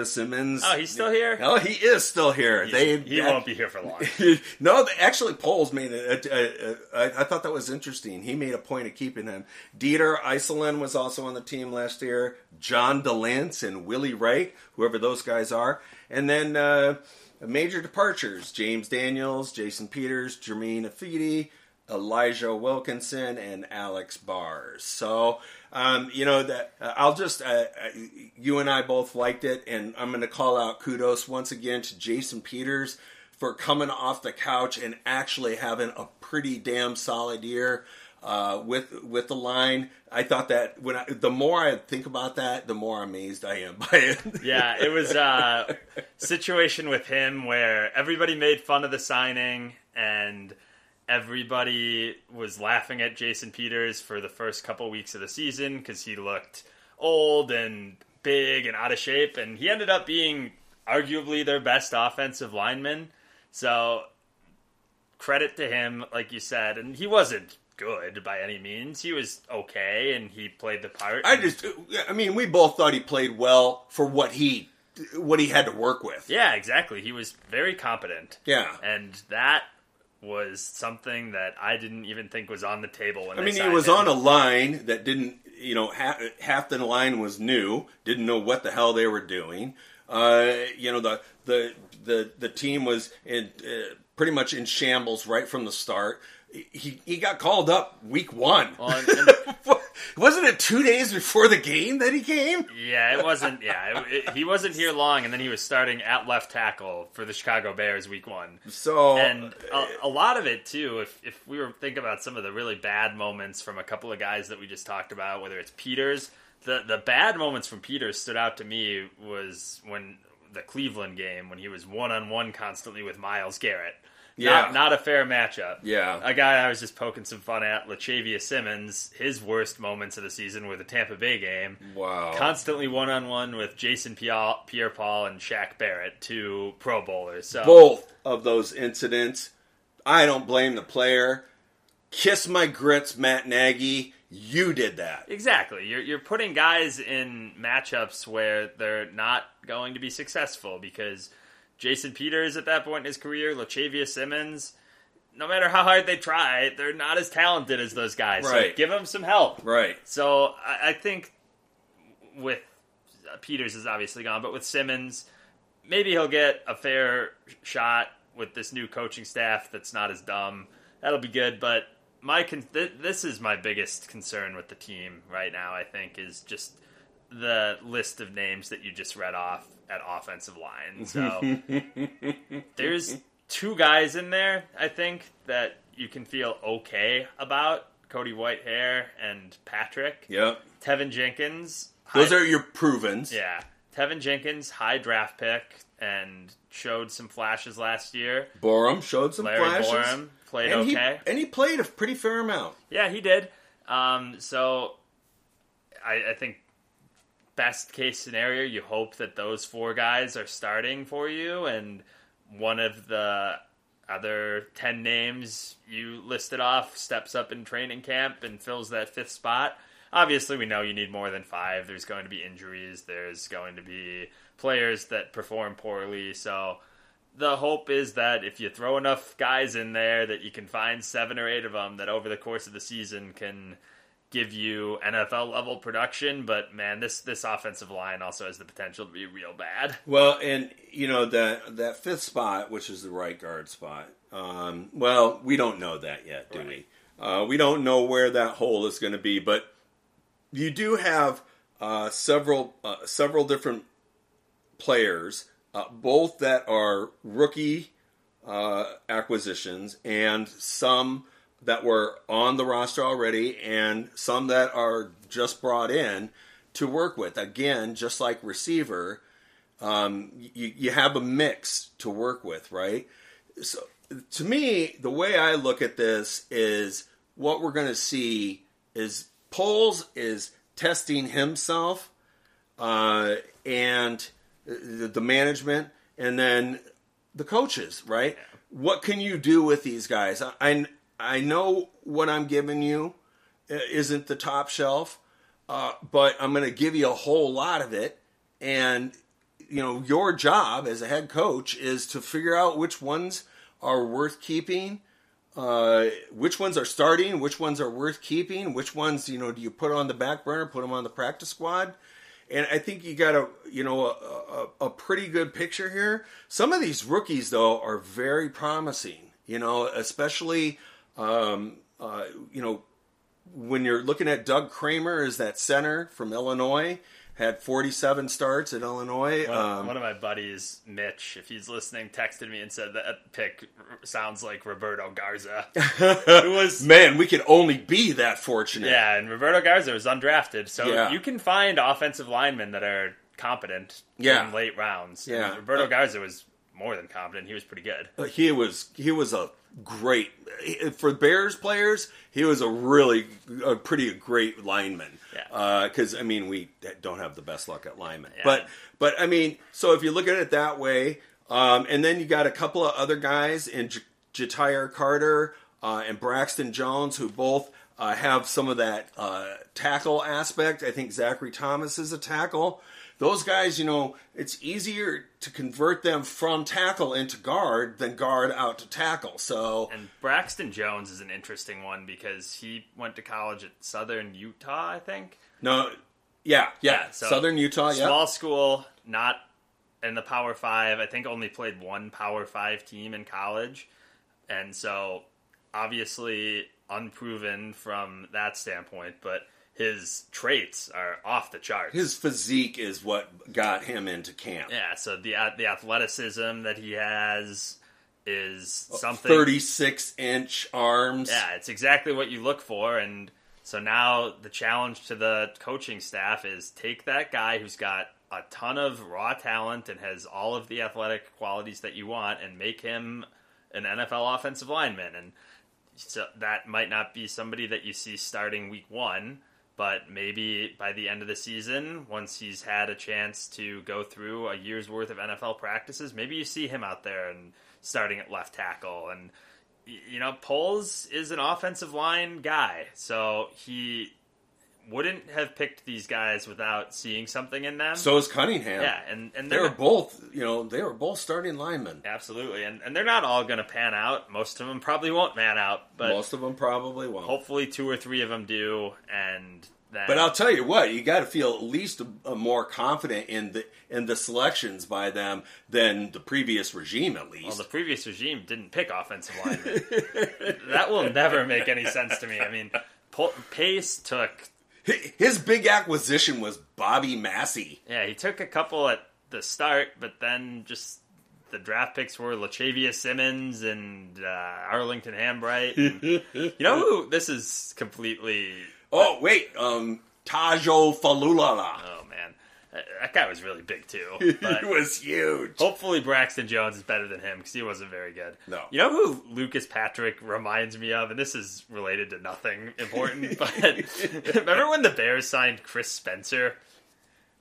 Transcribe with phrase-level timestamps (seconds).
[0.05, 0.63] Simmons.
[0.65, 1.39] Oh, he's still here?
[1.41, 2.67] Oh, he is still here.
[2.67, 4.01] they he won't be here for long.
[4.61, 6.27] no, actually, Poles made it.
[6.27, 8.23] A, a, a, I, I thought that was interesting.
[8.23, 9.45] He made a point of keeping him.
[9.79, 12.37] Dieter Eiselen was also on the team last year.
[12.59, 16.97] Jean Delance and Willie Wright, whoever those guys are, and then uh,
[17.41, 21.51] major departures: James Daniels, Jason Peters, Germain Ifedi,
[21.93, 24.85] Elijah Wilkinson, and Alex Bars.
[24.85, 25.41] So.
[25.75, 27.89] Um, you know that uh, I'll just uh, uh,
[28.37, 31.81] you and I both liked it, and I'm going to call out kudos once again
[31.81, 32.99] to Jason Peters
[33.43, 37.87] for coming off the couch and actually having a pretty damn solid year
[38.23, 39.91] uh, with with the line.
[40.11, 43.61] I thought that when I, the more I think about that, the more amazed I
[43.61, 44.21] am by it.
[44.45, 45.77] yeah, it was a
[46.19, 50.55] situation with him where everybody made fun of the signing, and
[51.09, 56.05] everybody was laughing at Jason Peters for the first couple weeks of the season because
[56.05, 56.65] he looked
[56.99, 60.53] old and big and out of shape, and he ended up being
[60.87, 63.09] arguably their best offensive lineman.
[63.51, 64.03] So
[65.19, 69.03] credit to him, like you said, and he wasn't good by any means.
[69.03, 71.25] He was okay, and he played the part.
[71.25, 71.65] I just,
[72.09, 74.69] I mean, we both thought he played well for what he
[75.17, 76.29] what he had to work with.
[76.29, 77.01] Yeah, exactly.
[77.01, 78.39] He was very competent.
[78.45, 78.77] Yeah.
[78.83, 79.63] And that
[80.23, 83.29] was something that I didn't even think was on the table.
[83.29, 83.95] When I mean, he was him.
[83.95, 88.39] on a line that didn't, you know, half, half the line was new, didn't know
[88.39, 89.75] what the hell they were doing.
[90.09, 95.27] Uh, you know, the the the the team was in, uh, pretty much in shambles
[95.27, 96.21] right from the start.
[96.53, 98.75] He he got called up week one.
[98.79, 99.09] Well, and-
[99.67, 99.77] and-
[100.17, 102.67] Wasn't it two days before the game that he came?
[102.79, 103.63] Yeah, it wasn't.
[103.63, 107.09] Yeah, it, it, he wasn't here long, and then he was starting at left tackle
[107.13, 108.59] for the Chicago Bears week one.
[108.69, 111.01] So And a, a lot of it too.
[111.01, 114.13] If if we were thinking about some of the really bad moments from a couple
[114.13, 116.31] of guys that we just talked about, whether it's Peters,
[116.65, 120.19] the the bad moments from Peters stood out to me was when
[120.53, 123.95] the Cleveland game when he was one on one constantly with Myles Garrett.
[124.43, 124.51] Yeah.
[124.51, 125.79] Not, not a fair matchup.
[125.83, 126.21] Yeah.
[126.23, 130.25] A guy I was just poking some fun at, Latavius Simmons, his worst moments of
[130.25, 131.77] the season were the Tampa Bay game.
[131.95, 132.35] wow.
[132.37, 137.49] Constantly one on one with Jason Pierre Paul and Shaq Barrett, two Pro Bowlers.
[137.49, 139.51] So both of those incidents.
[140.05, 141.45] I don't blame the player.
[142.11, 144.15] Kiss my grits, Matt Nagy.
[144.31, 145.27] You did that.
[145.29, 145.87] Exactly.
[145.87, 151.31] You're you're putting guys in matchups where they're not going to be successful because
[151.83, 154.75] Jason Peters at that point in his career, Latavius Simmons,
[155.37, 158.45] no matter how hard they try, they're not as talented as those guys.
[158.47, 158.77] So Right.
[158.77, 159.65] give them some help.
[159.65, 159.97] Right.
[160.05, 161.33] So I, I think
[162.37, 162.61] with
[163.29, 165.25] uh, Peters is obviously gone, but with Simmons,
[165.85, 167.31] maybe he'll get a fair
[167.65, 168.07] shot
[168.37, 170.69] with this new coaching staff that's not as dumb.
[171.01, 171.59] That'll be good.
[171.59, 171.89] But
[172.21, 175.75] my con- th- this is my biggest concern with the team right now.
[175.75, 176.75] I think is just
[177.29, 181.07] the list of names that you just read off at offensive line.
[181.07, 181.41] So
[182.77, 183.19] there's
[183.49, 184.65] two guys in there.
[184.79, 187.89] I think that you can feel okay about.
[188.09, 190.27] Cody Whitehair and Patrick.
[190.29, 190.61] Yep.
[190.85, 191.91] Teven Jenkins.
[192.15, 193.33] Those are your provens.
[193.33, 193.63] yeah.
[193.97, 195.63] Teven Jenkins, high draft pick,
[195.99, 198.49] and showed some flashes last year.
[198.61, 199.91] Borom showed some Larry flashes.
[199.93, 201.21] Borom played and okay.
[201.25, 202.75] He, and he played a pretty fair amount.
[202.91, 203.49] Yeah, he did.
[203.89, 204.97] Um, so
[206.05, 206.57] I, I think
[207.57, 212.03] best case scenario, you hope that those four guys are starting for you, and
[212.57, 213.55] one of the
[214.09, 219.31] other ten names you listed off steps up in training camp and fills that fifth
[219.31, 219.79] spot.
[220.13, 221.87] Obviously, we know you need more than five.
[221.87, 223.03] There's going to be injuries.
[223.03, 224.29] There's going to be
[224.59, 226.35] players that perform poorly.
[226.35, 226.79] So
[227.35, 231.03] the hope is that if you throw enough guys in there, that you can find
[231.03, 233.79] seven or eight of them that over the course of the season can
[234.33, 236.45] give you NFL level production.
[236.45, 239.97] But man, this this offensive line also has the potential to be real bad.
[240.07, 244.09] Well, and you know that that fifth spot, which is the right guard spot.
[244.33, 246.87] Um, well, we don't know that yet, do we?
[247.21, 249.73] Uh, we don't know where that hole is going to be, but
[250.51, 251.43] you do have
[251.81, 253.85] uh, several uh, several different
[254.79, 257.93] players, uh, both that are rookie
[258.47, 261.25] uh, acquisitions, and some
[261.65, 266.31] that were on the roster already, and some that are just brought in
[266.75, 267.37] to work with.
[267.37, 269.23] Again, just like receiver,
[269.81, 273.07] um, you, you have a mix to work with, right?
[273.61, 273.81] So,
[274.33, 277.05] to me, the way I look at this is
[277.35, 282.11] what we're going to see is Poles is testing himself
[282.79, 284.29] uh, and
[284.65, 285.89] the, the management,
[286.19, 286.81] and then
[287.35, 288.37] the coaches, right?
[288.71, 290.41] What can you do with these guys?
[290.41, 290.87] I, I,
[291.23, 293.15] I know what I'm giving you
[293.69, 295.19] isn't the top shelf,
[295.69, 298.19] uh, but I'm going to give you a whole lot of it.
[298.61, 299.13] And,
[299.69, 303.45] you know, your job as a head coach is to figure out which ones
[303.81, 305.01] are worth keeping,
[305.57, 309.61] uh, which ones are starting, which ones are worth keeping, which ones, you know, do
[309.61, 311.95] you put on the back burner, put them on the practice squad?
[312.51, 316.27] And I think you got a you know a, a, a, pretty good picture here.
[316.49, 319.31] Some of these rookies though are very promising.
[319.47, 320.79] You know, especially
[321.17, 322.83] um, uh, you know
[323.55, 327.01] when you're looking at Doug Kramer as that center from Illinois.
[327.37, 329.49] Had 47 starts at Illinois.
[329.49, 333.33] One, um, one of my buddies, Mitch, if he's listening, texted me and said that
[333.33, 333.71] pick
[334.05, 338.91] sounds like Roberto Garza, it was man, we could only be that fortunate.
[338.91, 341.11] Yeah, and Roberto Garza was undrafted, so Yeah.
[341.11, 344.47] you can find offensive linemen that are competent Yeah.
[344.47, 345.27] in late rounds.
[345.27, 345.47] Yeah.
[345.49, 346.45] And Roberto Garza was
[346.75, 347.49] more than competent.
[347.49, 348.11] He was pretty good.
[348.31, 349.51] He was he was a
[349.85, 350.31] great
[350.97, 352.09] for Bears players.
[352.31, 353.27] He was a really
[353.65, 355.19] a pretty great lineman.
[355.35, 355.89] Yeah.
[355.89, 356.69] Because I mean, we
[357.01, 358.43] don't have the best luck at linemen, Yeah.
[358.45, 358.69] but
[358.99, 361.21] but I mean, so if you look at it that way,
[361.51, 364.01] um, and then you got a couple of other guys in J-
[364.35, 367.71] Ja'Tyre Carter uh, and Braxton Jones who both.
[367.99, 370.83] Uh, have some of that uh, tackle aspect.
[370.83, 372.81] I think Zachary Thomas is a tackle.
[373.19, 378.51] Those guys, you know, it's easier to convert them from tackle into guard than guard
[378.53, 379.39] out to tackle.
[379.39, 384.35] So, And Braxton Jones is an interesting one because he went to college at Southern
[384.35, 385.39] Utah, I think.
[385.61, 385.91] no,
[386.45, 388.07] yeah, yeah, Yeah, so Southern Utah, yeah.
[388.07, 389.37] Small school, not
[390.03, 390.99] in the Power Five.
[390.99, 393.89] I think only played one Power Five team in college,
[394.49, 395.23] and so
[395.73, 399.17] obviously unproven from that standpoint.
[399.21, 399.43] But
[399.75, 401.95] his traits are off the charts.
[401.95, 404.71] His physique is what got him into camp.
[404.71, 407.79] yeah, so the uh, the athleticism that he has
[408.27, 411.31] is uh, something 36 inch arms.
[411.31, 412.99] Yeah, it's exactly what you look for.
[412.99, 413.31] And
[413.63, 418.41] so now the challenge to the coaching staff is take that guy who's got a
[418.51, 422.59] ton of raw talent and has all of the athletic qualities that you want and
[422.59, 423.25] make him
[423.75, 425.15] an NFL offensive lineman.
[425.15, 425.33] And
[425.97, 429.41] so that might not be somebody that you see starting week one.
[429.83, 434.05] But maybe by the end of the season, once he's had a chance to go
[434.05, 438.21] through a year's worth of NFL practices, maybe you see him out there and starting
[438.21, 439.09] at left tackle.
[439.09, 439.31] And
[439.85, 444.13] you know, Poles is an offensive line guy, so he
[444.91, 447.97] wouldn't have picked these guys without seeing something in them.
[447.97, 448.83] So is Cunningham.
[448.83, 452.03] yeah, and and They they're were both, you know, they were both starting linemen.
[452.05, 454.31] absolutely, and and they're not all going to pan out.
[454.31, 457.27] Most of them probably won't pan out, but Most of them probably won't.
[457.27, 461.03] hopefully two or three of them do, and then But I'll tell you what, you
[461.03, 465.11] got to feel at least a, a more confident in the in the selections by
[465.11, 467.47] them than the previous regime, at least.
[467.49, 469.83] Well, the previous regime didn't pick offensive linemen.
[470.71, 472.41] that will never make any sense to me.
[472.41, 472.71] I mean,
[473.51, 474.31] Pace took
[474.85, 477.81] His big acquisition was Bobby Massie.
[477.89, 480.99] Yeah, he took a couple at the start, but then just
[481.53, 484.27] the draft picks were Latavius Simmons and uh,
[484.71, 485.77] Arlington Hambright.
[485.77, 487.11] And, you know who?
[487.11, 488.55] This is completely.
[488.91, 491.81] Oh wait, um, Tayo Fabuluje.
[491.85, 492.35] Oh man,
[492.73, 494.07] that, that guy was really big too.
[494.21, 495.59] he was huge.
[495.59, 498.37] hopefully Braxton Jones is better than him because he wasn't very good.
[498.47, 498.63] No.
[498.71, 503.39] You know who Lucas Patrick reminds me of, and this is related to nothing important,
[503.39, 503.55] but
[504.35, 506.55] remember when the Bears signed Chris Spencer?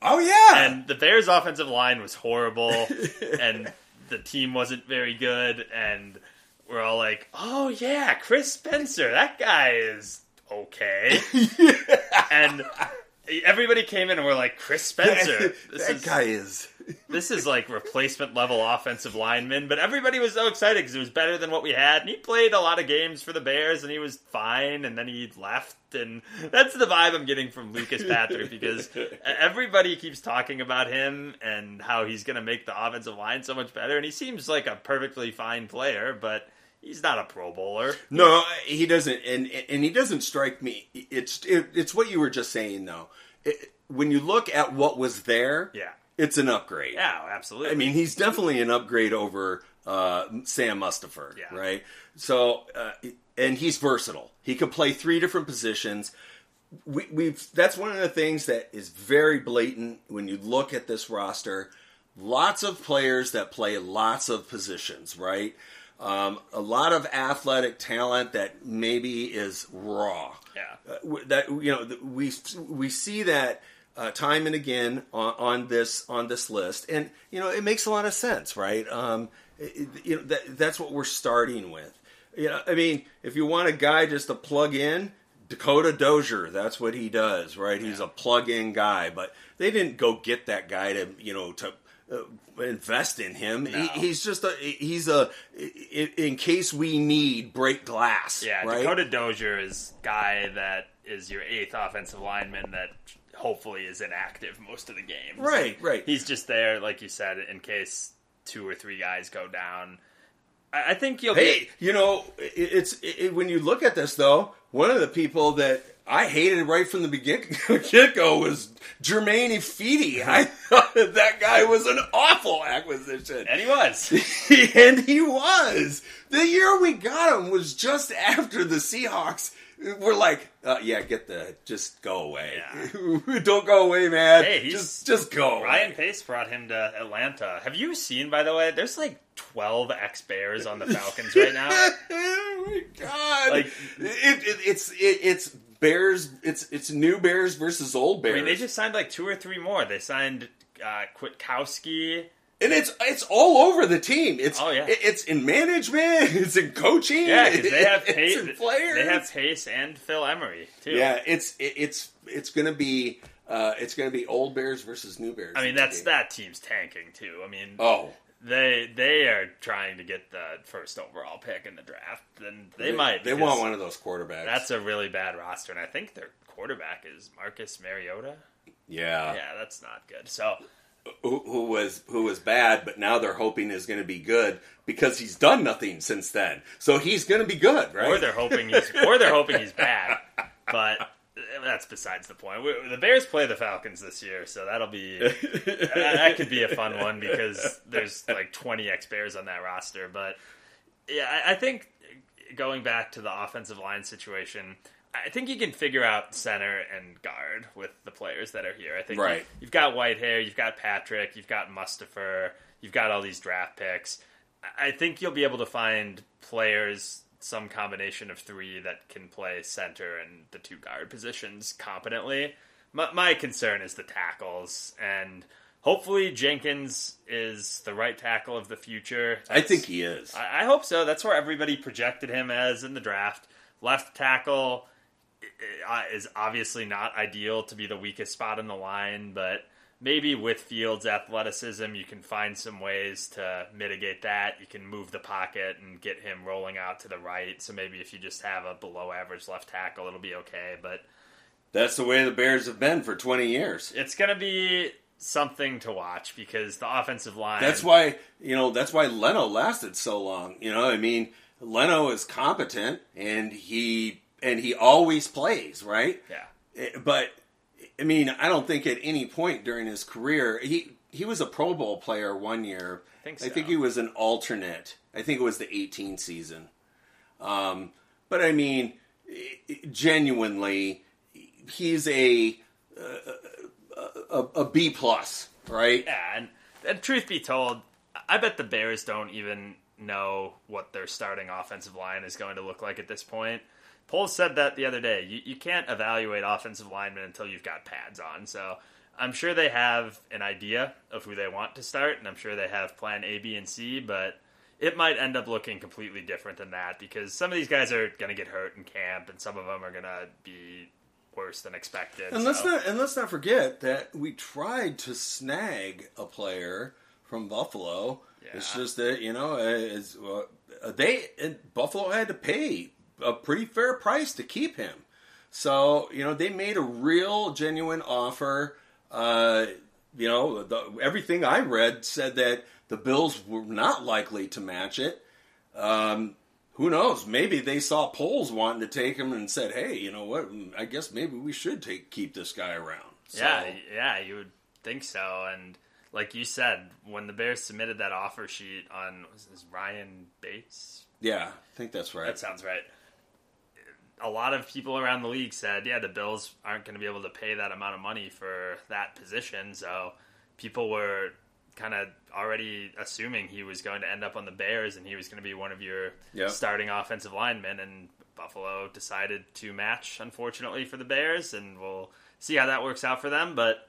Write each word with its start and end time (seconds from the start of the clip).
Oh 0.02 0.20
yeah, 0.20 0.66
and 0.66 0.88
the 0.88 0.96
Bears' 0.96 1.28
offensive 1.28 1.68
line 1.68 2.02
was 2.02 2.16
horrible, 2.16 2.88
and 3.40 3.72
the 4.10 4.18
team 4.18 4.54
wasn't 4.54 4.86
very 4.88 5.14
good, 5.14 5.66
and 5.74 6.20
we're 6.68 6.82
all 6.82 6.98
like, 6.98 7.28
"Oh 7.36 7.70
yeah, 7.70 8.16
Chris 8.16 8.52
Spencer, 8.52 9.12
that 9.12 9.38
guy 9.38 9.74
is 9.74 10.22
okay," 10.52 11.20
and 12.32 12.64
everybody 13.46 13.84
came 13.84 14.10
in 14.10 14.18
and 14.18 14.26
we're 14.26 14.36
like, 14.36 14.58
"Chris 14.58 14.84
Spencer, 14.84 15.54
this 15.72 15.88
that 15.88 15.96
is 15.96 16.02
guy 16.04 16.24
is. 16.24 16.68
this 17.10 17.30
is 17.30 17.46
like 17.46 17.70
replacement 17.70 18.34
level 18.34 18.66
offensive 18.66 19.16
lineman," 19.16 19.68
but 19.68 19.80
everybody 19.80 20.20
was 20.20 20.34
so 20.34 20.48
excited 20.48 20.80
because 20.80 20.96
it 20.96 21.00
was 21.00 21.10
better 21.10 21.38
than 21.38 21.52
what 21.52 21.64
we 21.64 21.72
had, 21.72 22.02
and 22.02 22.10
he 22.10 22.16
played 22.16 22.54
a 22.54 22.60
lot 22.60 22.80
of 22.80 22.88
games 22.88 23.22
for 23.22 23.34
the 23.34 23.42
Bears, 23.42 23.84
and 23.84 23.92
he 23.92 24.00
was 24.00 24.18
fine, 24.18 24.86
and 24.86 24.98
then 24.98 25.08
he 25.08 25.32
left, 25.38 25.76
and 25.94 26.22
that's 26.52 26.74
the 26.74 26.86
vibe 26.86 27.14
I'm 27.14 27.26
getting 27.26 27.52
from 27.52 27.74
Lucas 27.74 28.04
Patrick 28.04 28.50
because 28.50 28.90
everybody 29.24 29.96
keeps 29.96 30.22
talking 30.22 30.62
about 30.62 30.88
him 30.92 31.36
and 31.42 31.82
how 31.82 32.06
he's 32.06 32.24
going 32.24 32.36
to 32.36 32.42
make 32.42 32.66
the 32.66 32.88
offensive 32.88 33.16
line 33.16 33.44
so 33.44 33.54
much 33.54 33.74
better, 33.74 33.96
and 33.96 34.06
he 34.06 34.12
seems 34.12 34.50
like 34.50 34.68
a 34.68 34.76
perfectly 34.76 35.32
fine 35.32 35.68
player, 35.68 36.18
but 36.20 36.48
he's 36.82 37.02
not 37.04 37.20
a 37.20 37.24
Pro 37.24 37.52
Bowler. 37.52 37.96
No, 38.10 38.44
he 38.66 38.86
doesn't, 38.86 39.22
and 39.26 39.50
and 39.70 39.84
he 39.84 39.90
doesn't 39.90 40.22
strike 40.22 40.62
me. 40.62 40.88
It's 40.94 41.46
it, 41.46 41.68
it's 41.74 41.94
what 41.96 42.10
you 42.12 42.20
were 42.20 42.30
just 42.30 42.52
saying 42.52 42.86
though. 42.86 43.08
It, 43.46 43.72
when 43.88 44.12
you 44.12 44.20
look 44.20 44.54
at 44.54 44.74
what 44.74 44.98
was 44.98 45.24
there, 45.24 45.70
Yeah, 45.74 45.90
it's 46.18 46.38
an 46.38 46.48
upgrade. 46.50 46.94
yeah, 46.94 47.22
absolutely. 47.30 47.72
I 47.72 47.76
mean, 47.76 47.92
he's 47.94 48.16
definitely 48.16 48.62
an 48.62 48.70
upgrade 48.72 49.12
over 49.14 49.64
uh, 49.86 50.26
Sam 50.46 50.80
Mustipher, 50.80 51.36
Yeah. 51.38 51.54
right? 51.54 51.84
So, 52.16 52.62
uh, 52.76 52.92
and 53.38 53.58
he's 53.58 53.78
versatile. 53.78 54.32
He 54.42 54.56
can 54.56 54.70
play 54.70 54.92
three 54.94 55.20
different 55.20 55.46
positions. 55.48 56.12
We, 56.86 57.06
we've 57.12 57.46
that's 57.54 57.76
one 57.78 57.90
of 57.92 57.98
the 57.98 58.08
things 58.08 58.46
that 58.46 58.70
is 58.72 58.90
very 58.90 59.40
blatant 59.40 60.00
when 60.08 60.28
you 60.30 60.38
look 60.38 60.74
at 60.74 60.88
this 60.88 61.10
roster. 61.10 61.70
Lots 62.18 62.64
of 62.64 62.82
players 62.84 63.32
that 63.32 63.52
play 63.52 63.78
lots 63.78 64.30
of 64.30 64.48
positions, 64.48 65.18
right? 65.18 65.56
Um, 66.02 66.40
a 66.52 66.60
lot 66.60 66.94
of 66.94 67.06
athletic 67.14 67.78
talent 67.78 68.34
that 68.34 68.66
maybe 68.66 69.26
is 69.26 69.68
raw 69.72 70.34
yeah. 70.56 70.94
uh, 70.94 71.18
that 71.28 71.48
you 71.50 71.72
know 71.72 71.88
we 72.04 72.32
we 72.58 72.90
see 72.90 73.22
that 73.24 73.62
uh, 73.96 74.10
time 74.10 74.48
and 74.48 74.56
again 74.56 75.04
on, 75.14 75.36
on 75.38 75.68
this 75.68 76.04
on 76.10 76.28
this 76.28 76.50
list, 76.50 76.90
and 76.90 77.12
you 77.30 77.40
know 77.40 77.50
it 77.52 77.64
makes 77.64 77.86
a 77.86 77.92
lot 77.92 78.06
of 78.06 78.16
sense, 78.16 78.58
right? 78.58 78.88
Um, 78.90 79.30
it- 79.60 79.90
you 80.04 80.16
know 80.16 80.24
that, 80.24 80.58
that's 80.58 80.80
what 80.80 80.92
we're 80.92 81.04
starting 81.04 81.70
with. 81.70 81.96
You 82.36 82.50
know, 82.50 82.62
I 82.66 82.74
mean, 82.74 83.06
if 83.22 83.36
you 83.36 83.46
want 83.46 83.68
a 83.70 83.74
guy 83.74 84.08
just 84.08 84.28
to 84.28 84.34
plug 84.36 84.74
in, 84.74 85.12
Dakota 85.50 85.92
Dozier, 85.92 86.50
that's 86.50 86.80
what 86.80 86.94
he 86.96 87.10
does, 87.10 87.58
right? 87.58 87.80
He's 87.80 88.00
a 88.00 88.08
plug-in 88.08 88.72
guy, 88.74 89.10
but 89.10 89.36
they 89.58 89.70
didn't 89.70 89.98
go 89.98 90.16
get 90.16 90.46
that 90.48 90.68
guy 90.68 90.94
to 90.94 91.10
you 91.20 91.34
know 91.34 91.52
to. 91.54 91.74
Uh, 92.12 92.64
invest 92.64 93.20
in 93.20 93.34
him. 93.36 93.66
He, 93.66 93.88
he's 93.88 94.22
just 94.24 94.44
a 94.44 94.52
he's 94.60 95.08
a 95.08 95.30
in, 96.18 96.36
case 96.36 96.74
we 96.74 96.98
need 96.98 97.54
break 97.54 97.86
glass. 97.86 98.44
Yeah, 98.46 98.66
right? 98.66 98.82
Dakota 98.82 99.10
Dozier 99.10 99.60
is 99.60 99.94
guy 100.02 100.50
that 100.56 100.88
is 101.06 101.32
your 101.32 101.42
eighth 101.42 101.74
offensive 101.74 102.20
lineman 102.20 102.72
that 102.72 102.90
hopefully 103.36 103.84
is 103.84 104.02
inactive 104.02 104.60
most 104.60 104.90
of 104.90 104.96
the 104.96 105.02
games. 105.02 105.38
Right, 105.38 105.78
right. 105.82 106.04
He's 106.06 106.26
just 106.26 106.48
there, 106.48 106.80
like 106.80 107.02
you 107.02 107.10
said, 107.10 107.38
in 107.40 107.60
case 107.60 108.12
two 108.46 108.68
or 108.68 108.76
three 108.76 109.00
guys 109.00 109.30
go 109.30 109.48
down. 109.48 109.98
I, 110.74 110.92
I 110.92 110.94
think 110.94 111.24
you'll 111.24 111.36
Hey, 111.36 111.70
you 111.80 111.94
know, 111.94 112.26
it's 112.38 112.98
it, 113.02 113.34
when 113.34 113.50
you 113.50 113.60
look 113.60 113.84
at 113.84 113.96
this 113.96 114.16
though, 114.16 114.54
one 114.72 114.92
of 114.92 115.00
the 115.00 115.08
people 115.08 115.54
that 115.54 115.84
I 116.06 116.28
hated 116.28 116.64
right 116.64 116.88
from 116.88 117.04
the 117.04 117.08
begin 117.08 117.44
get 117.90 118.16
go 118.16 118.40
was 118.40 118.70
Germain 119.02 119.52
Ifedi. 119.52 120.24
I 120.26 120.50
that, 121.14 121.40
guy 121.40 121.64
was 121.66 121.86
an 121.86 122.00
awful 122.14 122.64
acquisition, 122.66 123.46
and 123.50 123.60
he 123.62 123.68
was. 123.68 124.12
and 124.76 125.00
he 125.00 125.22
was. 125.22 126.02
The 126.30 126.46
year 126.48 126.80
we 126.82 126.94
got 126.94 127.40
him 127.40 127.50
was 127.52 127.74
just 127.74 128.12
after 128.12 128.64
the 128.64 128.78
Seahawks 128.78 129.52
we're 130.00 130.14
like, 130.16 130.48
uh, 130.64 130.78
yeah, 130.84 131.02
get 131.02 131.28
the 131.28 131.56
just 131.66 132.02
go 132.02 132.24
away. 132.24 132.62
Don't 133.44 133.66
go 133.66 133.88
away, 133.88 134.10
man. 134.10 134.44
Hey, 134.44 134.60
he's- 134.60 134.74
just 134.74 135.08
just 135.08 135.32
go. 135.32 135.64
Ryan 135.64 135.88
away. 135.88 135.96
Pace 135.96 136.22
brought 136.22 136.50
him 136.50 136.68
to 136.68 136.94
Atlanta. 137.00 137.60
Have 137.64 137.76
you 137.76 137.96
seen, 137.96 138.30
by 138.30 138.44
the 138.44 138.54
way? 138.54 138.72
There's 138.72 138.98
like 138.98 139.20
12 139.36 139.92
ex 139.92 140.22
Bears 140.22 140.66
on 140.66 140.80
the 140.80 140.88
Falcons 140.88 141.36
right 141.36 141.54
now. 141.54 141.70
oh 141.72 142.64
my 142.68 142.82
god! 143.00 143.52
Like- 143.52 143.66
it, 143.98 144.44
it, 144.48 144.58
it's 144.66 144.92
it, 144.92 145.20
it's 145.24 145.50
Bears. 145.80 146.30
It's 146.44 146.70
it's 146.72 146.92
new 146.92 147.18
Bears 147.20 147.56
versus 147.56 147.96
old 147.96 148.20
I 148.20 148.22
Bears. 148.24 148.36
mean, 148.36 148.46
they 148.46 148.56
just 148.56 148.76
signed 148.76 148.94
like 148.94 149.10
two 149.10 149.28
or 149.28 149.36
three 149.36 149.58
more. 149.60 149.84
They 149.86 150.00
signed 150.00 150.48
uh, 150.84 151.04
Kwiatkowski. 151.18 152.26
and 152.62 152.74
it's 152.74 152.94
it's 153.02 153.24
all 153.30 153.58
over 153.72 153.86
the 153.86 154.00
team. 154.00 154.40
It's 154.40 154.60
Oh, 154.62 154.70
yeah. 154.72 154.86
it's 154.88 155.24
in 155.24 155.46
management. 155.46 156.32
It's 156.34 156.58
in 156.58 156.72
coaching. 156.72 157.28
Yeah, 157.28 157.50
they 157.50 157.84
have 157.84 158.04
it's 158.08 158.14
Pace. 158.14 158.38
in 158.38 158.56
players. 158.56 158.96
They 158.96 159.06
have 159.06 159.32
Pace 159.32 159.68
and 159.68 159.98
Phil 159.98 160.26
Emery 160.26 160.68
too. 160.82 160.92
yeah, 160.92 161.20
it's 161.26 161.56
it's 161.60 162.12
it's 162.28 162.50
gonna 162.50 162.74
be 162.74 163.22
uh, 163.50 163.74
it's 163.80 163.94
gonna 163.96 164.12
be 164.12 164.26
old 164.28 164.54
Bears 164.56 164.82
versus 164.82 165.20
new 165.20 165.34
Bears. 165.34 165.56
I 165.58 165.64
mean, 165.66 165.76
that's 165.76 166.02
that 166.04 166.30
team's 166.30 166.60
tanking 166.60 167.08
too. 167.14 167.42
I 167.46 167.50
mean, 167.50 167.76
Oh, 167.80 168.10
they 168.42 168.90
they 168.96 169.28
are 169.28 169.48
trying 169.60 169.98
to 169.98 170.04
get 170.04 170.32
the 170.32 170.46
first 170.64 170.98
overall 171.00 171.38
pick 171.38 171.66
in 171.66 171.76
the 171.76 171.82
draft, 171.82 172.24
and 172.46 172.72
they, 172.78 172.92
might. 172.92 173.24
They 173.24 173.34
want 173.34 173.60
one 173.60 173.74
of 173.74 173.80
those 173.80 173.98
quarterbacks. 173.98 174.46
That's 174.46 174.72
a 174.72 174.80
really 174.80 175.10
bad 175.10 175.36
roster, 175.38 175.72
and 175.74 175.82
I 175.82 175.86
think 175.86 176.14
their 176.14 176.30
quarterback 176.48 177.06
is 177.16 177.30
Marcus 177.36 177.80
Mariota. 177.82 178.36
Yeah. 178.88 179.34
Yeah, 179.34 179.54
that's 179.58 179.82
not 179.82 180.08
good. 180.08 180.28
So 180.30 180.56
Who, 181.24 181.40
who 181.46 181.66
was 181.66 182.04
who 182.08 182.24
was 182.24 182.40
bad, 182.40 182.84
but 182.86 183.00
now 183.00 183.20
they're 183.20 183.34
hoping 183.34 183.72
is 183.72 183.86
going 183.86 184.00
to 184.00 184.06
be 184.06 184.20
good 184.20 184.60
because 184.86 185.18
he's 185.20 185.36
done 185.36 185.64
nothing 185.64 186.02
since 186.02 186.32
then. 186.32 186.62
So 186.80 186.98
he's 186.98 187.24
going 187.24 187.42
to 187.42 187.48
be 187.48 187.56
good, 187.56 187.94
right? 187.94 188.08
or 188.08 188.18
they're 188.20 188.32
hoping 188.34 188.70
he's 188.70 188.92
or 189.06 189.18
they're 189.18 189.34
hoping 189.34 189.60
he's 189.60 189.74
bad, 189.74 190.18
but 190.72 191.02
uh, 191.02 191.06
that's 191.64 191.86
besides 191.86 192.28
the 192.28 192.36
point. 192.36 192.64
We- 192.64 192.90
The 192.90 192.98
Bears 192.98 193.26
play 193.26 193.46
the 193.48 193.56
Falcons 193.56 194.00
this 194.02 194.22
year, 194.22 194.46
so 194.46 194.66
that'll 194.66 194.88
be 194.88 195.18
that 195.20 195.92
that 195.96 196.36
could 196.38 196.50
be 196.50 196.64
a 196.64 196.68
fun 196.68 196.98
one 197.00 197.20
because 197.20 197.80
there's 197.88 198.24
like 198.28 198.52
20 198.54 198.90
ex 198.90 199.06
Bears 199.06 199.36
on 199.36 199.46
that 199.46 199.64
roster. 199.64 200.08
But 200.12 200.36
yeah, 201.10 201.42
I, 201.46 201.54
I 201.54 201.56
think 201.56 201.88
going 202.56 202.84
back 202.84 203.14
to 203.14 203.22
the 203.22 203.44
offensive 203.44 203.78
line 203.80 204.04
situation, 204.04 204.76
I 205.14 205.30
think 205.30 205.50
you 205.50 205.58
can 205.58 205.72
figure 205.72 206.04
out 206.04 206.34
center 206.34 206.80
and 206.96 207.22
guard 207.22 207.68
with 207.76 207.92
the 208.06 208.12
players 208.12 208.52
that 208.52 208.66
are 208.66 208.74
here. 208.74 208.96
I 208.98 209.04
think 209.04 209.20
Right. 209.20 209.46
you've 209.60 209.72
got 209.72 209.94
Whitehair, 209.94 210.44
you've 210.44 210.56
got 210.56 210.78
Patrick, 210.78 211.36
you've 211.36 211.48
got 211.48 211.70
Mustipher, 211.70 212.52
you've 212.80 212.94
got 212.94 213.12
all 213.12 213.22
these 213.22 213.40
draft 213.40 213.78
picks. 213.78 214.20
I 214.78 214.92
think 214.92 215.22
you'll 215.22 215.32
be 215.32 215.44
able 215.44 215.58
to 215.58 215.66
find 215.66 216.22
players, 216.42 217.24
some 217.40 217.68
combination 217.68 218.32
of 218.32 218.40
three 218.40 218.80
that 218.80 219.10
can 219.10 219.28
play 219.28 219.64
center 219.64 220.18
and 220.18 220.46
the 220.52 220.60
two 220.60 220.78
guard 220.78 221.10
positions 221.10 221.74
competently. 221.74 222.54
My, 222.94 223.12
my 223.12 223.34
concern 223.34 223.82
is 223.82 223.96
the 223.96 224.04
tackles, 224.04 224.94
and 225.02 225.44
hopefully 225.82 226.32
Jenkins 226.32 227.16
is 227.28 227.82
the 227.86 227.94
right 227.94 228.18
tackle 228.18 228.56
of 228.58 228.68
the 228.68 228.76
future. 228.78 229.40
I 229.50 229.62
think 229.62 229.86
he 229.86 230.04
is. 230.04 230.34
I, 230.36 230.62
I 230.62 230.66
hope 230.66 230.86
so. 230.86 231.04
That's 231.06 231.24
where 231.24 231.36
everybody 231.36 231.76
projected 231.76 232.30
him 232.30 232.52
as 232.52 232.84
in 232.84 232.94
the 232.94 233.00
draft. 233.02 233.48
Left 233.82 234.16
tackle 234.16 234.88
Uh, 235.88 236.04
is 236.14 236.28
obviously 236.36 236.86
not 236.86 237.16
ideal 237.16 237.64
to 237.64 237.76
be 237.76 237.88
the 237.88 237.98
weakest 237.98 238.34
spot 238.34 238.60
in 238.60 238.68
the 238.68 238.76
line, 238.76 239.34
but 239.34 239.62
maybe 240.02 240.34
with 240.36 240.60
Fields' 240.60 241.06
athleticism, 241.06 241.94
you 241.94 242.04
can 242.04 242.22
find 242.22 242.58
some 242.58 242.80
ways 242.80 243.28
to 243.30 243.68
mitigate 243.74 244.24
that. 244.24 244.56
You 244.60 244.66
can 244.66 244.86
move 244.86 245.12
the 245.12 245.20
pocket 245.20 245.78
and 245.82 246.02
get 246.02 246.20
him 246.20 246.44
rolling 246.46 246.78
out 246.78 247.00
to 247.02 247.08
the 247.08 247.18
right. 247.20 247.62
So 247.62 247.74
maybe 247.74 248.00
if 248.00 248.12
you 248.12 248.20
just 248.20 248.42
have 248.42 248.66
a 248.66 248.74
below 248.74 249.12
average 249.12 249.48
left 249.48 249.70
tackle, 249.70 250.08
it'll 250.08 250.20
be 250.20 250.36
okay. 250.36 250.76
But 250.82 251.02
That's 251.72 251.96
the 251.96 252.04
way 252.04 252.24
the 252.26 252.32
Bears 252.32 252.66
have 252.66 252.80
been 252.80 253.04
for 253.04 253.16
20 253.16 253.46
years. 253.46 253.94
it's 253.96 254.16
going 254.16 254.30
to 254.30 254.36
be 254.36 254.92
something 255.18 255.80
to 255.82 255.92
watch 255.92 256.36
because 256.36 256.78
the 256.78 257.00
offensive 257.00 257.38
line. 257.38 257.62
That's 257.62 257.84
why, 257.84 258.18
you 258.42 258.56
know, 258.56 258.72
that's 258.72 258.92
why 258.92 259.06
Leno 259.06 259.46
lasted 259.46 259.96
so 259.96 260.22
long. 260.22 260.56
You 260.60 260.74
know, 260.74 260.90
I 260.90 260.98
mean, 260.98 261.30
Leno 261.60 262.10
is 262.10 262.26
competent 262.26 263.02
and 263.16 263.54
he 263.54 264.21
and 264.42 264.60
he 264.60 264.74
always 264.74 265.28
plays, 265.28 265.84
right? 265.84 266.22
Yeah. 266.30 266.46
Eh, 266.76 266.98
But 267.04 267.30
I 268.00 268.04
mean, 268.04 268.30
I 268.30 268.50
don't 268.50 268.66
think 268.68 268.88
at 268.88 268.98
any 269.02 269.26
point 269.26 269.64
during 269.64 269.88
his 269.88 270.04
career 270.04 270.60
he 270.62 270.94
he 271.12 271.26
was 271.26 271.42
a 271.42 271.46
Pro 271.46 271.74
Bowl 271.74 271.98
player 271.98 272.36
one 272.36 272.64
year. 272.64 273.04
I 273.22 273.24
think 273.24 273.44
I 273.44 273.50
think 273.50 273.68
he 273.68 273.78
was 273.78 273.98
an 273.98 274.10
alternate. 274.16 274.98
I 275.14 275.22
think 275.22 275.40
it 275.40 275.44
was 275.44 275.58
the 275.58 275.74
18 275.76 276.18
season. 276.18 276.70
Um, 277.40 277.92
but 278.30 278.42
I 278.42 278.52
mean, 278.52 278.94
eh, 279.30 279.76
genuinely, 279.92 281.04
he's 281.70 282.08
a 282.08 282.58
a, 284.30 284.40
a 284.56 284.66
B 284.66 284.90
plus, 284.90 285.50
right? 285.68 286.04
Yeah, 286.06 286.38
and, 286.38 286.48
and 286.88 287.02
truth 287.02 287.28
be 287.28 287.40
told, 287.40 287.82
I 288.30 288.38
bet 288.38 288.58
the 288.58 288.64
Bears 288.64 289.04
don't 289.04 289.30
even 289.32 289.76
know 289.98 290.54
what 290.68 290.94
their 290.94 291.08
starting 291.08 291.50
offensive 291.50 291.96
line 291.96 292.24
is 292.24 292.36
going 292.36 292.56
to 292.56 292.62
look 292.62 292.82
like 292.82 293.00
at 293.00 293.08
this 293.08 293.24
point. 293.24 293.62
Poles 294.12 294.36
said 294.36 294.58
that 294.58 294.76
the 294.76 294.86
other 294.86 295.00
day. 295.00 295.26
You, 295.26 295.40
you 295.46 295.56
can't 295.56 295.90
evaluate 295.90 296.44
offensive 296.46 296.92
linemen 296.92 297.24
until 297.24 297.48
you've 297.48 297.64
got 297.64 297.86
pads 297.86 298.20
on. 298.20 298.46
So 298.46 298.76
I'm 299.18 299.32
sure 299.32 299.54
they 299.54 299.70
have 299.70 300.20
an 300.32 300.42
idea 300.42 300.94
of 301.12 301.24
who 301.24 301.34
they 301.34 301.48
want 301.48 301.76
to 301.76 301.84
start, 301.84 302.20
and 302.20 302.28
I'm 302.28 302.36
sure 302.36 302.58
they 302.58 302.68
have 302.68 302.98
plan 302.98 303.24
A, 303.24 303.40
B, 303.40 303.56
and 303.56 303.70
C, 303.70 304.02
but 304.02 304.38
it 304.80 304.98
might 304.98 305.18
end 305.18 305.38
up 305.38 305.48
looking 305.48 305.80
completely 305.80 306.20
different 306.20 306.58
than 306.58 306.72
that 306.72 307.00
because 307.00 307.34
some 307.34 307.54
of 307.54 307.56
these 307.56 307.70
guys 307.70 307.94
are 307.94 308.10
going 308.20 308.28
to 308.28 308.36
get 308.36 308.48
hurt 308.48 308.76
in 308.76 308.84
camp, 308.84 309.30
and 309.30 309.40
some 309.40 309.58
of 309.58 309.66
them 309.66 309.82
are 309.82 309.92
going 309.92 310.04
to 310.04 310.28
be 310.44 310.90
worse 311.34 311.62
than 311.62 311.74
expected. 311.74 312.34
And 312.34 312.44
let's 312.44 312.66
not 312.66 312.86
and 312.86 312.98
let's 313.00 313.16
not 313.16 313.30
forget 313.30 313.80
that 313.80 314.14
we 314.14 314.34
tried 314.34 314.98
to 315.00 315.16
snag 315.16 316.10
a 316.18 316.26
player 316.26 316.96
from 317.24 317.48
Buffalo. 317.48 318.20
It's 318.54 318.76
just 318.76 318.98
that 318.98 319.22
you 319.22 319.32
know, 319.32 319.56
it's, 319.56 320.18
uh, 320.18 320.92
they 320.92 321.28
Buffalo 321.74 322.10
had 322.10 322.28
to 322.28 322.34
pay 322.34 322.92
a 323.24 323.34
pretty 323.34 323.66
fair 323.66 323.94
price 323.96 324.34
to 324.34 324.44
keep 324.44 324.78
him. 324.78 324.94
So 325.50 326.10
you 326.14 326.24
know, 326.24 326.34
they 326.34 326.50
made 326.50 326.78
a 326.78 326.82
real 326.82 327.54
genuine 327.54 328.02
offer. 328.02 328.78
Uh, 329.10 329.66
you 330.18 330.28
know, 330.28 330.64
the, 330.64 330.98
everything 331.02 331.44
I 331.44 331.60
read 331.60 332.06
said 332.06 332.36
that 332.36 332.66
the 332.88 332.98
Bills 332.98 333.42
were 333.48 333.64
not 333.64 334.04
likely 334.06 334.48
to 334.50 334.62
match 334.62 335.00
it. 335.00 335.22
Um, 335.76 336.36
who 336.74 336.90
knows? 336.90 337.26
Maybe 337.26 337.60
they 337.60 337.80
saw 337.80 338.08
Poles 338.08 338.52
wanting 338.52 338.82
to 338.82 338.88
take 338.88 339.18
him 339.18 339.34
and 339.34 339.50
said, 339.52 339.74
"Hey, 339.74 339.98
you 339.98 340.12
know 340.12 340.24
what? 340.26 340.50
I 340.78 340.86
guess 340.86 341.12
maybe 341.12 341.38
we 341.38 341.52
should 341.54 341.82
take 341.82 342.12
keep 342.12 342.34
this 342.34 342.52
guy 342.54 342.74
around." 342.74 343.12
So, 343.28 343.44
Yeah, 343.44 343.74
yeah, 343.94 344.20
you 344.20 344.36
would 344.36 344.52
think 344.84 345.04
so. 345.04 345.48
And 345.54 345.78
like 346.12 346.34
you 346.34 346.44
said, 346.44 346.90
when 347.06 347.28
the 347.28 347.34
Bears 347.34 347.62
submitted 347.64 348.00
that 348.00 348.12
offer 348.12 348.48
sheet 348.48 348.86
on 348.94 349.26
was 349.32 349.46
this 349.46 349.64
Ryan 349.72 350.28
Bates? 350.42 351.06
yeah, 351.20 351.50
I 351.50 351.78
think 351.78 351.92
that's 351.92 352.16
right. 352.16 352.26
That 352.28 352.40
sounds 352.40 352.64
right. 352.64 352.82
A 354.24 354.30
lot 354.30 354.54
of 354.54 354.68
people 354.68 354.98
around 354.98 355.22
the 355.24 355.28
league 355.30 355.54
said, 355.54 355.86
yeah, 355.86 356.00
the 356.00 356.08
Bills 356.08 356.54
aren't 356.64 356.86
going 356.86 356.94
to 356.96 357.00
be 357.00 357.06
able 357.06 357.24
to 357.24 357.30
pay 357.30 357.56
that 357.56 357.72
amount 357.72 357.96
of 357.96 358.02
money 358.02 358.30
for 358.30 358.78
that 358.90 359.16
position. 359.16 359.74
So 359.74 360.12
people 360.58 360.90
were 360.90 361.30
kind 361.76 361.94
of 361.94 362.08
already 362.36 362.92
assuming 363.00 363.48
he 363.48 363.64
was 363.64 363.82
going 363.82 364.02
to 364.02 364.12
end 364.12 364.24
up 364.24 364.36
on 364.36 364.46
the 364.46 364.52
Bears 364.52 364.96
and 364.98 365.08
he 365.08 365.16
was 365.16 365.28
going 365.28 365.38
to 365.38 365.44
be 365.44 365.54
one 365.54 365.72
of 365.72 365.82
your 365.82 366.12
Yep. 366.34 366.50
starting 366.52 366.90
offensive 366.90 367.34
linemen. 367.34 367.80
And 367.80 368.10
Buffalo 368.36 368.90
decided 368.94 369.44
to 369.56 369.74
match, 369.74 370.20
unfortunately, 370.20 370.86
for 370.86 370.98
the 370.98 371.04
Bears. 371.06 371.54
And 371.54 371.80
we'll 371.80 372.12
see 372.40 372.56
how 372.56 372.68
that 372.68 372.84
works 372.84 373.04
out 373.04 373.22
for 373.22 373.30
them. 373.30 373.56
But 373.56 373.88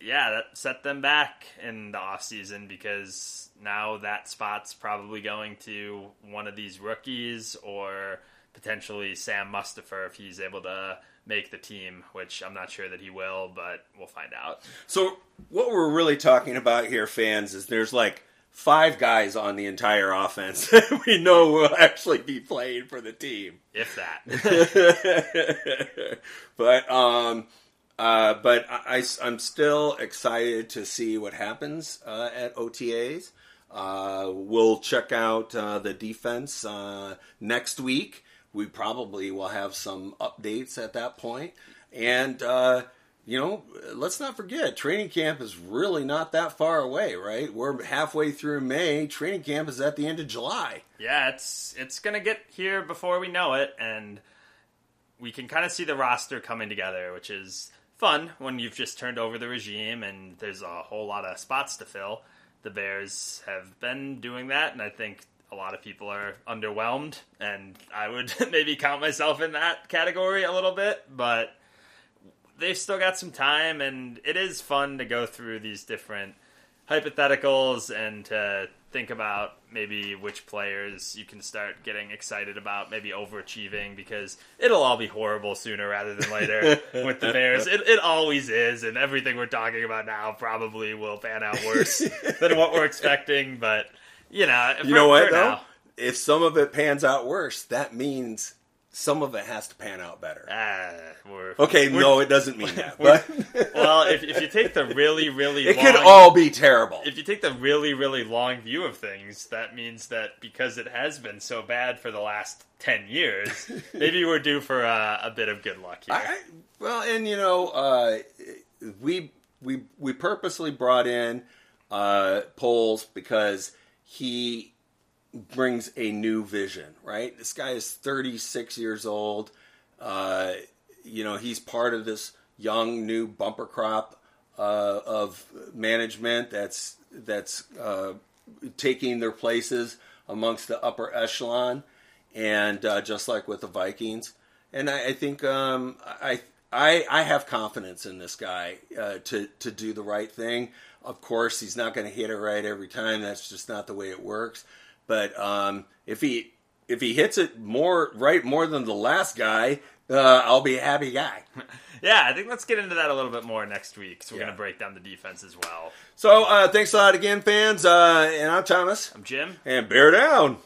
yeah, 0.00 0.30
that 0.30 0.56
set 0.58 0.82
them 0.82 1.00
back 1.02 1.46
in 1.62 1.92
the 1.92 1.98
offseason 1.98 2.68
because 2.68 3.50
now 3.62 3.98
that 3.98 4.28
spot's 4.28 4.72
probably 4.72 5.20
going 5.20 5.56
to 5.60 6.06
one 6.22 6.46
of 6.46 6.56
these 6.56 6.80
rookies 6.80 7.54
or 7.62 8.18
potentially 8.52 9.14
Sam 9.14 9.52
Mustipher 9.52 10.06
if 10.06 10.14
he's 10.14 10.40
able 10.40 10.62
to 10.62 10.98
make 11.26 11.50
the 11.50 11.58
team, 11.58 12.04
which 12.12 12.42
I'm 12.42 12.54
not 12.54 12.70
sure 12.70 12.88
that 12.88 13.00
he 13.00 13.10
will, 13.10 13.52
but 13.54 13.86
we'll 13.96 14.06
find 14.06 14.32
out. 14.34 14.62
So 14.86 15.18
what 15.48 15.70
we're 15.70 15.90
really 15.90 16.16
talking 16.16 16.56
about 16.56 16.86
here, 16.86 17.06
fans, 17.06 17.54
is 17.54 17.66
there's 17.66 17.92
like 17.92 18.24
five 18.50 18.98
guys 18.98 19.36
on 19.36 19.56
the 19.56 19.66
entire 19.66 20.12
offense 20.12 20.68
that 20.70 21.02
we 21.06 21.22
know 21.22 21.52
will 21.52 21.76
actually 21.76 22.18
be 22.18 22.40
playing 22.40 22.86
for 22.86 23.00
the 23.00 23.12
team. 23.12 23.60
If 23.72 23.96
that. 23.96 24.22
but 26.56 26.90
um, 26.90 27.46
uh, 27.98 28.34
but 28.42 28.66
I, 28.68 29.02
am 29.22 29.38
still 29.38 29.94
excited 29.96 30.70
to 30.70 30.86
see 30.86 31.18
what 31.18 31.34
happens 31.34 32.00
uh, 32.06 32.30
at 32.34 32.56
OTAs. 32.56 33.30
Uh, 33.70 34.30
we'll 34.32 34.78
check 34.78 35.12
out 35.12 35.54
uh, 35.54 35.78
the 35.78 35.94
defense 35.94 36.64
uh, 36.64 37.16
next 37.40 37.78
week. 37.78 38.24
We 38.52 38.66
probably 38.66 39.30
will 39.30 39.48
have 39.48 39.74
some 39.74 40.14
updates 40.20 40.76
at 40.76 40.92
that 40.94 41.18
point, 41.18 41.52
and 41.92 42.42
uh, 42.42 42.82
you 43.26 43.38
know, 43.38 43.62
let's 43.94 44.18
not 44.18 44.36
forget 44.36 44.76
training 44.76 45.10
camp 45.10 45.40
is 45.40 45.56
really 45.56 46.04
not 46.04 46.32
that 46.32 46.58
far 46.58 46.80
away, 46.80 47.14
right? 47.14 47.52
We're 47.52 47.84
halfway 47.84 48.32
through 48.32 48.60
May. 48.62 49.06
Training 49.06 49.42
camp 49.42 49.68
is 49.68 49.80
at 49.80 49.96
the 49.96 50.06
end 50.06 50.20
of 50.20 50.26
July. 50.26 50.82
yeah, 50.98 51.28
it's 51.28 51.74
it's 51.78 52.00
to 52.00 52.20
get 52.20 52.40
here 52.48 52.82
before 52.82 53.20
we 53.20 53.28
know 53.28 53.54
it 53.54 53.74
and 53.78 54.20
we 55.20 55.30
can 55.30 55.48
kind 55.48 55.64
of 55.64 55.70
see 55.70 55.84
the 55.84 55.94
roster 55.94 56.40
coming 56.40 56.68
together, 56.68 57.12
which 57.12 57.30
is 57.30 57.70
fun 57.98 58.30
when 58.38 58.58
you've 58.58 58.74
just 58.74 58.98
turned 58.98 59.18
over 59.18 59.38
the 59.38 59.48
regime 59.48 60.02
and 60.02 60.38
there's 60.38 60.62
a 60.62 60.82
whole 60.82 61.06
lot 61.06 61.24
of 61.24 61.38
spots 61.38 61.76
to 61.76 61.84
fill. 61.84 62.22
The 62.62 62.70
Bears 62.70 63.42
have 63.46 63.78
been 63.80 64.20
doing 64.20 64.48
that, 64.48 64.72
and 64.72 64.82
I 64.82 64.90
think 64.90 65.20
a 65.52 65.56
lot 65.56 65.74
of 65.74 65.82
people 65.82 66.08
are 66.08 66.36
underwhelmed, 66.48 67.18
and 67.40 67.76
I 67.94 68.08
would 68.08 68.32
maybe 68.50 68.76
count 68.76 69.00
myself 69.00 69.40
in 69.40 69.52
that 69.52 69.88
category 69.88 70.44
a 70.44 70.52
little 70.52 70.72
bit, 70.72 71.04
but 71.14 71.54
they've 72.58 72.78
still 72.78 72.98
got 72.98 73.18
some 73.18 73.30
time, 73.30 73.80
and 73.80 74.20
it 74.24 74.36
is 74.36 74.60
fun 74.60 74.98
to 74.98 75.04
go 75.04 75.26
through 75.26 75.60
these 75.60 75.84
different 75.84 76.34
hypotheticals 76.88 77.94
and 77.94 78.24
to 78.26 78.68
think 78.90 79.10
about 79.10 79.52
maybe 79.72 80.16
which 80.16 80.46
players 80.46 81.16
you 81.16 81.24
can 81.24 81.40
start 81.40 81.76
getting 81.84 82.10
excited 82.10 82.58
about, 82.58 82.90
maybe 82.90 83.10
overachieving, 83.10 83.94
because 83.94 84.36
it'll 84.58 84.82
all 84.82 84.96
be 84.96 85.06
horrible 85.06 85.54
sooner 85.54 85.88
rather 85.88 86.14
than 86.14 86.30
later 86.30 86.80
with 86.94 87.20
the 87.20 87.32
Bears. 87.32 87.66
It, 87.68 87.82
it 87.86 88.00
always 88.00 88.48
is, 88.48 88.82
and 88.82 88.96
everything 88.96 89.36
we're 89.36 89.46
talking 89.46 89.84
about 89.84 90.06
now 90.06 90.32
probably 90.32 90.94
will 90.94 91.18
pan 91.18 91.42
out 91.42 91.64
worse 91.64 91.98
than 92.40 92.56
what 92.56 92.72
we're 92.72 92.84
expecting, 92.84 93.56
but. 93.58 93.86
You 94.30 94.46
know, 94.46 94.74
you 94.84 94.94
know 94.94 95.08
what 95.08 95.30
though? 95.30 95.50
Now, 95.50 95.60
if 95.96 96.16
some 96.16 96.42
of 96.42 96.56
it 96.56 96.72
pans 96.72 97.04
out 97.04 97.26
worse, 97.26 97.64
that 97.64 97.94
means 97.94 98.54
some 98.92 99.22
of 99.22 99.34
it 99.34 99.44
has 99.44 99.68
to 99.68 99.74
pan 99.76 100.00
out 100.00 100.20
better. 100.20 100.48
Uh, 100.50 101.30
we're, 101.30 101.54
okay, 101.58 101.88
we're, 101.88 102.00
no, 102.00 102.20
it 102.20 102.28
doesn't 102.28 102.58
mean 102.58 102.74
that. 102.74 102.98
But 102.98 103.24
well, 103.74 104.02
if, 104.08 104.24
if 104.24 104.40
you 104.40 104.48
take 104.48 104.74
the 104.74 104.86
really, 104.86 105.28
really, 105.28 105.66
it 105.68 105.76
long, 105.76 105.86
could 105.86 105.96
all 105.96 106.32
be 106.32 106.50
terrible. 106.50 107.00
If 107.04 107.16
you 107.16 107.22
take 107.22 107.40
the 107.40 107.52
really, 107.52 107.94
really 107.94 108.24
long 108.24 108.60
view 108.62 108.84
of 108.84 108.96
things, 108.96 109.46
that 109.46 109.74
means 109.76 110.08
that 110.08 110.40
because 110.40 110.76
it 110.76 110.88
has 110.88 111.18
been 111.18 111.40
so 111.40 111.62
bad 111.62 112.00
for 112.00 112.10
the 112.10 112.20
last 112.20 112.64
ten 112.78 113.06
years, 113.08 113.70
maybe 113.94 114.24
we're 114.24 114.40
due 114.40 114.60
for 114.60 114.82
a, 114.82 115.20
a 115.24 115.30
bit 115.30 115.48
of 115.48 115.62
good 115.62 115.78
luck 115.78 116.04
here. 116.04 116.14
I, 116.16 116.40
well, 116.80 117.02
and 117.02 117.28
you 117.28 117.36
know, 117.36 117.68
uh, 117.68 118.18
we 119.00 119.30
we 119.62 119.82
we 119.98 120.12
purposely 120.12 120.72
brought 120.72 121.06
in 121.06 121.42
uh, 121.92 122.42
Poles 122.56 123.04
because 123.04 123.72
he 124.12 124.72
brings 125.32 125.92
a 125.96 126.10
new 126.10 126.44
vision, 126.44 126.96
right? 127.04 127.38
This 127.38 127.52
guy 127.52 127.70
is 127.70 127.92
36 127.92 128.76
years 128.76 129.06
old. 129.06 129.52
Uh, 130.00 130.54
you 131.04 131.22
know, 131.22 131.36
he's 131.36 131.60
part 131.60 131.94
of 131.94 132.04
this 132.04 132.32
young 132.58 133.06
new 133.06 133.28
bumper 133.28 133.66
crop 133.66 134.20
uh, 134.58 134.98
of 135.06 135.44
management 135.72 136.50
that's 136.50 136.96
that's 137.12 137.62
uh, 137.78 138.14
taking 138.76 139.20
their 139.20 139.30
places 139.30 139.96
amongst 140.28 140.66
the 140.66 140.82
upper 140.82 141.14
echelon, 141.14 141.84
and 142.34 142.84
uh, 142.84 143.00
just 143.00 143.28
like 143.28 143.46
with 143.46 143.60
the 143.60 143.68
Vikings, 143.68 144.34
and 144.72 144.90
I, 144.90 145.08
I 145.08 145.12
think 145.12 145.44
um, 145.44 145.96
I. 146.04 146.40
I, 146.72 147.04
I 147.10 147.22
have 147.22 147.46
confidence 147.46 148.06
in 148.06 148.18
this 148.18 148.36
guy 148.36 148.76
uh, 148.96 149.14
to 149.24 149.48
to 149.58 149.72
do 149.72 149.92
the 149.92 150.04
right 150.04 150.30
thing. 150.30 150.68
Of 151.02 151.20
course, 151.20 151.60
he's 151.60 151.76
not 151.76 151.94
going 151.94 152.06
to 152.06 152.12
hit 152.12 152.30
it 152.30 152.36
right 152.36 152.64
every 152.64 152.88
time. 152.88 153.22
That's 153.22 153.48
just 153.48 153.68
not 153.68 153.86
the 153.86 153.94
way 153.94 154.10
it 154.10 154.22
works. 154.22 154.64
But 155.06 155.38
um, 155.38 155.86
if 156.06 156.20
he 156.20 156.52
if 156.88 157.00
he 157.00 157.14
hits 157.14 157.38
it 157.38 157.58
more 157.58 158.10
right 158.14 158.44
more 158.44 158.66
than 158.66 158.84
the 158.84 158.94
last 158.94 159.36
guy, 159.36 159.80
uh, 160.10 160.42
I'll 160.44 160.60
be 160.60 160.76
a 160.76 160.82
happy 160.82 161.10
guy. 161.12 161.42
yeah, 162.02 162.22
I 162.24 162.32
think 162.32 162.48
let's 162.48 162.64
get 162.64 162.78
into 162.78 162.96
that 162.96 163.10
a 163.10 163.14
little 163.14 163.30
bit 163.30 163.44
more 163.44 163.64
next 163.64 163.96
week. 163.96 164.22
So 164.22 164.34
we're 164.34 164.40
yeah. 164.40 164.46
going 164.46 164.56
to 164.56 164.58
break 164.58 164.78
down 164.78 164.94
the 164.94 165.00
defense 165.00 165.42
as 165.42 165.56
well. 165.56 165.92
So 166.16 166.44
uh, 166.44 166.68
thanks 166.68 166.92
a 166.92 166.98
lot 166.98 167.14
again, 167.14 167.40
fans. 167.40 167.84
Uh, 167.84 168.30
and 168.34 168.50
I'm 168.50 168.64
Thomas. 168.64 169.12
I'm 169.14 169.22
Jim. 169.24 169.56
And 169.64 169.88
bear 169.88 170.10
down. 170.10 170.58